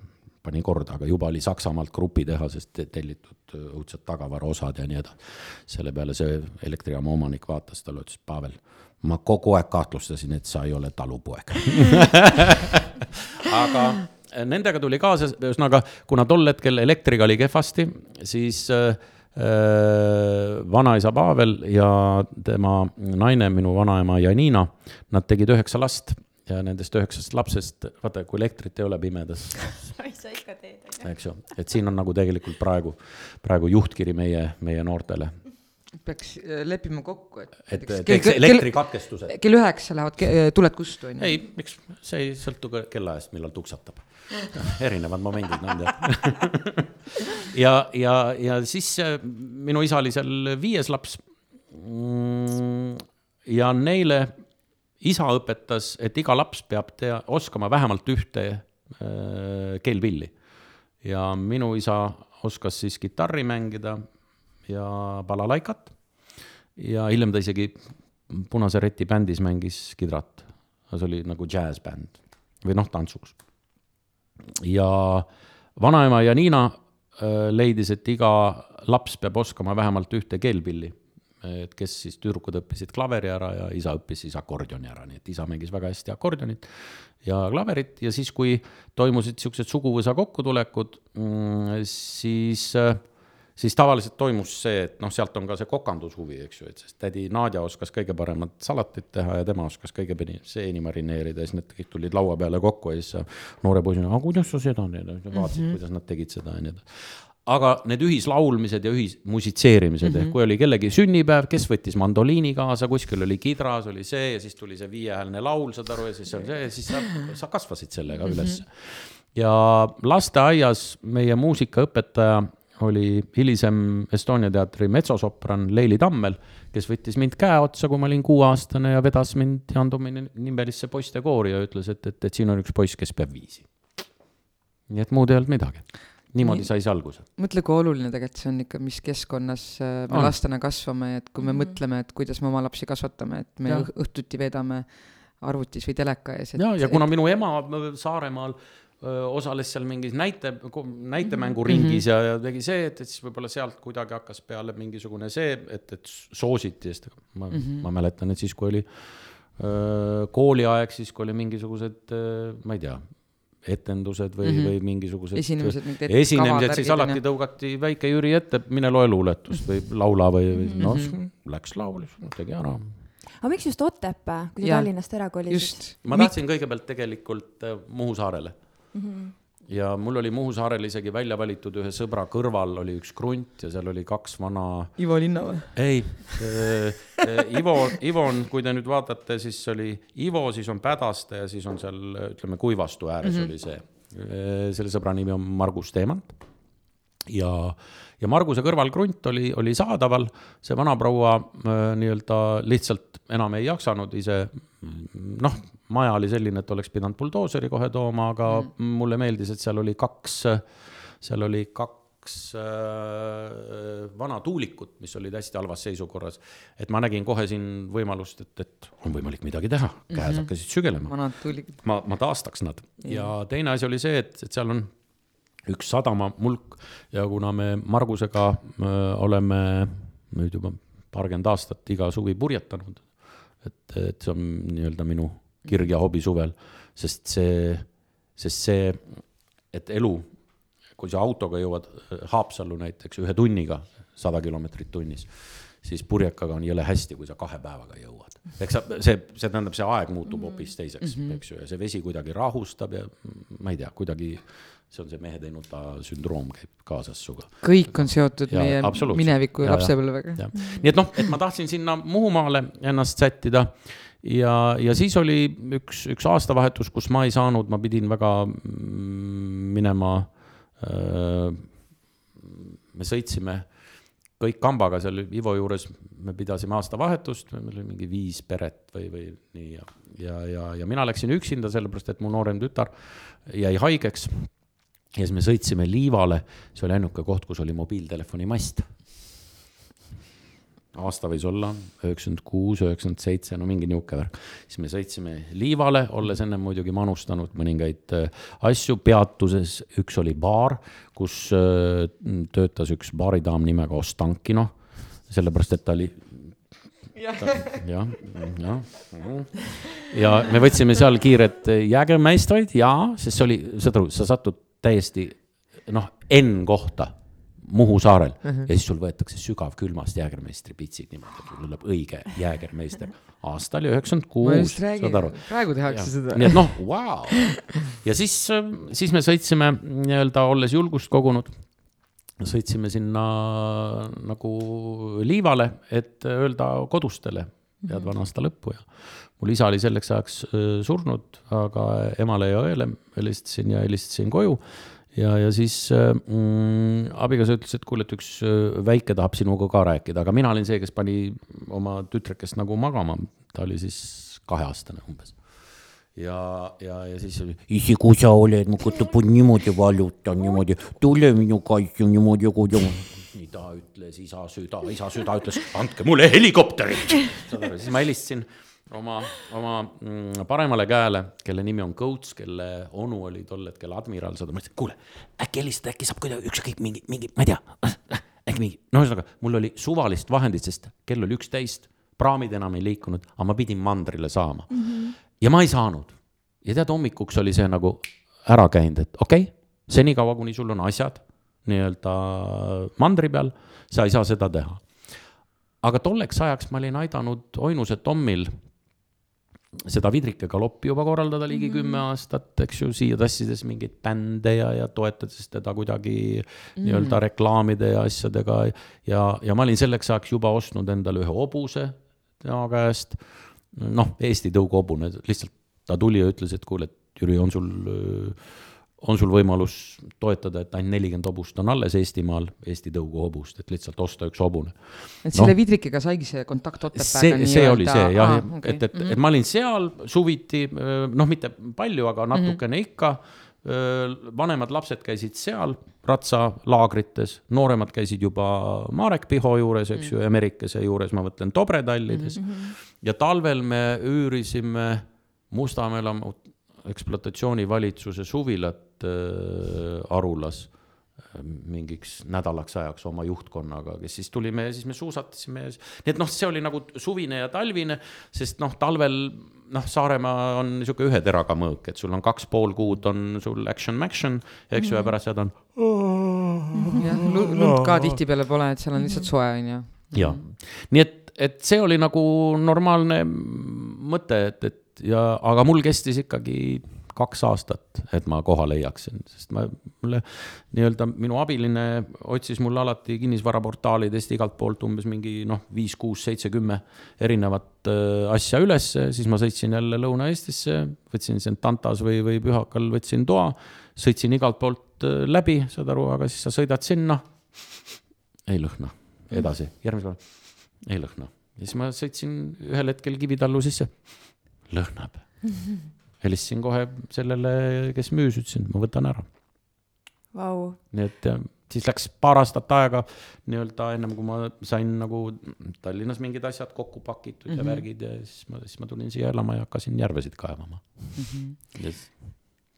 [0.48, 5.32] panin korda, aga juba oli Saksamaalt grupitehasest tellitud õudsed tagavaraosad ja nii edasi.
[5.76, 8.56] selle peale see elektrijaama omanik vaatas talle, ütles Pavel,
[9.12, 11.52] ma kogu aeg kahtlustasin, et sa ei ole talupoeg
[13.62, 13.84] aga
[14.46, 17.88] nendega tuli kaasa, ühesõnaga, kuna tol hetkel elektriga oli kehvasti,
[18.28, 18.90] siis äh,
[19.40, 21.90] äh, vanaisa Pavel ja
[22.46, 24.66] tema naine, minu vanaema Janina,
[25.12, 26.16] nad tegid üheksa last
[26.48, 29.50] ja nendest üheksast lapsest, vaata, kui elektrit ei ole pimedas.
[30.22, 31.10] sa ikka teed, on ju.
[31.12, 32.96] eks ju, et siin on nagu tegelikult praegu,
[33.44, 35.30] praegu juhtkiri meie, meie noortele
[36.06, 37.56] peaks äh, leppima kokku, et.
[37.72, 39.30] et teeks elektrikatkestuse.
[39.42, 41.28] kell üheksa lähevad tuled kustu, on ju.
[41.28, 44.02] ei, miks, see ei sõltu ka kellaajast, millal tuksatab.
[44.88, 46.88] erinevad momendid on tead.
[47.64, 51.18] ja, ja, ja siis äh, minu isa oli seal viies laps.
[51.78, 52.98] Mm,
[53.54, 54.22] ja neile
[55.08, 60.32] isa õpetas, et iga laps peab tea, oskama vähemalt ühte äh, keelpilli.
[61.08, 62.10] ja minu isa
[62.44, 63.98] oskas siis kitarri mängida
[64.70, 65.92] ja balalaikat.
[66.78, 67.72] ja hiljem ta isegi
[68.50, 70.44] Punase Reti bändis mängis kidrat.
[70.90, 72.20] see oli nagu džässbänd
[72.66, 73.36] või noh, tantsuks.
[74.64, 74.88] ja
[75.82, 78.30] vanaema Janina äh, leidis, et iga
[78.88, 80.94] laps peab oskama vähemalt ühte keelpilli.
[81.48, 85.30] et kes siis, tüdrukud õppisid klaveri ära ja isa õppis siis akordioni ära, nii et
[85.30, 86.66] isa mängis väga hästi akordionit
[87.28, 88.58] ja klaverit ja siis, kui
[88.98, 92.98] toimusid niisugused suguvõsa kokkutulekud, mm, siis äh,
[93.58, 96.98] siis tavaliselt toimus see, et noh, sealt on ka see kokandushuvi, eks ju, et sest
[97.02, 101.58] tädi Nadja oskas kõige paremat salatit teha ja tema oskas kõige seeni marineerida ja siis
[101.60, 103.24] need kõik tulid laua peale kokku ja siis
[103.66, 105.78] noore poisina, aga kuidas sa seda teed, vaatasid mm, -hmm.
[105.78, 110.26] kuidas nad tegid seda ja nii edasi aga need ühislaulmised ja ühismusitseerimised mm -hmm.
[110.26, 114.40] ehk kui oli kellegi sünnipäev, kes võttis mandoliini kaasa, kuskil oli kidras, oli see ja
[114.40, 117.02] siis tuli see viiehääleline laul, saad aru, ja siis on see ja siis sa,
[117.34, 118.36] sa kasvasid sellega mm -hmm.
[118.36, 118.64] üles.
[119.36, 119.54] ja
[120.04, 122.44] lasteaias meie muusikaõpetaja
[122.86, 123.78] oli hilisem
[124.14, 126.36] Estonia teatri metsosopran Leili Tammel,
[126.74, 130.90] kes võttis mind käe otsa, kui ma olin kuueaastane ja vedas mind Jaan Tomini nimelisse
[130.92, 133.66] poistekoori ja ütles, et, et, et siin on üks poiss, kes peab viisi.
[134.94, 135.84] nii et muud ei olnud midagi.
[136.38, 137.26] niimoodi nii, sai see alguse.
[137.42, 140.26] mõtle, kui oluline tegelikult see on ikka, mis keskkonnas äh, me on.
[140.28, 141.66] lastena kasvame, et kui me mm -hmm.
[141.66, 143.80] mõtleme, et kuidas me oma lapsi kasvatame, et me ja.
[143.82, 144.84] õhtuti veedame
[145.42, 146.54] arvutis või teleka ees.
[146.54, 147.10] ja, ja kuna et...
[147.10, 147.50] minu ema
[147.96, 148.56] Saaremaal
[149.06, 152.24] osales seal mingis näite, näitemänguringis mm -hmm.
[152.26, 155.94] ja, ja tegi see, et, et siis võib-olla sealt kuidagi hakkas peale mingisugune see, et,
[155.94, 156.02] et
[156.34, 157.84] soositi, sest ma mm, -hmm.
[157.84, 158.82] ma mäletan, et siis, kui oli
[159.64, 162.16] öö, kooliaeg, siis kui oli mingisugused,
[162.66, 162.98] ma ei tea,
[163.68, 164.68] etendused või mm, -hmm.
[164.68, 170.32] või mingisugused esinemised, esinemised, siis alati tõugati väike Jüri ette, mine loe luuletust või laula
[170.32, 170.84] või, või mm -hmm.
[170.84, 172.80] noh, läks laulis, tegi ära
[173.38, 175.92] aga miks just Otepää, kui sa Tallinnast ära kolisid?
[176.04, 178.54] ma tahtsin kõigepealt tegelikult Muhu saarele
[179.02, 179.12] mm.
[179.12, 179.36] -hmm
[179.68, 183.72] ja mul oli Muhu saarel isegi välja valitud ühe sõbra kõrval oli üks krunt ja
[183.72, 184.64] seal oli kaks vana.
[185.04, 185.60] Ivo Linna või?
[185.84, 187.76] ei äh,, äh, Ivo,
[188.08, 189.92] Ivo on, kui te nüüd vaatate, siis oli
[190.24, 192.00] Ivo, siis on Pädaste ja siis on seal
[192.32, 193.50] ütleme Kuivastu ääres mm -hmm.
[193.50, 193.80] oli see.
[194.18, 196.34] Äh, selle sõbra nimi on Margus Teemant.
[197.30, 197.76] ja,
[198.22, 200.30] ja Marguse kõrval krunt oli, oli saadaval,
[200.62, 201.42] see vanaproua
[201.96, 204.48] nii-öelda lihtsalt enam ei jaksanud ise
[205.42, 205.54] noh,
[205.96, 208.98] maja oli selline, et oleks pidanud buldooseri kohe tooma, aga mm.
[209.02, 210.36] mulle meeldis, et seal oli kaks,
[211.30, 216.40] seal oli kaks äh, vana tuulikut, mis olid hästi halvas seisukorras.
[216.80, 220.44] et ma nägin kohe siin võimalust, et, et on võimalik midagi teha, käes mm -hmm.
[220.44, 221.10] hakkasid sügelema.
[221.10, 221.82] vanad tuulikud.
[221.86, 224.84] ma, ma taastaks nad ja teine asi oli see, et, et seal on
[225.72, 226.78] üks sadamamulk
[227.12, 229.88] ja kuna me Margusega öö, oleme
[230.36, 230.72] nüüd juba
[231.12, 233.00] paarkümmend aastat iga suvi purjetanud,
[233.66, 235.30] et, et see on nii-öelda minu
[235.68, 236.54] kirg ja hobi suvel,
[236.98, 237.76] sest see,
[238.38, 238.90] sest see,
[239.74, 240.14] et elu,
[240.98, 243.82] kui sa autoga jõuad äh, Haapsallu näiteks ühe tunniga,
[244.18, 245.28] sada kilomeetrit tunnis,
[245.86, 248.40] siis purjekaga on jõle hästi, kui sa kahe päevaga jõuad.
[248.64, 251.36] eks sa, see, see tähendab, see aeg muutub hoopis teiseks mm, -hmm.
[251.38, 253.04] eks ju, ja see vesi kuidagi rahustab ja
[253.60, 254.32] ma ei tea, kuidagi
[254.90, 257.48] see on see mehe teinud ta sündroom käib kaasas sinuga.
[257.66, 260.36] kõik on seotud ja, meie mineviku ja, ja lapsepõlvega.
[260.48, 263.66] nii et noh, et ma tahtsin sinna Muhumaale ennast sättida
[264.28, 265.46] ja, ja siis oli
[265.80, 270.12] üks, üks aastavahetus, kus ma ei saanud, ma pidin väga mm, minema.
[272.98, 273.56] me sõitsime
[274.38, 275.88] kõik kambaga seal Ivo juures,
[276.22, 279.24] me pidasime aastavahetust, meil oli mingi viis peret või, või
[279.58, 279.88] nii ja,
[280.22, 282.92] ja, ja, ja mina läksin üksinda, sellepärast et mu noorem tütar
[283.54, 284.28] jäi haigeks.
[284.30, 288.84] ja siis me sõitsime Liivale, see oli ainuke koht, kus oli mobiiltelefoni mast
[290.98, 291.72] aasta võis olla
[292.04, 294.40] üheksakümmend kuus, üheksakümmend seitse, no mingi niisugune värk.
[294.68, 300.78] siis me sõitsime Liivale, olles ennem muidugi manustanud mõningaid äh, asju, peatuses üks oli baar,
[301.18, 302.08] kus äh,
[302.54, 304.68] töötas üks baaridaam nimega Ostankino,
[305.30, 306.10] sellepärast et ta oli
[307.18, 307.44] jah,
[307.88, 308.08] jah,
[308.62, 308.80] jah.
[310.18, 315.28] ja me võtsime seal kiired jäägermeistrid ja, sest see oli, saad aru, sa satud täiesti
[315.96, 317.12] noh, N kohta
[317.68, 318.62] Muhu saarel uh -huh.
[318.62, 323.10] ja siis sul võetakse sügavkülmast jäägermeistri pitsid niimoodi, et tuleb õige jäägermeister.
[323.44, 325.32] aasta oli üheksakümmend kuus, saad aru?
[325.50, 326.12] praegu tehakse ja.
[326.12, 326.38] seda.
[326.38, 327.26] nii et noh, vau.
[328.06, 328.48] ja siis,
[328.92, 331.50] siis me sõitsime nii-öelda, olles julgust kogunud,
[332.44, 333.28] sõitsime sinna
[334.24, 334.52] nagu
[335.24, 337.46] liivale, et öelda kodustele
[337.88, 338.84] head vana aasta lõppu ja
[339.42, 340.38] mul isa oli selleks ajaks
[340.88, 341.88] surnud, aga
[342.20, 342.88] emale ja õele
[343.18, 344.58] helistasin ja helistasin koju
[345.18, 349.70] ja, ja siis äh, mm, abikaasa ütles, et kuule, et üks äh, väike tahab sinuga
[349.72, 351.34] ka rääkida, aga mina olin see, kes pani
[351.74, 353.18] oma tütrekest nagu magama,
[353.54, 354.00] ta oli siis
[354.48, 355.34] kaheaastane umbes.
[356.18, 356.38] ja,
[356.82, 361.62] ja, ja siis oli, isi, kui sa oled, mu kõtub niimoodi valutan niimoodi, tule minu
[361.66, 362.50] kaitse niimoodi
[363.38, 367.14] nii ta ütles, isa süda, isa süda ütles, andke mulle helikopterit.
[367.52, 368.46] siis ma helistasin
[368.92, 369.18] oma,
[369.58, 374.54] oma mm, paremale käele, kelle nimi on Coates, kelle onu oli tol hetkel admiral, seda
[374.54, 374.96] ma ütlesin, kuule,
[375.44, 377.60] äkki helistada, äkki saab kuidagi ükskõik mingi, mingi, ma ei tea,
[378.48, 382.86] äkki mingi, no ühesõnaga, mul oli suvalist vahendit, sest kell oli üksteist, praamid enam ei
[382.86, 384.84] liikunud, aga ma pidin mandrile saama mm.
[384.84, 385.14] -hmm.
[385.42, 386.16] ja ma ei saanud.
[386.66, 388.00] ja tead, hommikuks oli see nagu
[388.50, 389.54] ära käinud, et okei okay,,
[389.90, 391.20] senikaua, kuni sul on asjad
[391.68, 392.12] nii-öelda
[392.98, 393.52] mandri peal,
[393.92, 394.78] sa ei saa seda teha
[395.84, 398.48] aga tolleks ajaks ma olin aidanud Oinuse Tommil
[399.88, 401.82] seda Vidrike galoppi juba korraldada ligi mm -hmm.
[401.82, 406.86] kümme aastat, eks ju, siia tassides mingeid bände ja, ja toetades teda kuidagi mm -hmm.
[406.86, 408.72] nii-öelda reklaamide ja asjadega.
[409.08, 411.90] ja, ja ma olin selleks ajaks juba ostnud endale ühe hobuse
[412.42, 413.16] tema käest.
[413.78, 415.52] noh, Eesti tõuguhobune, lihtsalt
[415.86, 418.34] ta tuli ja ütles, et kuule, et Jüri, on sul äh,
[419.06, 419.74] on sul võimalus
[420.18, 424.40] toetada, et ainult nelikümmend hobust on alles Eestimaal, Eesti tõugu hobust, et lihtsalt osta üks
[424.42, 424.74] hobune.
[425.22, 427.10] et selle no, Vidrikega saigi see kontakt Otepääga?
[427.22, 428.74] see, see oli see jah ah,, okay.
[428.74, 429.12] et, et mm, -hmm.
[429.14, 432.88] et ma olin seal suviti, noh, mitte palju, aga natukene mm -hmm.
[432.88, 433.18] ikka.
[434.38, 435.74] vanemad lapsed käisid seal
[436.08, 440.22] ratsalaagrites, nooremad käisid juba Marek Piho juures, eks mm -hmm.
[440.22, 442.46] ju, Ameerikase juures, ma mõtlen Tobretallides mm.
[442.46, 442.74] -hmm.
[443.04, 444.98] ja talvel me üürisime
[445.50, 446.06] Mustamäel
[446.86, 454.88] ekspluatatsioonivalitsuse suvilat äh, Arulas äh, mingiks nädalaks ajaks oma juhtkonnaga, kes siis tulime ja siis
[454.90, 458.00] me suusatasime ja nii et noh, see oli nagu suvine ja talvine,
[458.36, 459.20] sest noh, talvel
[459.74, 463.68] noh, Saaremaa on niisugune ühe teraga mõõk, et sul on kaks pool kuud on sul
[463.70, 465.08] action-maction, eks ju, ja mhm.
[465.10, 465.54] pärast jääd on.
[467.06, 469.80] jah, lund ka tihtipeale pole, et seal on lihtsalt soe, on ju.
[470.24, 470.36] jah,
[470.96, 472.22] nii et, et see oli nagu
[472.62, 476.80] normaalne mõte, et, et ja, aga mul kestis ikkagi
[477.18, 479.64] kaks aastat, et ma koha leiaksin, sest ma,
[480.04, 480.22] mulle
[480.78, 481.86] nii-öelda minu abiline
[482.34, 486.80] otsis mulle alati kinnisvaraportaalidest igalt poolt umbes mingi noh, viis, kuus, seitse, kümme
[487.24, 490.80] erinevat äh, asja ülesse, siis ma sõitsin jälle Lõuna-Eestisse,
[491.14, 493.50] võtsin Sentantas või, või Pühakal võtsin toa,
[493.98, 497.20] sõitsin igalt poolt äh, läbi, saad aru, aga siis sa sõidad sinna,
[498.48, 498.94] ei lõhna,
[499.36, 500.34] edasi, järgmisel päeval,
[500.88, 501.28] ei lõhna.
[501.58, 502.40] ja siis ma sõitsin
[502.70, 503.90] ühel hetkel Kivitallu sisse
[504.76, 505.50] lõhnab mm.
[505.54, 505.78] -hmm.
[506.28, 507.52] Helistasin kohe sellele,
[507.98, 509.24] kes müüs, ütlesin, ma võtan ära
[510.38, 510.72] wow..
[510.96, 511.30] nii et
[511.72, 513.04] siis läks paar aastat aega
[513.52, 515.22] nii-öelda ennem kui ma sain nagu
[515.84, 517.58] Tallinnas mingid asjad kokku pakitud mm -hmm.
[517.58, 517.72] ja mhm.
[517.72, 521.24] värgid ja siis ma, siis ma tulin siia elama ja hakkasin järvesid kaevama mm.
[521.24, 521.86] -hmm.
[521.86, 522.12] Yes.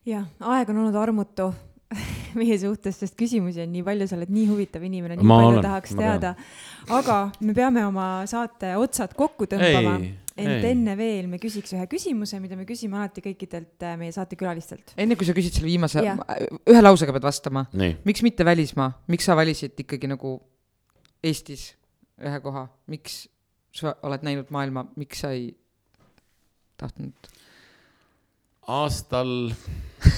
[0.05, 1.53] jah, aeg on olnud armutu
[2.39, 5.53] meie suhtes, sest küsimusi on nii palju, sa oled nii huvitav inimene, nii Ma palju
[5.53, 6.35] olen, tahaks teada.
[6.89, 9.95] aga me peame oma saate otsad kokku tõmbama
[10.39, 10.71] ent ei.
[10.73, 14.93] enne veel me küsiks ühe küsimuse, mida me küsime alati kõikidelt äh, meie saatekülalistelt.
[14.97, 16.21] enne kui sa küsid selle viimase Jah.,
[16.69, 17.65] ühe lausega pead vastama.
[18.07, 20.37] miks mitte välismaa, miks sa valisid ikkagi nagu
[21.23, 21.73] Eestis
[22.23, 23.25] ühe koha, miks
[23.75, 25.51] sa oled näinud maailma, miks sa ei
[26.79, 27.31] tahtnud?
[28.69, 29.33] aastal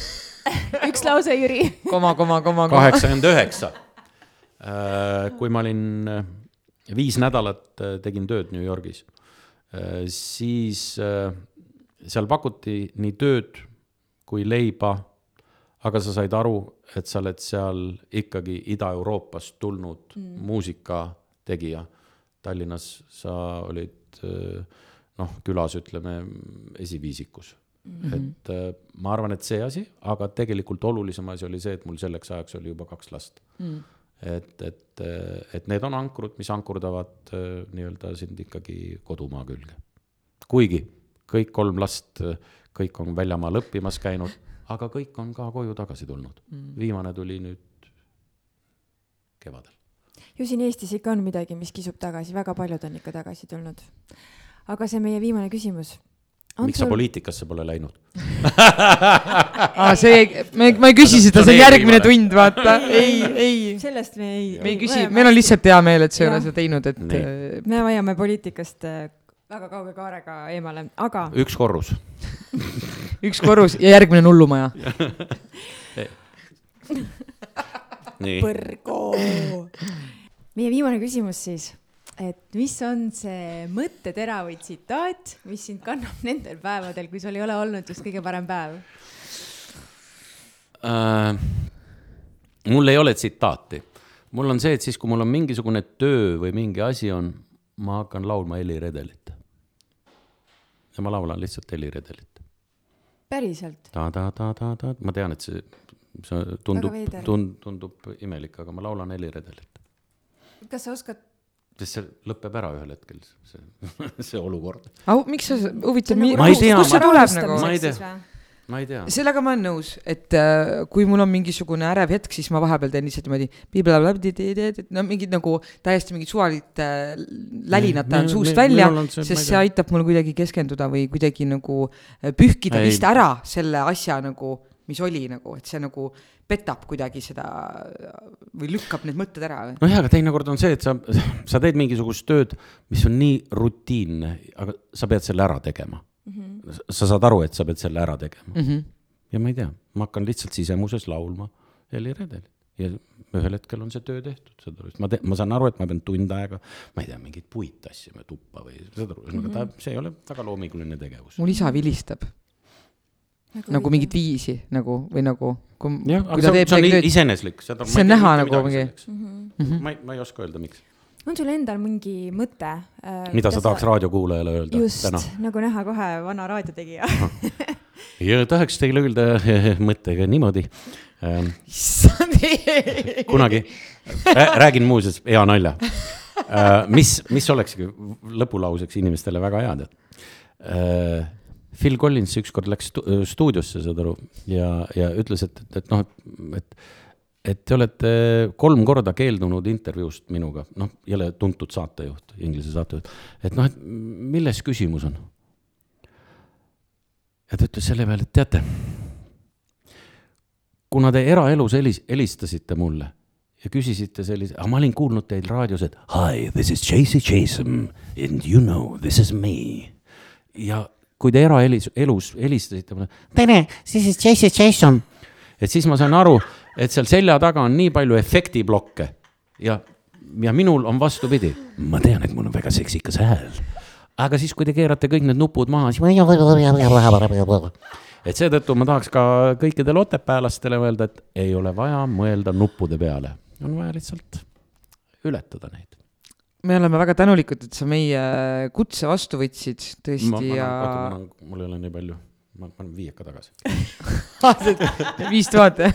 [0.89, 1.64] üks lause, Jüri.
[1.88, 2.77] koma, koma, koma, koma.
[2.77, 3.72] kaheksakümmend üheksa,
[5.39, 6.23] kui ma olin äh,
[6.95, 9.03] viis nädalat äh, tegin tööd New Yorgis,
[10.11, 11.31] siis äh,
[12.07, 13.61] seal pakuti nii tööd
[14.27, 14.93] kui leiba,
[15.88, 16.57] aga sa said aru,
[16.95, 17.81] et sa oled seal
[18.22, 20.38] ikkagi Ida-Euroopast tulnud mm.
[20.48, 21.85] muusikategija.
[22.41, 23.34] Tallinnas sa
[23.68, 24.61] olid äh,
[25.22, 26.19] noh, külas ütleme
[26.80, 28.02] esiviisikus mm.
[28.02, 28.15] -hmm.
[28.15, 31.98] et äh, ma arvan, et see asi, aga tegelikult olulisem asi oli see, et mul
[31.98, 33.81] selleks ajaks oli juba kaks last mm..
[34.22, 35.03] et, et,
[35.53, 39.77] et need on ankrud, mis ankurdavad äh, nii-öelda sind ikkagi kodumaa külge.
[40.48, 40.81] kuigi
[41.31, 42.22] kõik kolm last,
[42.76, 44.34] kõik on väljamaal õppimas käinud,
[44.72, 46.73] aga kõik on ka koju tagasi tulnud mm..
[46.80, 47.89] viimane tuli nüüd
[49.41, 49.73] kevadel.
[50.38, 53.81] ju siin Eestis ikka on midagi, mis kisub tagasi, väga paljud on ikka tagasi tulnud.
[54.68, 55.98] aga see meie viimane küsimus.
[56.59, 57.93] Miks sa poliitikasse pole läinud?
[59.81, 62.75] aa, see, me, ma ei küsi seda, see on järgmine tund, vaata.
[63.01, 64.45] ei, ei, sellest me ei.
[64.63, 67.01] me ei küsi, meil on lihtsalt hea meel, et sa ei ole seda teinud, et
[67.07, 67.25] äh,
[67.71, 69.03] me hoiame poliitikast äh,
[69.51, 71.93] väga kauge kaarega eemale, aga üks korrus.
[73.27, 74.71] üks korrus ja järgmine on hullumaja.
[78.21, 79.01] nii, põrgo.
[80.55, 81.71] meie viimane küsimus siis,
[82.22, 87.45] et mis on see mõttetera või tsitaat, mis sind kannab nendel päevadel, kui sul ei
[87.45, 88.77] ole olnud just kõige parem päev?
[90.85, 91.38] äh,
[92.73, 93.81] mul ei ole tsitaati.
[94.38, 97.31] mul on see, et siis, kui mul on mingisugune töö või mingi asi on,
[97.81, 99.34] ma hakkan laulma Heli Redelit.
[100.98, 102.43] ja ma laulan lihtsalt Heli Redelit.
[103.30, 103.89] päriselt?
[103.91, 105.64] ta-ta-ta-ta-ta, ma tean, et see,
[106.27, 106.93] see tundub
[107.26, 109.81] tund-, tundub imelik, aga ma laulan Heli Redelit.
[110.69, 111.30] kas sa oskad?
[111.81, 113.61] Sest see lõpeb ära ühel hetkel, see,
[114.31, 114.89] see olukord.
[115.11, 116.19] au, miks sa, huvitav,
[116.59, 117.57] tea, kust see tuleb nagu?
[117.61, 118.11] Ma ei tea.
[118.71, 119.01] ma ei tea.
[119.11, 122.93] sellega ma olen nõus, et äh, kui mul on mingisugune ärev hetk, siis ma vahepeal
[122.93, 123.49] teen lihtsalt niimoodi,
[124.93, 127.15] no mingid nagu täiesti mingid suvalised äh,
[127.73, 132.83] lälinad tahan suust välja sest see aitab mul kuidagi keskenduda või kuidagi nagu äh, pühkida
[132.85, 134.59] vist ära selle asja nagu,
[134.91, 136.09] mis oli nagu, et see nagu
[136.51, 137.47] petab kuidagi seda
[138.59, 140.95] või lükkab need mõtted ära nojah, aga teinekord on see, et sa,
[141.49, 142.55] sa teed mingisugust tööd,
[142.91, 146.34] mis on nii rutiinne, aga sa pead selle ära tegema mm.
[146.34, 146.81] -hmm.
[146.91, 148.68] sa saad aru, et sa pead selle ära tegema mm.
[148.68, 148.84] -hmm.
[149.31, 151.49] ja ma ei tea, ma hakkan lihtsalt sisemuses laulma
[151.91, 152.91] Heli Redelit ja
[153.38, 155.88] ühel hetkel on see töö tehtud, saad aru, ma teen, ma saan aru, et ma
[155.88, 156.59] pean tund aega,
[156.95, 160.13] ma ei tea, mingeid puid tassima tuppa või saad aru, ühesõnaga ta, see ei ole
[160.31, 161.39] väga loominguline tegevus.
[161.39, 162.26] mul isa vilistab
[163.67, 165.55] nagu mingit viisi nagu või nagu,
[166.07, 167.05] jah, aga see, teeb see on i- tööd.
[167.09, 169.81] iseeneslik, seda See on näha nagu mingi- mingi.
[169.81, 170.79] ma ei, ma ei oska öelda, miks.
[171.27, 172.71] on sul endal mingi mõte?
[173.33, 177.05] mida sa tahaks raadiokuulajale öelda just täna?, nagu näha kohe vana raadiotegija.
[178.31, 179.27] ja tahaks teile öelda
[179.79, 180.63] mõttega niimoodi.
[183.27, 183.63] kunagi,
[184.57, 185.75] räägin muuseas hea nalja.
[186.89, 187.85] mis, mis olekski
[188.41, 189.91] lõpulauseks inimestele väga hea tead.
[191.77, 194.15] Phil Collins ükskord läks stu- stuudiosse, saad aru,
[194.52, 196.03] ja, ja ütles, et, et, et noh,
[196.57, 196.80] et,
[197.53, 198.11] et te olete
[198.60, 203.07] kolm korda keeldunud intervjuust minuga, noh, jälle tuntud saatejuht, Inglise saatejuht,
[203.43, 205.15] et noh, et milles küsimus on?
[207.52, 208.61] ja ta ütles selle peale, et teate
[210.91, 213.07] kuna te eraelus helis-, helistasite mulle
[213.61, 217.91] ja küsisite sellise, aga ma olin kuulnud teil raadios, et hi, this is JC Jason
[218.18, 219.93] and you know this is me.
[220.57, 220.88] ja
[221.22, 225.02] kui te eraelis, elus helistasite mulle, tere, this is JC Jason.
[225.61, 226.39] et siis ma sain aru,
[226.77, 229.07] et seal selja taga on nii palju efektiblokke
[229.61, 229.77] ja,
[230.43, 231.53] ja minul on vastupidi.
[231.77, 233.49] ma tean, et mul on väga seksikas hääl.
[234.18, 236.02] aga siis, kui te keerate kõik need nupud maha, siis
[238.26, 239.23] et seetõttu ma tahaks ka
[239.61, 244.43] kõikidele otepäällastele öelda, et ei ole vaja mõelda nuppude peale, on vaja lihtsalt
[245.26, 246.00] ületada neid.
[246.63, 250.67] Me oleme väga tänulikud, et sa meie kutse vastu võtsid tõesti ja
[251.41, 252.17] mul ei ole nii palju,
[252.61, 253.51] ma panen viieka tagasi.
[255.33, 255.93] viis tuhat jah?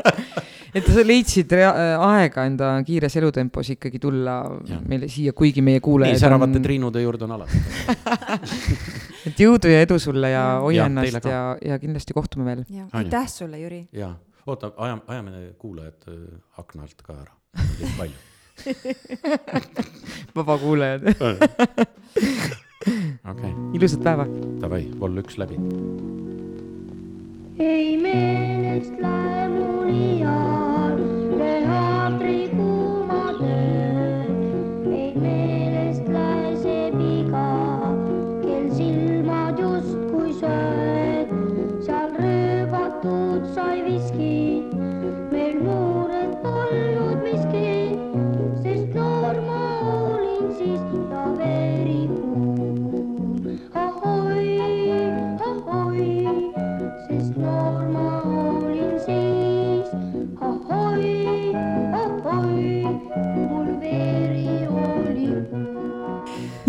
[0.76, 4.36] et sa leidsid rea- aega enda kiires elutempos ikkagi tulla
[4.68, 4.82] Jah.
[4.86, 7.58] meile siia, kuigi meie nii kuulajad säravate on, triinude juurde on alati.
[9.30, 11.42] et jõudu ja edu sulle ja hoia Ja, ennast ja,
[11.72, 12.62] ja kindlasti kohtume veel.
[12.70, 13.82] ja aitäh sulle, Jüri.
[13.92, 14.14] jaa,
[14.46, 16.20] oota, ajame, ajame kuulajad äh,
[16.62, 17.34] akna alt ka ära,
[17.80, 18.18] liiga palju.
[20.36, 21.02] vabakuulajad,
[23.32, 24.26] okei, ilusat päeva.
[24.60, 25.56] davai, vol üks läbi.
[27.60, 30.98] ei meelest lähe mul iial
[31.40, 37.48] teatrikuumad ööd, ei meelest lähe see viga,
[38.44, 41.28] kel silmad justkui sööd,
[41.84, 44.72] seal rööbatud sai viskid,
[45.32, 47.09] meil noored polnud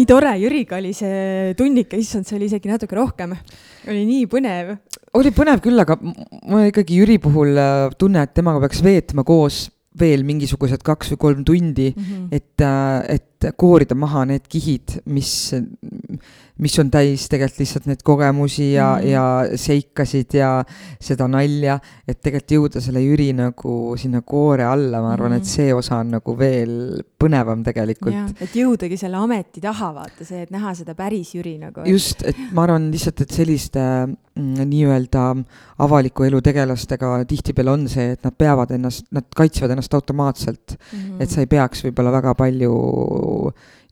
[0.01, 3.35] nii tore, Jüriga oli see tunnike, issand, see oli isegi natuke rohkem.
[3.87, 4.73] oli nii põnev.
[5.17, 6.15] oli põnev küll, aga m-
[6.49, 9.67] ma ikkagi Jüri puhul äh, tunne, et temaga peaks veetma koos
[10.01, 12.03] veel mingisugused kaks või kolm tundi mm.
[12.07, 12.27] -hmm.
[12.31, 12.63] et,
[13.11, 15.51] et koorida maha need kihid, mis,
[16.61, 19.07] mis on täis tegelikult lihtsalt neid kogemusi ja mm, Mhm.
[19.07, 19.11] -hmm.
[19.11, 20.49] ja seikasid ja
[21.01, 25.41] seda nalja, et tegelikult jõuda selle Jüri nagu sinna koore alla, ma arvan mm, -hmm.
[25.41, 25.41] Mhm.
[25.41, 30.41] et see osa on nagu veel põnevam tegelikult et jõudagi selle ameti taha, vaata see,
[30.43, 31.81] et näha seda päris Jüri nagu.
[31.85, 35.25] just, et ma arvan lihtsalt, et selliste mm, nii-öelda
[35.79, 40.99] avaliku elu tegelastega tihtipeale on see, et nad peavad ennast, nad kaitsevad ennast automaatselt mm,
[40.99, 41.11] Mhm.
[41.11, 41.23] -hmm.
[41.23, 42.73] et sa ei peaks võib-olla väga palju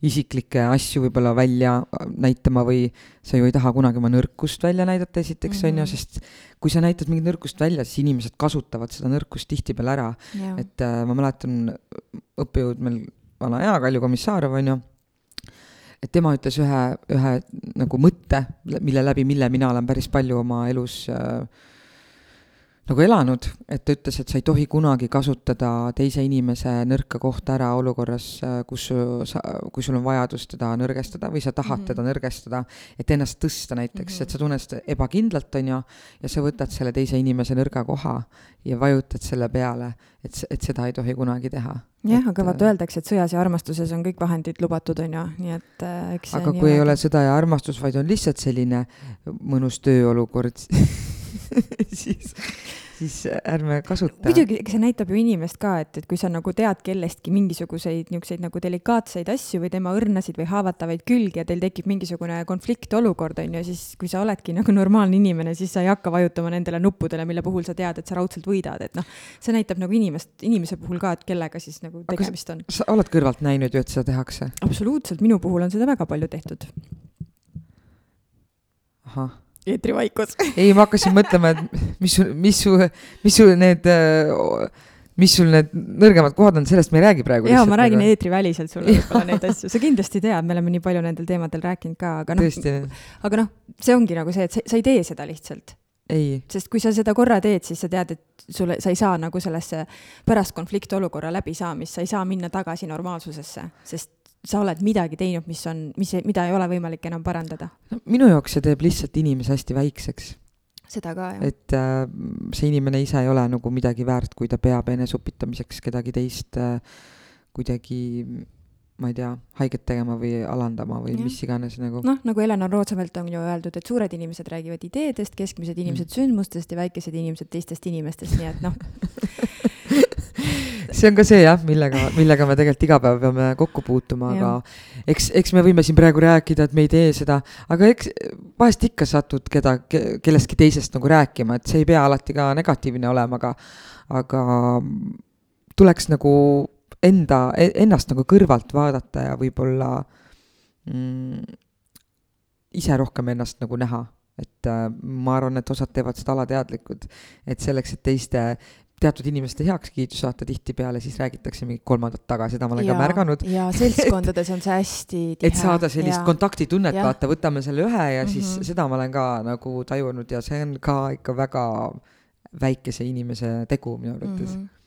[0.02, 1.74] isiklikke asju võib-olla välja
[2.16, 2.86] näitama või
[3.22, 5.78] sa ju ei taha kunagi oma nõrkust välja näidata, esiteks on Mhm.
[5.78, 6.20] ju, sest
[6.60, 10.80] kui sa näitad mingit nõrkust välja, siis inimesed kasutavad seda nõrkust tihtipeale ära jah, et
[10.80, 11.74] äh, ma mäletan
[12.40, 13.02] õppejõud meil
[13.40, 14.80] vana hea Kalju Komissarov on ju,
[16.02, 16.82] et tema ütles ühe,
[17.12, 17.32] ühe
[17.76, 18.46] nagu mõtte,
[18.80, 21.44] mille läbi, mille mina olen päris palju oma elus äh,
[22.90, 27.54] nagu elanud, et ta ütles, et sa ei tohi kunagi kasutada teise inimese nõrka kohta
[27.54, 29.38] ära olukorras, kus su- sa,
[29.72, 31.84] kui sul on vajadus teda nõrgestada või sa tahad mm Mhm.
[31.84, 31.86] -hmm.
[31.86, 32.64] teda nõrgestada,
[32.98, 34.22] et ennast tõsta näiteks mm, -hmm.
[34.22, 35.82] et sa tunned seda ebakindlalt, on ju,
[36.22, 38.22] ja sa võtad selle teise inimese nõrga koha
[38.64, 39.94] ja vajutad selle peale,
[40.24, 41.74] et, et seda ei tohi kunagi teha.
[42.04, 45.52] jah, aga vaata, öeldakse, et sõjas ja armastuses on kõik vahendid lubatud, on ju, nii
[45.52, 48.86] et äh, eks aga kui ei ole sõda ja armastus, vaid on lihtsalt selline
[49.26, 50.56] mõnus tööolukord,
[52.02, 52.34] siis,
[52.98, 53.16] siis
[53.48, 54.28] ärme kasuta.
[54.28, 58.44] muidugi, see näitab ju inimest ka, et, et kui sa nagu tead kellestki mingisuguseid niisuguseid
[58.44, 63.58] nagu delikaatseid asju või tema õrnasid või haavatavaid külgi ja teil tekib mingisugune konfliktolukord, on
[63.58, 67.26] ju, siis kui sa oledki nagu normaalne inimene, siis sa ei hakka vajutama nendele nuppudele,
[67.28, 69.06] mille puhul sa tead, et sa raudselt võidad, et noh,
[69.40, 72.64] see näitab nagu inimest, inimese puhul ka, et kellega siis nagu tegemist on.
[72.70, 74.52] sa oled kõrvalt näinud ju, et seda tehakse?
[74.66, 76.66] absoluutselt, minu puhul on seda väga palju tehtud.
[79.10, 80.36] ahah eetrivaikus.
[80.56, 82.76] ei, ma hakkasin mõtlema, et mis sul, mis su,
[83.24, 83.88] mis sul need,
[85.20, 87.50] mis sul need nõrgemad kohad on, sellest me ei räägi praegu.
[87.52, 91.04] jaa, ma räägin eetriväliselt sulle võib-olla neid asju, sa kindlasti tead, me oleme nii palju
[91.04, 92.88] nendel teemadel rääkinud ka, aga noh,
[93.28, 95.76] aga noh, see ongi nagu see, et sa, sa ei tee seda lihtsalt,
[96.10, 99.18] ei, sest kui sa seda korra teed, siis sa tead, et sulle, sa ei saa
[99.20, 99.84] nagu sellesse
[100.26, 104.10] pärast konfliktolukorra läbisaamist, sa ei saa minna tagasi normaalsusesse, sest
[104.44, 107.70] sa oled midagi teinud, mis on, mis, mida ei ole võimalik enam parandada.
[108.06, 110.30] minu jaoks see teeb lihtsalt inimese hästi väikseks,
[110.90, 111.42] seda ka jah.
[111.50, 112.04] et äh,
[112.56, 116.80] see inimene ise ei ole nagu midagi väärt, kui ta peab eneseupitamiseks kedagi teist äh,
[117.52, 118.00] kuidagi
[119.00, 121.24] ma ei tea, haiget tegema või alandama või Jah.
[121.24, 122.02] mis iganes nagu.
[122.04, 126.72] noh, nagu Eleanor Roosevelt on ju öeldud, et suured inimesed räägivad ideedest, keskmised inimesed sündmustest
[126.72, 128.76] ja väikesed inimesed teistest inimestest, nii et noh,
[130.96, 134.50] see on ka see jah, millega, millega me tegelikult iga päev peame kokku puutuma, aga
[135.10, 137.40] eks, eks me võime siin praegu rääkida, et me ei tee seda,
[137.70, 138.10] aga eks
[138.60, 143.10] vahest ikka satud keda, kellestki teisest nagu rääkima, et see ei pea alati ka negatiivne
[143.10, 143.54] olema, aga,
[144.20, 144.44] aga
[145.78, 146.34] tuleks nagu
[147.06, 149.92] enda, ennast nagu kõrvalt vaadata ja võib-olla
[150.90, 151.44] mm,
[152.80, 154.04] ise rohkem ennast nagu näha,
[154.40, 157.06] et äh, ma arvan, et osad teevad seda alateadlikud,
[157.50, 158.44] et selleks, et teiste
[159.00, 163.44] teatud inimeste heakskiitu saata tihtipeale, siis räägitakse mingit kolmandat taga, seda ma olen ka märganud.
[163.48, 165.48] ja seltskondades on see hästi tihe.
[165.48, 167.08] et saada sellist kontaktitunnet, Jah.
[167.08, 168.32] vaata, võtame selle ühe ja mm -hmm.
[168.32, 171.64] siis seda ma olen ka nagu tajunud ja see on ka ikka väga
[172.60, 174.62] väikese inimese tegu minu arvates mm.
[174.62, 174.79] -hmm.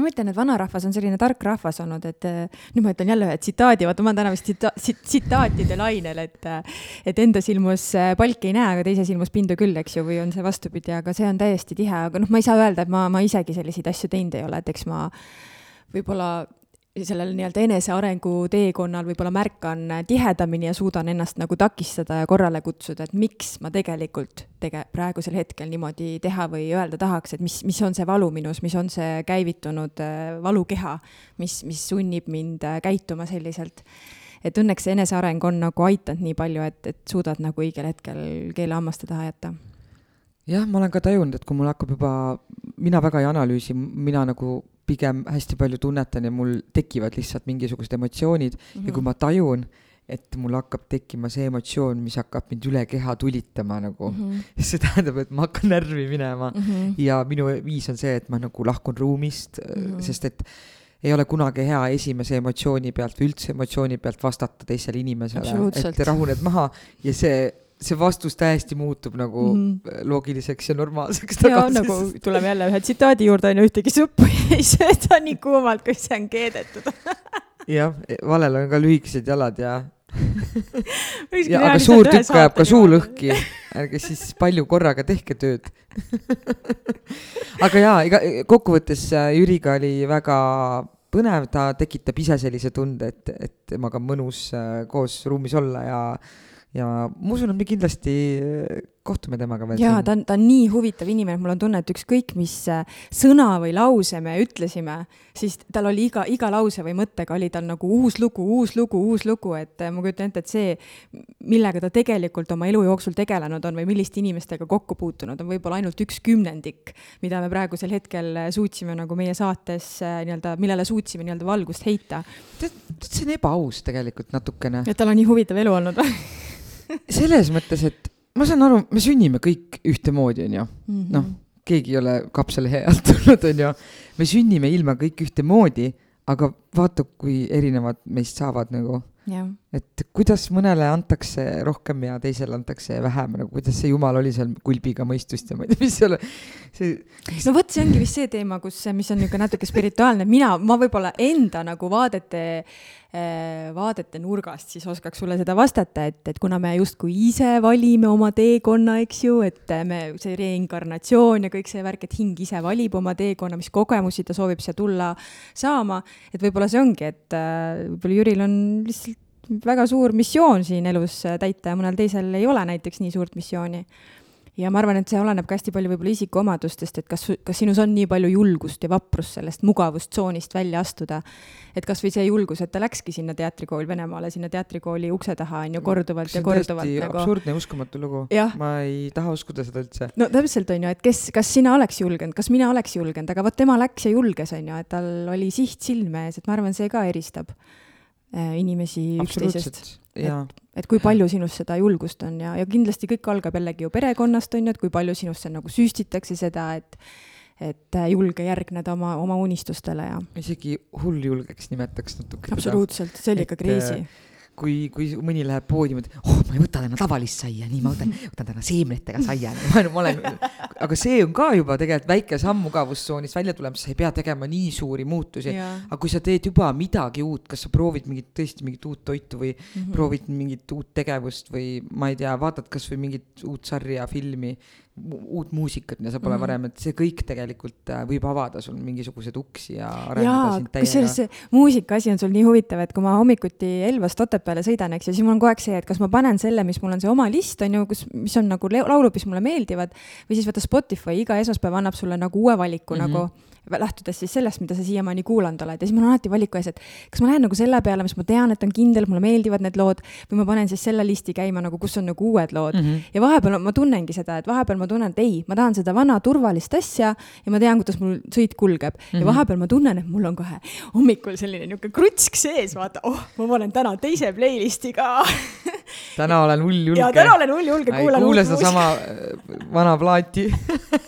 [0.00, 3.26] Ma ütlen, et vanarahvas on selline tark rahvas olnud, et eh, nüüd ma ütlen jälle
[3.28, 6.80] ühe tsitaadi, vaata ma olen täna vist tsita- tsit- tsitaatide lainel, et eh,
[7.12, 10.22] et enda silmus eh, palki ei näe, aga teise silmus pindu küll, eks ju, või
[10.22, 12.92] on see vastupidi, aga see on täiesti tihe, aga noh, ma ei saa öelda, et
[12.92, 15.04] ma, ma isegi selliseid asju teinud ei ole, et eks ma
[15.92, 16.32] võib-olla
[17.00, 23.06] sellel nii-öelda enesearengu teekonnal võib-olla märkan tihedamini ja suudan ennast nagu takistada ja korrale kutsuda,
[23.06, 27.80] et miks ma tegelikult tege-, praegusel hetkel niimoodi teha või öelda tahaks, et mis, mis
[27.86, 30.98] on see valu minus, mis on see käivitunud äh, valukeha,
[31.40, 33.80] mis, mis sunnib mind äh, käituma selliselt.
[34.44, 38.52] et õnneks see eneseareng on nagu aidanud nii palju, et, et suudad nagu õigel hetkel
[38.52, 39.54] keele hammaste taha jätta
[40.44, 42.12] jah, ma olen ka tajunud, et kui mul hakkab juba,
[42.76, 47.92] mina väga ei analüüsi, mina nagu pigem hästi palju tunnetan ja mul tekivad lihtsalt mingisugused
[47.92, 48.86] emotsioonid mm -hmm.
[48.86, 49.64] ja kui ma tajun,
[50.08, 54.62] et mul hakkab tekkima see emotsioon, mis hakkab mind üle keha tulitama nagu mm, -hmm.
[54.70, 56.94] see tähendab, et ma hakkan närvi minema mm -hmm.
[56.98, 60.00] ja minu viis on see, et ma nagu lahkun ruumist mm, -hmm.
[60.02, 60.44] sest et
[61.02, 65.54] ei ole kunagi hea esimese emotsiooni pealt või üldse emotsiooni pealt vastata teisele inimesele,
[65.88, 66.70] et rahuned maha
[67.04, 67.50] ja see
[67.82, 69.70] see vastus täiesti muutub nagu mm
[70.08, 71.74] loogiliseks ja normaalseks tagasi.
[71.80, 71.94] nagu
[72.24, 74.26] tuleme jälle ühe tsitaadi juurde, on ju, ühtegi suppu
[74.56, 76.88] ei sööda nii kuumalt, kui see on keedetud.
[77.76, 77.94] Jah,
[78.26, 79.80] valel on ka lühikesed jalad ja
[81.52, 83.30] ja aga suur tükk ajab ka suu lõhki,
[83.78, 85.70] ärge siis palju korraga tehke tööd.
[87.62, 90.36] Aga jaa, ega kokkuvõttes äh, Jüriga oli väga
[91.12, 95.84] põnev, ta tekitab ise sellise tunde, et, et temaga on mõnus äh, koos ruumis olla
[95.86, 96.00] ja
[96.76, 99.80] ja ma usun, et me kindlasti äh, kohtume temaga veel.
[99.82, 102.86] jaa, ta on, ta on nii huvitav inimene, mul on tunne, et ükskõik, mis äh,
[103.12, 104.94] sõna või lause me ütlesime,
[105.36, 109.02] siis tal oli iga, iga lause või mõttega oli tal nagu uus lugu, uus lugu,
[109.12, 110.72] uus lugu, et äh, ma kujutan ette, et see,
[111.52, 115.82] millega ta tegelikult oma elu jooksul tegelenud on või milliste inimestega kokku puutunud, on võib-olla
[115.82, 116.94] ainult üks kümnendik,
[117.24, 122.22] mida me praegusel hetkel suutsime nagu meie saates nii-öelda, millele suutsime nii-öelda valgust heita.
[122.62, 124.86] tead, see on ebaaus tegelikult natukene.
[124.88, 126.16] et tal on nii huvitav elu olnud või
[127.08, 130.66] selles mõttes, et ma saan aru, me sünnime kõik ühtemoodi, onju.
[130.88, 131.06] Mhm.
[131.14, 131.30] noh,
[131.68, 133.72] keegi ei ole kapsalehe alt tulnud, onju.
[134.18, 135.92] me sünnime ilma kõik ühtemoodi,
[136.32, 139.02] aga vaata, kui erinevad meist saavad nagu
[139.70, 144.50] et kuidas mõnele antakse rohkem ja teisele antakse vähem, nagu kuidas see jumal oli seal
[144.66, 146.16] kulbiga mõistust ja ma ei tea, mis seal,
[146.74, 146.96] see.
[147.46, 150.78] no vot, see ongi vist see teema, kus, mis on niisugune natuke spirituaalne, mina, ma
[150.80, 152.82] võib-olla enda nagu vaadete, eh,
[153.12, 158.30] vaadete nurgast siis oskaks sulle seda vastata, et, et kuna me justkui ise valime oma
[158.32, 162.96] teekonna, eks ju, et me, see reinkarnatsioon ja kõik see värk, et hing ise valib
[162.96, 165.10] oma teekonna, mis kogemusi ta soovib siia tulla
[165.52, 166.00] saama,
[166.32, 168.56] et võib-olla see ongi, et äh, võib-olla Jüril on
[168.88, 169.20] lihtsalt
[169.66, 173.84] väga suur missioon siin elus täita ja mõnel teisel ei ole näiteks nii suurt missiooni.
[174.60, 177.78] Ja ma arvan, et see oleneb ka hästi palju võib-olla isikuomadustest, et kas, kas sinus
[177.80, 181.22] on nii palju julgust ja vaprust sellest mugavustsoonist välja astuda.
[181.76, 185.78] et kasvõi see julgus, et ta läkski sinna teatrikooli Venemaale, sinna teatrikooli ukse taha on
[185.78, 186.90] ju korduvalt ja korduvalt.
[187.00, 187.18] Nagu...
[187.22, 188.26] absurdne uskumatu lugu.
[188.60, 190.10] ma ei taha uskuda seda üldse.
[190.20, 193.46] no täpselt on ju, et kes, kas sina oleks julgenud, kas mina oleks julgenud, aga
[193.46, 196.58] vot tema läks ja julges on ju, et tal oli siht silme ees, et ma
[196.58, 197.56] arvan, see ka eristab
[198.32, 199.82] inimesi üksteisest.
[200.16, 203.92] et, et kui palju sinus seda julgust on ja, ja kindlasti kõik algab jällegi ju
[203.92, 206.98] perekonnast, on ju, et kui palju sinusse nagu süstitakse seda, et
[207.62, 210.18] et äh, julge järgneda oma, oma unistustele ja.
[210.40, 212.50] isegi hulljulgeks nimetaks natuke.
[212.56, 214.00] absoluutselt, see oli ikka crazy
[214.58, 217.92] kui, kui mõni läheb poodiumi, et oh, ma ei võta täna tavalist saia, nii ma
[217.94, 219.52] võtan, võtan täna seemnetega saia.
[219.94, 220.20] ma olen,
[220.86, 224.48] aga see on ka juba tegelikult väike samm mugavustsoonist välja tulemas, sa ei pea tegema
[224.50, 225.56] nii suuri muutusi.
[225.56, 229.40] aga kui sa teed juba midagi uut, kas sa proovid mingit, tõesti mingit uut toitu
[229.40, 229.92] või mm -hmm.
[229.96, 234.56] proovid mingit uut tegevust või ma ei tea, vaatad kasvõi mingit uut sarja, filmi
[234.92, 236.40] uut muusikat, mida sa pole mm -hmm.
[236.40, 240.86] varem, et see kõik tegelikult äh, võib avada sul mingisuguseid uksi ja arendada sind täiega.
[240.86, 244.92] kusjuures see muusika asi on sul nii huvitav, et kui ma hommikuti Elvast Otepääle sõidan,
[244.92, 246.92] eks ju, siis mul on kogu aeg see, et kas ma panen selle, mis mul
[246.92, 249.96] on see oma list, on ju, kus, mis on nagu laulud, mis mulle meeldivad,
[250.28, 253.08] või siis vaata Spotify iga esmaspäev annab sulle nagu uue valiku mm -hmm.
[253.08, 256.58] nagu lähtudes siis sellest, mida sa siiamaani kuulanud oled ja siis mul on alati valiku
[256.58, 256.80] ees, et
[257.10, 259.78] kas ma lähen nagu selle peale, mis ma tean, et on kindel, mulle meeldivad need
[259.78, 262.88] lood, või ma panen siis selle listi käima nagu, kus on nagu uued lood mm.
[262.88, 263.14] -hmm.
[263.14, 266.18] ja vahepeal ma tunnengi seda, et vahepeal ma tunnen, et ei, ma tahan seda vana
[266.20, 269.02] turvalist asja ja ma tean, kuidas mul sõit kulgeb mm.
[269.02, 269.18] -hmm.
[269.18, 269.30] ja mhm.
[269.30, 270.58] vahepeal ma tunnen, et mul on kohe
[270.94, 275.22] hommikul selline niisugune krutsk sees, vaata, oh, ma panen täna teise playlist'i ka
[276.16, 277.00] täna olen hull julge.
[277.00, 280.46] ja täna olen hull julge, kuulan kuule sedasama äh, vana plaati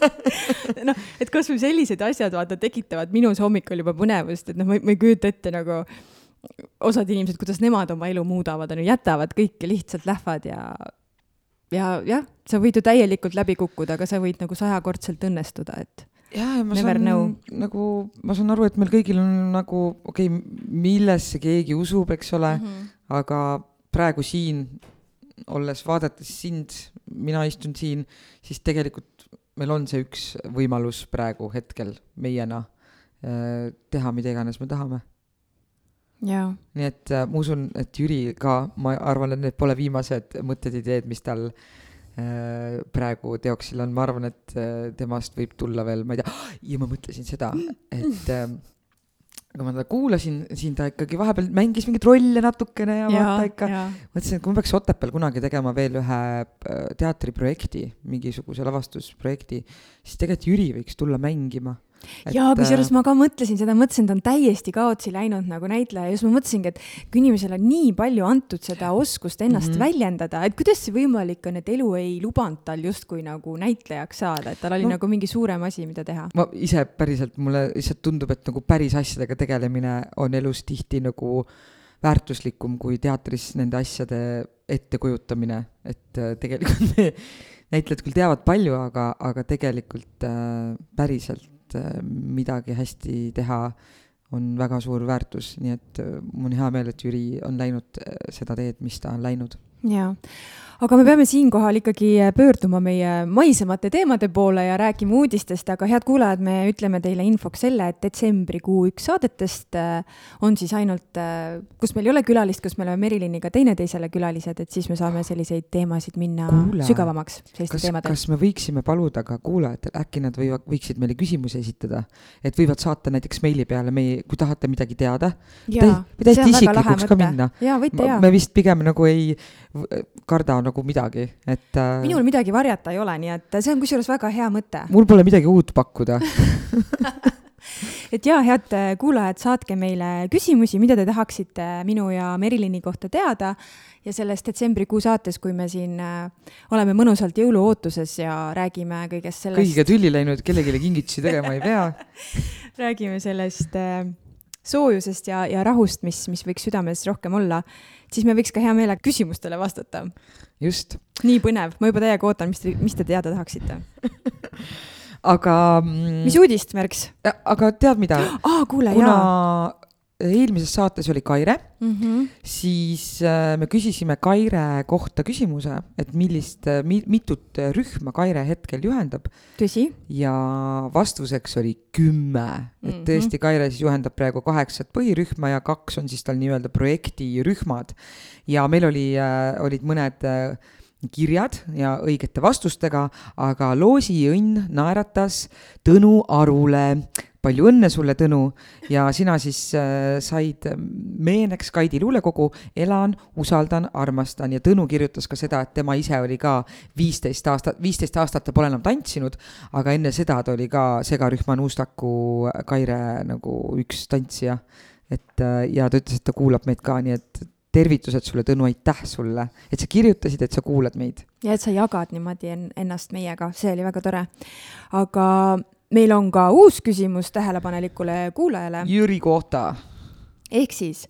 [0.89, 5.01] noh, et kasvõi sellised asjad, vaata, tekitavad minus hommikul juba põnevust, et noh, ma ei
[5.01, 5.83] kujuta ette nagu
[6.85, 10.65] osad inimesed, kuidas nemad oma elu muudavad, on ju, jätavad kõike, lihtsalt lähevad ja
[11.75, 16.05] ja jah, sa võid ju täielikult läbi kukkuda, aga sa võid nagu sajakordselt õnnestuda, et
[16.35, 17.29] ja, ja ma saan know.
[17.53, 17.85] nagu,
[18.23, 20.43] ma saan aru, et meil kõigil on nagu, okei okay,,
[20.87, 22.91] millesse keegi usub, eks ole mm, -hmm.
[23.21, 23.41] aga
[23.95, 24.67] praegu siin,
[25.47, 26.75] olles vaadates sind,
[27.11, 28.05] mina istun siin,
[28.45, 29.27] siis tegelikult
[29.61, 35.01] meil on see üks võimalus praegu hetkel meiena äh, teha mida iganes me tahame.
[36.25, 40.39] jaa, nii et äh, ma usun, et Jüri ka, ma arvan, et need pole viimased
[40.47, 45.87] mõtted, ideed, mis tal äh, praegu teoksil on, ma arvan, et äh, temast võib tulla
[45.87, 46.39] veel, ma ei tea,
[46.75, 47.53] ja ma mõtlesin seda,
[47.95, 48.47] et äh,
[49.55, 53.47] kui ma teda kuulasin, siin ta ikkagi vahepeal mängis mingeid rolle natukene ja, ja vaata
[53.47, 53.69] ikka,
[54.17, 59.61] mõtlesin, et kui ma peaks Otepääl kunagi tegema veel ühe äh, teatriprojekti, mingisuguse lavastusprojekti,
[60.03, 61.77] siis tegelikult Jüri võiks tulla mängima.
[62.33, 66.11] jaa, äh, kusjuures ma ka mõtlesin seda, mõtlesin, ta on täiesti kaotsi läinud nagu näitleja
[66.11, 66.81] ja siis ma mõtlesingi, et
[67.13, 69.75] kui inimesele on nii palju antud seda oskust ennast mm.
[69.75, 69.85] -hmm.
[69.85, 74.53] väljendada, et kuidas see võimalik on, et elu ei lubanud tal justkui nagu näitlejaks saada,
[74.53, 74.97] et tal oli No.
[74.99, 76.29] nagu mingi suurem asi, mida teha.
[76.35, 81.45] ma ise päriselt, mulle lihtsalt tundub, et nagu päris asjadega tegelemine on elus tihti nagu
[82.05, 84.21] väärtuslikum kui teatris nende asjade
[84.69, 86.99] ettekujutamine, et äh, tegelikult
[87.75, 93.61] näitlejad küll teavad palju, aga, aga tegelikult äh, päriselt äh, midagi hästi teha
[94.35, 98.03] on väga suur väärtus, nii et äh, mul on hea meel, et Jüri on läinud
[98.03, 99.59] äh, seda teed, mis ta on läinud.
[99.85, 100.15] jaa,
[100.85, 106.05] aga me peame siinkohal ikkagi pöörduma meie maisemate teemade poole ja rääkima uudistest, aga head
[106.05, 111.21] kuulajad, me ütleme teile infoks selle, et detsembrikuu üks saadetest äh, on siis ainult,
[111.81, 115.25] kus meil ei ole külalist, kus me oleme Meriliniga teineteisele külalised, et siis me saame
[115.25, 120.67] selliseid teemasid minna Kuule, sügavamaks kas, kas me võiksime paluda ka kuulajatel, äkki nad võivad,
[120.69, 122.05] võiksid meile küsimusi esitada,
[122.45, 125.33] et võivad saata näiteks meili peale meie, kui tahate midagi teada.
[125.65, 127.51] täiesti isiklikuks ka minna.
[128.21, 129.33] me vist pigem nagu ei
[130.27, 134.09] karda nagu midagi, et äh, minul midagi varjata ei ole, nii et see on kusjuures
[134.11, 134.85] väga hea mõte.
[134.95, 136.19] mul pole midagi uut pakkuda.
[138.15, 143.55] et jaa, head kuulajad, saatke meile küsimusi, mida te tahaksite minu ja Merilini kohta teada
[144.05, 146.27] ja selles detsembrikuu saates, kui me siin äh,
[146.75, 151.87] oleme mõnusalt jõuluootuses ja räägime kõigest sellest, kõigiga tülli läinud, kellelegi kingitusi tegema ei pea.
[152.83, 154.05] räägime sellest äh,
[154.65, 157.63] soojusest ja, ja rahust, mis, mis võiks südames rohkem olla,
[158.13, 160.07] siis me võiks ka hea meelega küsimustele vastata.
[160.63, 163.79] just, nii põnev, ma juba täiega ootan, mis te, mis te teada tahaksite.
[165.35, 167.09] aga mm, mis, uudist, Merks?
[167.25, 168.21] aga tead mida,
[168.51, 169.73] aa, kuule, jaa.
[170.23, 172.29] Eelmises saates oli Kaire, Mm -hmm.
[172.45, 179.27] siis äh, me küsisime Kaire kohta küsimuse, et millist mi,, mitut rühma Kaire hetkel juhendab
[179.59, 180.33] tõsi, ja
[180.95, 183.05] vastuseks oli kümme, et Mhm.
[183.05, 187.93] tõesti Kaire siis juhendab praegu kaheksat põhirühma ja kaks on siis tal nii-öelda projektirühmad.
[188.47, 190.57] ja meil oli äh,, olid mõned äh,
[191.13, 195.49] kirjad ja õigete vastustega, aga loosiõnn naeratas
[195.85, 197.09] Tõnu Arule.
[197.45, 198.55] palju õnne sulle, Tõnu,
[198.89, 200.65] ja sina siis äh, said
[201.21, 206.39] meeneks Kaidi luulekogu Elan, usaldan, armastan ja Tõnu kirjutas ka seda, et tema ise oli
[206.41, 206.63] ka
[206.97, 209.37] viisteist aastat, viisteist aastat ta pole enam tantsinud,
[209.73, 214.59] aga enne seda ta oli ka segarühma Nuustaku Kaire nagu üks tantsija.
[215.11, 217.45] et äh, ja ta ütles, et ta kuulab meid ka, nii et
[217.75, 221.25] tervitused sulle, Tõnu, aitäh sulle, et sa kirjutasid, et sa kuulad meid.
[221.45, 224.27] ja et sa jagad niimoodi en- ennast meiega, see oli väga tore.
[224.93, 225.59] aga
[225.95, 229.75] meil on ka uus küsimus tähelepanelikule kuulajale, Jüri kohta.
[230.51, 231.07] ehk siis,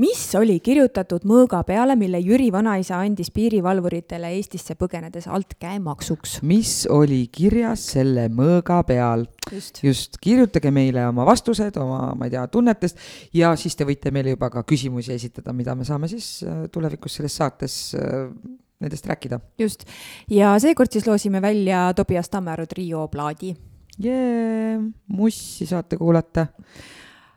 [0.00, 6.40] mis oli kirjutatud mõõga peale, mille Jüri vanaisa andis piirivalvuritele Eestisse põgenedes altkäemaksuks?
[6.42, 9.26] mis oli kirjas selle mõõga peal?
[9.52, 9.82] just.
[9.84, 12.98] just, kirjutage meile oma vastused oma, ma ei tea, tunnetest
[13.36, 17.20] ja siis te võite meile juba ka küsimusi esitada, mida me saame siis äh, tulevikus
[17.20, 18.26] selles saates äh,
[18.82, 19.38] nendest rääkida.
[19.58, 19.86] just,
[20.30, 23.54] ja seekord siis loosime välja Tobias Tammeru trio Plaadi.
[23.98, 26.48] jee, mussi saate kuulata.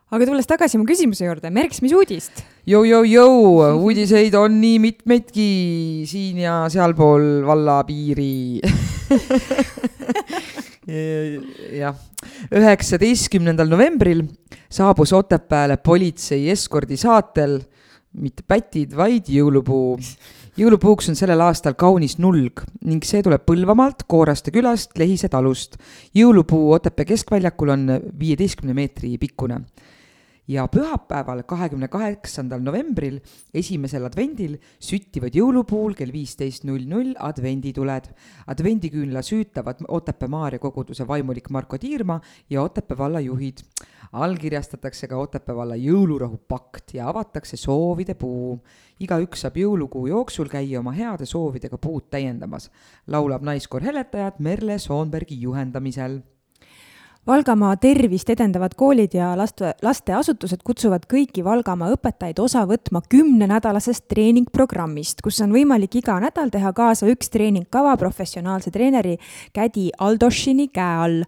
[0.08, 2.40] Aga tulles tagasi mu küsimuse juurde, Merks, mis uudist?
[2.68, 3.32] Jou-jou-jou,
[3.76, 5.48] uudiseid on nii mitmeidki
[6.08, 8.62] siin ja sealpool valla piiri.
[11.82, 11.98] jah,
[12.56, 14.24] üheksateistkümnendal novembril
[14.72, 17.60] saabus Otepääle politsei eskordi saatel
[18.18, 20.00] mitte pätid, vaid jõulupuu.
[20.58, 25.76] jõulupuuks on sellel aastal kaunis nulg ning see tuleb Põlvamaalt, Kooraste külast, Lehise talust.
[26.16, 27.86] jõulupuu Otepää keskväljakul on
[28.20, 29.66] viieteistkümne meetri pikkune
[30.48, 33.20] ja pühapäeval, kahekümne kaheksandal novembril,
[33.54, 38.08] esimesel advendil süttivad jõulupuul kell viisteist null null advendituled.
[38.48, 43.58] advendiküünla süütavad Otepää Maarja koguduse vaimulik Marko Tiirma ja Otepää valla juhid.
[44.12, 48.64] allkirjastatakse ka Otepää valla jõulurahu pakt ja avatakse soovide puu.
[49.00, 52.72] igaüks saab jõulukuu jooksul käia oma heade soovidega puud täiendamas,
[53.08, 56.22] laulab naiskoor Heletajad Merle Soonbergi juhendamisel
[57.28, 65.20] Valgamaa tervist edendavad koolid ja laste, lasteasutused kutsuvad kõiki Valgamaa õpetajaid osa võtma kümnenädalasest treeningprogrammist,
[65.26, 69.18] kus on võimalik iga nädal teha kaasa üks treeningkava professionaalse treeneri
[69.52, 71.26] Kädi Aldošini käe all.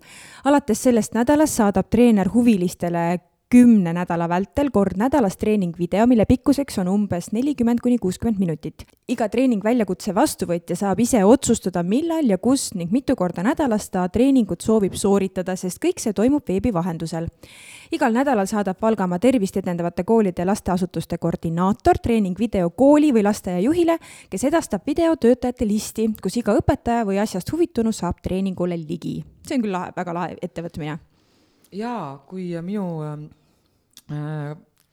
[0.47, 3.19] alates sellest nädalast saadab treener huvilistele
[3.49, 8.85] kümne nädala vältel kord nädalas treeningvideo, mille pikkuseks on umbes nelikümmend kuni kuuskümmend minutit.
[9.09, 14.61] iga treeningväljakutse vastuvõtja saab ise otsustada, millal ja kus ning mitu korda nädalas ta treeningut
[14.61, 17.27] soovib sooritada, sest kõik see toimub veebi vahendusel.
[17.91, 23.97] igal nädalal saadab Valgamaa tervist edendavate koolide lasteasutuste koordinaator treeningvideo kooli või lasteaiajuhile,
[24.29, 29.23] kes edastab video töötajate listi, kus iga õpetaja või asjast huvitunu saab treeningule ligi.
[29.47, 30.99] see on küll lahe, väga lahe ettevõtmine
[31.71, 33.29] jaa, kui minu äh,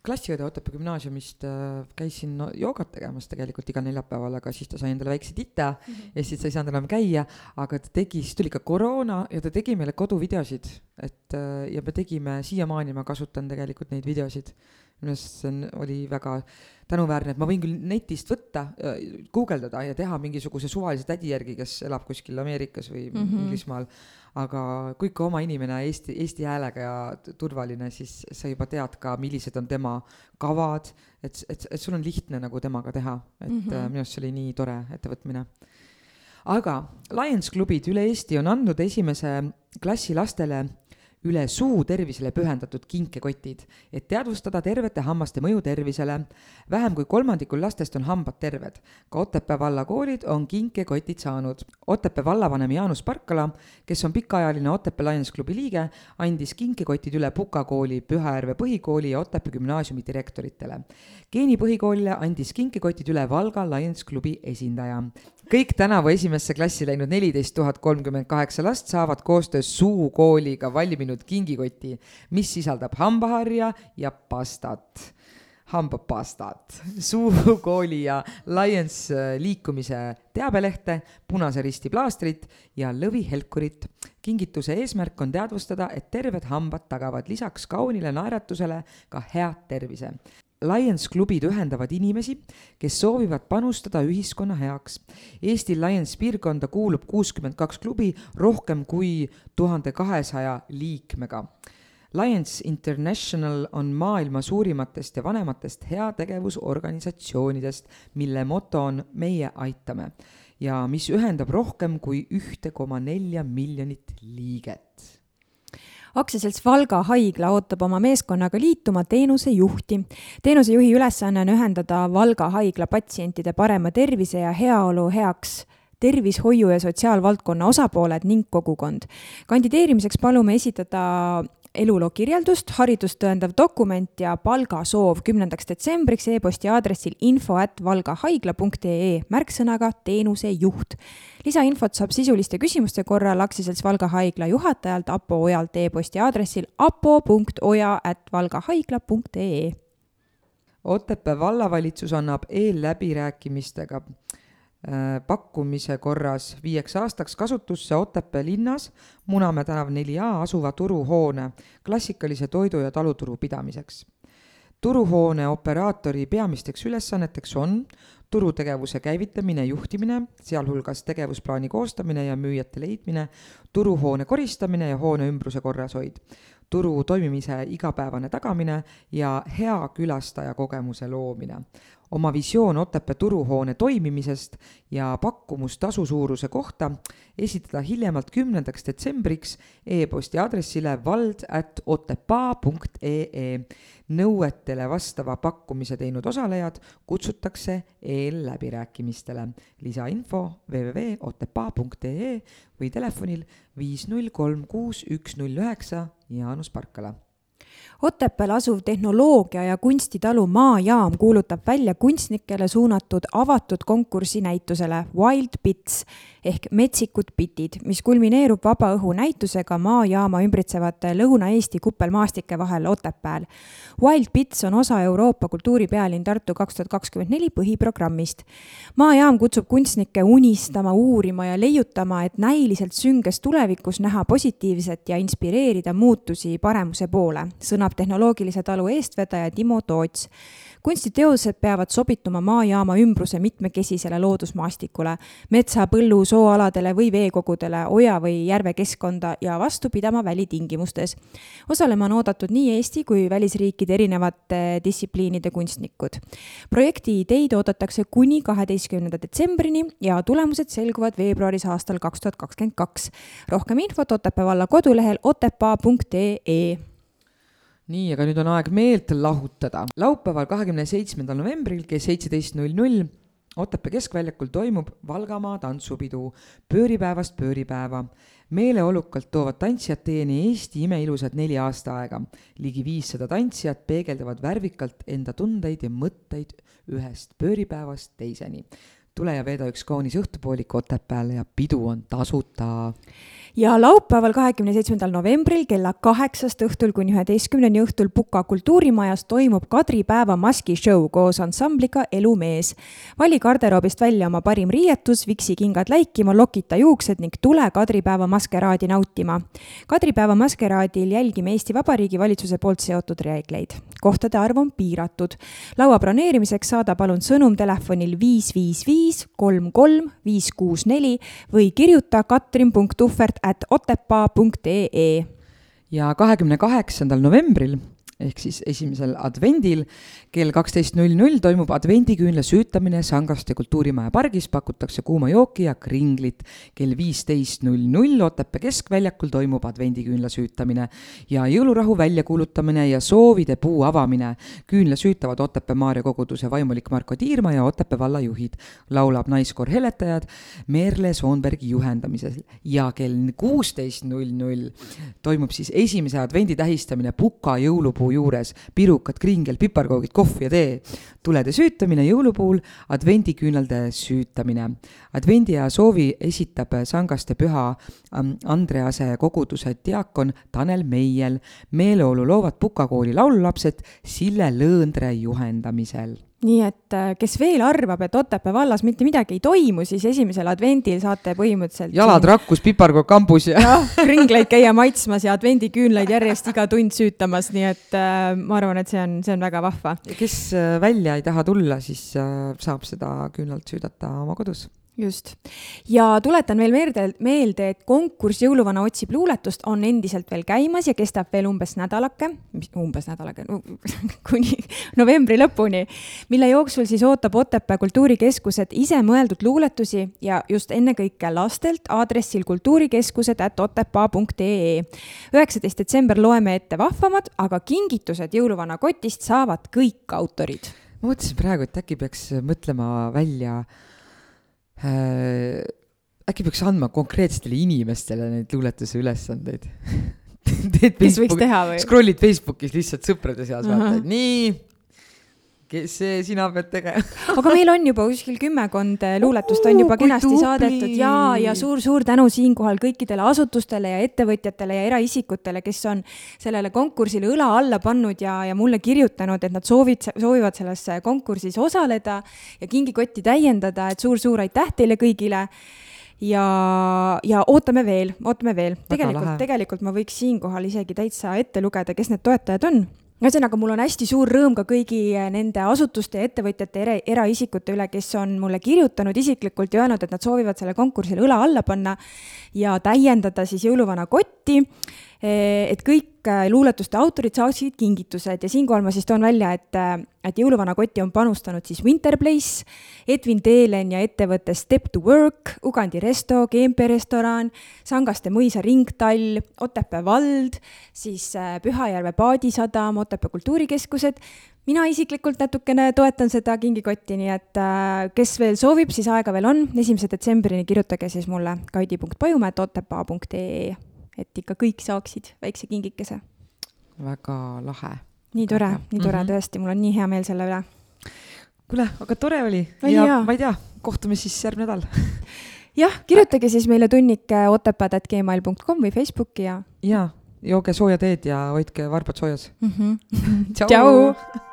[0.07, 4.93] klassiõde Otepää gümnaasiumist äh, käisin no, joogat tegemas tegelikult igal neljapäeval, aga siis ta sai
[4.95, 6.13] endale väikse tita mm -hmm.
[6.15, 7.27] ja siis ta ei saanud enam käia,
[7.57, 10.69] aga ta tegi, siis tuli ka koroona ja ta tegi meile koduvideosid,
[11.03, 14.53] et äh, ja me tegime, siiamaani ma kasutan tegelikult neid videosid.
[14.97, 16.39] minu arust see on, oli väga
[16.89, 21.57] tänuväärne, et ma võin küll netist võtta äh,, guugeldada ja teha mingisuguse suvalise tädi järgi,
[21.59, 23.43] kes elab kuskil Ameerikas või mm -hmm.
[23.45, 23.91] Inglismaal
[24.37, 24.63] aga
[25.01, 29.57] kui ikka oma inimene Eesti, eesti häälega ja turvaline, siis sa juba tead ka, millised
[29.57, 29.97] on tema
[30.43, 30.91] kavad,
[31.25, 33.89] et, et, et sul on lihtne nagu temaga teha, et mm -hmm.
[33.89, 35.47] minu arust see oli nii tore ettevõtmine.
[36.45, 36.75] aga
[37.11, 39.43] Lions klubid üle Eesti on andnud esimese
[39.83, 40.67] klassi lastele
[41.27, 46.21] üle suu tervisele pühendatud kinkekotid, et teadvustada tervete hammaste mõju tervisele.
[46.71, 48.81] vähem kui kolmandikul lastest on hambad terved.
[49.11, 51.59] ka Otepää vallakoolid on kinkekotid saanud.
[51.87, 53.49] Otepää vallavanem Jaanus Parkala,
[53.87, 59.21] kes on pikaajaline Otepää Lions klubi liige, andis kinkekotid üle Puka kooli, Pühajärve põhikooli ja
[59.21, 60.81] Otepää gümnaasiumi direktoritele.
[61.33, 65.03] Geeni põhikoolile andis kinkekotid üle Valga Lions klubi esindaja
[65.51, 71.23] kõik tänavu esimesse klassi läinud neliteist tuhat kolmkümmend kaheksa last saavad koostöös Suu kooliga valminud
[71.27, 71.97] kingikoti,
[72.31, 75.13] mis sisaldab hambaharja ja pastat
[75.67, 77.33] hambapastat, Suu
[77.63, 82.47] kooli ja Lions äh, liikumise teabelehte, Punase Risti plaastrit
[82.77, 83.89] ja lõvihelkurit.
[84.23, 90.11] kingituse eesmärk on teadvustada, et terved hambad tagavad lisaks kaunile naeratusele ka head tervise.
[90.65, 92.39] Lions klubid ühendavad inimesi,
[92.81, 95.01] kes soovivad panustada ühiskonna heaks.
[95.43, 101.45] Eesti Lions piirkonda kuulub kuuskümmend kaks klubi rohkem kui tuhande kahesaja liikmega.
[102.17, 110.13] Lions International on maailma suurimatest ja vanematest heategevusorganisatsioonidest, mille moto on Meie aitame
[110.61, 115.16] ja mis ühendab rohkem kui ühte koma nelja miljonit liiget
[116.17, 120.01] aktsiaselts Valga Haigla ootab oma meeskonnaga liituma teenusejuhti.
[120.43, 125.67] teenusejuhi ülesanne on ühendada Valga Haigla patsientide parema tervise ja heaolu heaks
[126.01, 129.03] tervishoiu ja sotsiaalvaldkonna osapooled ning kogukond.
[129.47, 131.45] kandideerimiseks palume esitada
[131.79, 139.91] eluloo kirjeldust, haridust tõendav dokument ja palgasoov kümnendaks detsembriks e-posti aadressil info at valgahaigla.ee märksõnaga
[140.05, 140.99] teenusejuht.
[141.45, 148.33] lisainfot saab sisuliste küsimuste korral aktsiaselts Valga Haigla juhatajalt Apo Ojalt e-posti aadressil apo.oja at
[148.33, 149.73] valgahaigla.ee.
[150.85, 154.01] Otepää vallavalitsus annab eelläbirääkimistega
[155.27, 158.93] pakkumise korras viieks aastaks kasutusse Otepää linnas
[159.27, 161.51] Munamäe tänav neli A asuva turuhoone
[161.87, 164.07] klassikalise toidu ja taluturu pidamiseks.
[164.81, 167.87] turuhoone operaatori peamisteks ülesanneteks on
[168.31, 173.29] turutegevuse käivitamine juhtimine, sealhulgas tegevusplaani koostamine ja müüjate leidmine,
[173.73, 176.17] turuhoone koristamine ja hoone ümbruse korrashoid,
[176.71, 181.57] turu toimimise igapäevane tagamine ja hea külastaja kogemuse loomine
[182.11, 184.57] oma visioon Otepää turuhoone toimimisest
[184.91, 186.91] ja pakkumustasu suuruse kohta
[187.39, 193.59] esitada hiljemalt kümnendaks detsembriks e-posti aadressile vald at otepaa.ee.
[194.09, 199.49] nõuetele vastava pakkumise teinud osalejad kutsutakse eelläbirääkimistele.
[199.81, 202.41] lisainfo www.otepaa.ee
[202.81, 203.45] või telefonil
[203.79, 207.15] viis null kolm kuus üks null üheksa Jaanus Parkala
[208.03, 216.05] Otepääl asuv tehnoloogia ja kunstitalu Maajaam kuulutab välja kunstnikele suunatud avatud konkursinäitusele Wild Bits
[216.45, 223.49] ehk metsikud bitid, mis kulmineerub vabaõhunäitusega Maajaama ümbritsevate Lõuna-Eesti kuppelmaastike vahel Otepääl.
[224.03, 228.45] Wild Bits on osa Euroopa kultuuripealinn Tartu kaks tuhat kakskümmend neli põhiprogrammist.
[228.97, 235.93] maajaam kutsub kunstnikke unistama, uurima ja leiutama, et näiliselt sünges tulevikus näha positiivset ja inspireerida
[235.93, 240.29] muutusi paremuse poole, sõnab tehnoloogilise talu eestvedaja Timo Toots
[240.87, 245.17] kunstiteosed peavad sobituma maajaama ümbruse mitmekesisele loodusmaastikule,
[245.51, 251.17] metsa, põllu, sooaladele või veekogudele, oja või järvekeskkonda ja vastu pidama välitingimustes.
[251.69, 256.23] osalema on oodatud nii Eesti kui välisriikide erinevate distsipliinide kunstnikud.
[256.71, 263.11] projekti ideid oodatakse kuni kaheteistkümnenda detsembrini ja tulemused selguvad veebruaris aastal kaks tuhat kakskümmend kaks.
[263.49, 266.96] rohkem infot Otepää valla kodulehel otepaa.ee
[267.93, 269.85] nii, aga nüüd on aeg meelt lahutada.
[269.97, 273.07] laupäeval, kahekümne seitsmendal novembril kell seitseteist null null
[273.57, 276.35] Otepää keskväljakul toimub Valgamaa tantsupidu
[276.69, 278.05] pööripäevast pööripäeva.
[278.51, 282.21] meeleolukalt toovad tantsijad teieni Eesti imeilusad neli aastaaega.
[282.59, 286.53] ligi viissada tantsijat peegeldavad värvikalt enda tundeid ja mõtteid
[286.93, 288.65] ühest pööripäevast teiseni.
[289.15, 292.93] tule ja veeda üks kaunis õhtupoolik Otepääle ja pidu on tasuta
[293.57, 300.03] ja laupäeval, kahekümne seitsmendal novembril kella kaheksast õhtul kuni üheteistkümneni õhtul Puka kultuurimajas toimub Kadri
[300.05, 302.75] päeva maskishow koos ansambliga Elumees.
[303.19, 308.87] vali garderoobist välja oma parim riietus, viksikingad läikima, lokita juuksed ning tule Kadri päeva maskeraadi
[308.87, 309.41] nautima.
[309.87, 313.71] Kadri päeva maskeraadil jälgime Eesti Vabariigi valitsuse poolt seotud reegleid.
[314.01, 315.35] kohtade arv on piiratud.
[315.79, 321.19] laua broneerimiseks saada palun sõnum telefonil viis, viis, viis, kolm, kolm, viis, kuus, neli
[321.53, 325.27] või kirjuta katrin.tuhvert at otepaa.ee
[325.91, 327.79] ja kahekümne kaheksandal novembril
[328.17, 329.83] ehk siis esimesel advendil
[330.33, 336.43] kell kaksteist null null toimub advendiküünla süütamine Sangaste kultuurimaja pargis, pakutakse kuuma jooki ja kringlit.
[336.75, 340.89] kell viisteist null null Otepää keskväljakul toimub advendiküünla süütamine
[341.31, 344.37] ja jõulurahu väljakuulutamine ja soovide puu avamine.
[344.67, 348.55] küünla süütavad Otepää Maarja koguduse vaimulik Marko Tiirma ja Otepää valla juhid.
[348.91, 350.25] laulab naiskoor Heletajad
[350.69, 352.33] Merle Soonbergi juhendamisel
[352.65, 354.71] ja kell kuusteist null null
[355.23, 358.55] toimub siis esimese advendi tähistamine Puka jõulupuu juures.
[358.75, 360.83] pirukad, kringel, piparkoogid, kohv ja tee.
[361.23, 364.71] tulede süütamine jõulupuul, advendiküünalde süütamine.
[365.13, 367.75] advendiaja soovi esitab Sangaste Püha
[368.15, 371.39] ähm, Andrease koguduse diakon Tanel Meiel.
[371.71, 378.15] meeleolu loovad Puka kooli laululapsed Sille Lõõndre juhendamisel nii et äh, kes veel arvab, et
[378.17, 383.51] Otepää vallas mitte midagi ei toimu, siis esimesel advendil saate põhimõtteliselt jalad rakkus, piparkook kambus
[383.51, 388.61] ja jah, kringleid käia maitsmas ja advendiküünlaid järjest iga tund süütamas, nii et äh, ma
[388.61, 389.97] arvan, et see on, see on väga vahva.
[390.17, 394.67] kes äh, välja ei taha tulla, siis äh, saab seda küünlalt süüdata oma kodus.
[394.97, 395.35] just.
[395.89, 400.95] ja tuletan veel meelde, meelde, et konkurss Jõuluvana otsib luuletust on endiselt veel käimas ja
[400.97, 402.31] kestab veel umbes nädalake,
[402.77, 403.45] umbes nädalake,
[404.29, 404.57] kuni
[404.97, 405.85] novembri lõpuni,
[406.33, 413.41] mille jooksul siis ootab Otepää kultuurikeskused ise mõeldud luuletusi ja just ennekõike lastelt aadressil kultuurikeskused
[413.45, 414.81] at otepaa.ee.
[415.35, 421.67] üheksateist detsember loeme ette vahvamad, aga kingitused jõuluvana kotist saavad kõik autorid ma mõtlesin praegu,
[421.67, 423.85] et äkki peaks mõtlema välja äh,,
[426.27, 429.67] äkki peaks andma konkreetsetele inimestele neid luuletuse ülesandeid.
[431.41, 431.79] teha või?
[431.83, 433.81] scroll'id Facebookis lihtsalt sõprade seas Ahah.
[433.81, 434.51] vaata, et nii,
[435.71, 437.03] kes see sina pead tegema.
[437.41, 440.43] aga meil on juba kuskil kümmekond eh, luuletust on juba kenasti tubli!
[440.43, 441.13] saadetud ja,
[441.43, 446.05] ja suur-suur tänu siinkohal kõikidele asutustele ja ettevõtjatele ja eraisikutele, kes on
[446.43, 451.59] sellele konkursile õla alla pannud ja, ja mulle kirjutanud, et nad soovid, soovivad selles konkursis
[451.59, 452.21] osaleda
[452.61, 455.49] ja kingikotti täiendada, et suur-suur aitäh teile kõigile
[456.21, 456.45] ja,
[457.27, 458.79] ja ootame veel, ootame veel.
[458.89, 462.87] tegelikult, tegelikult ma võiks siinkohal isegi täitsa ette lugeda, kes need toetajad on
[463.17, 465.01] ühesõnaga, mul on hästi suur rõõm ka kõigi
[465.33, 470.13] nende asutuste ja ettevõtjate era, eraisikute üle, kes on mulle kirjutanud isiklikult ja öelnud, et
[470.13, 471.97] nad soovivad selle konkursil õla alla panna
[472.55, 474.61] ja täiendada siis jõuluvana kotti.
[475.23, 479.77] Et kõik äh, luuletuste autorid saaksid kingitused ja siinkohal ma siis toon välja, et,
[480.27, 482.65] et jõuluvana kotti on panustanud siis Winterplace,
[483.09, 487.51] Edwin Teelen ja ettevõte Step to Work, Ugandi Resto, GMP restoran,
[487.87, 490.61] Sangaste mõisa ringtall, Otepää vald,
[490.93, 491.33] siis
[491.65, 494.21] Pühajärve paadisadam, Otepää kultuurikeskused.
[494.67, 497.59] mina isiklikult natukene toetan seda kingikotti, nii et
[498.15, 503.86] kes veel soovib, siis aega veel on, esimese detsembrini kirjutage siis mulle kaidi.pajumäe.otepaa.ee,
[504.19, 506.21] et ikka kõik saaksid väikse kingikese.
[506.99, 507.93] väga lahe.
[508.35, 509.29] nii tore, nii tore Mhm.
[509.31, 510.63] tõesti, mul on nii hea meel selle üle.
[511.69, 513.23] kuule, aga tore oli Oli ja hea.
[513.25, 514.83] ma ei tea, kohtume siis järgmine nädal.
[515.83, 520.09] jah, kirjutage siis meile tunnike otepää.gmail.com või Facebooki ja ja
[520.43, 522.53] jooge sooja teed ja hoidke varbad soojas.
[522.61, 522.71] mm.
[522.79, 523.53] -hmm.
[523.55, 524.15] tšau, tšau.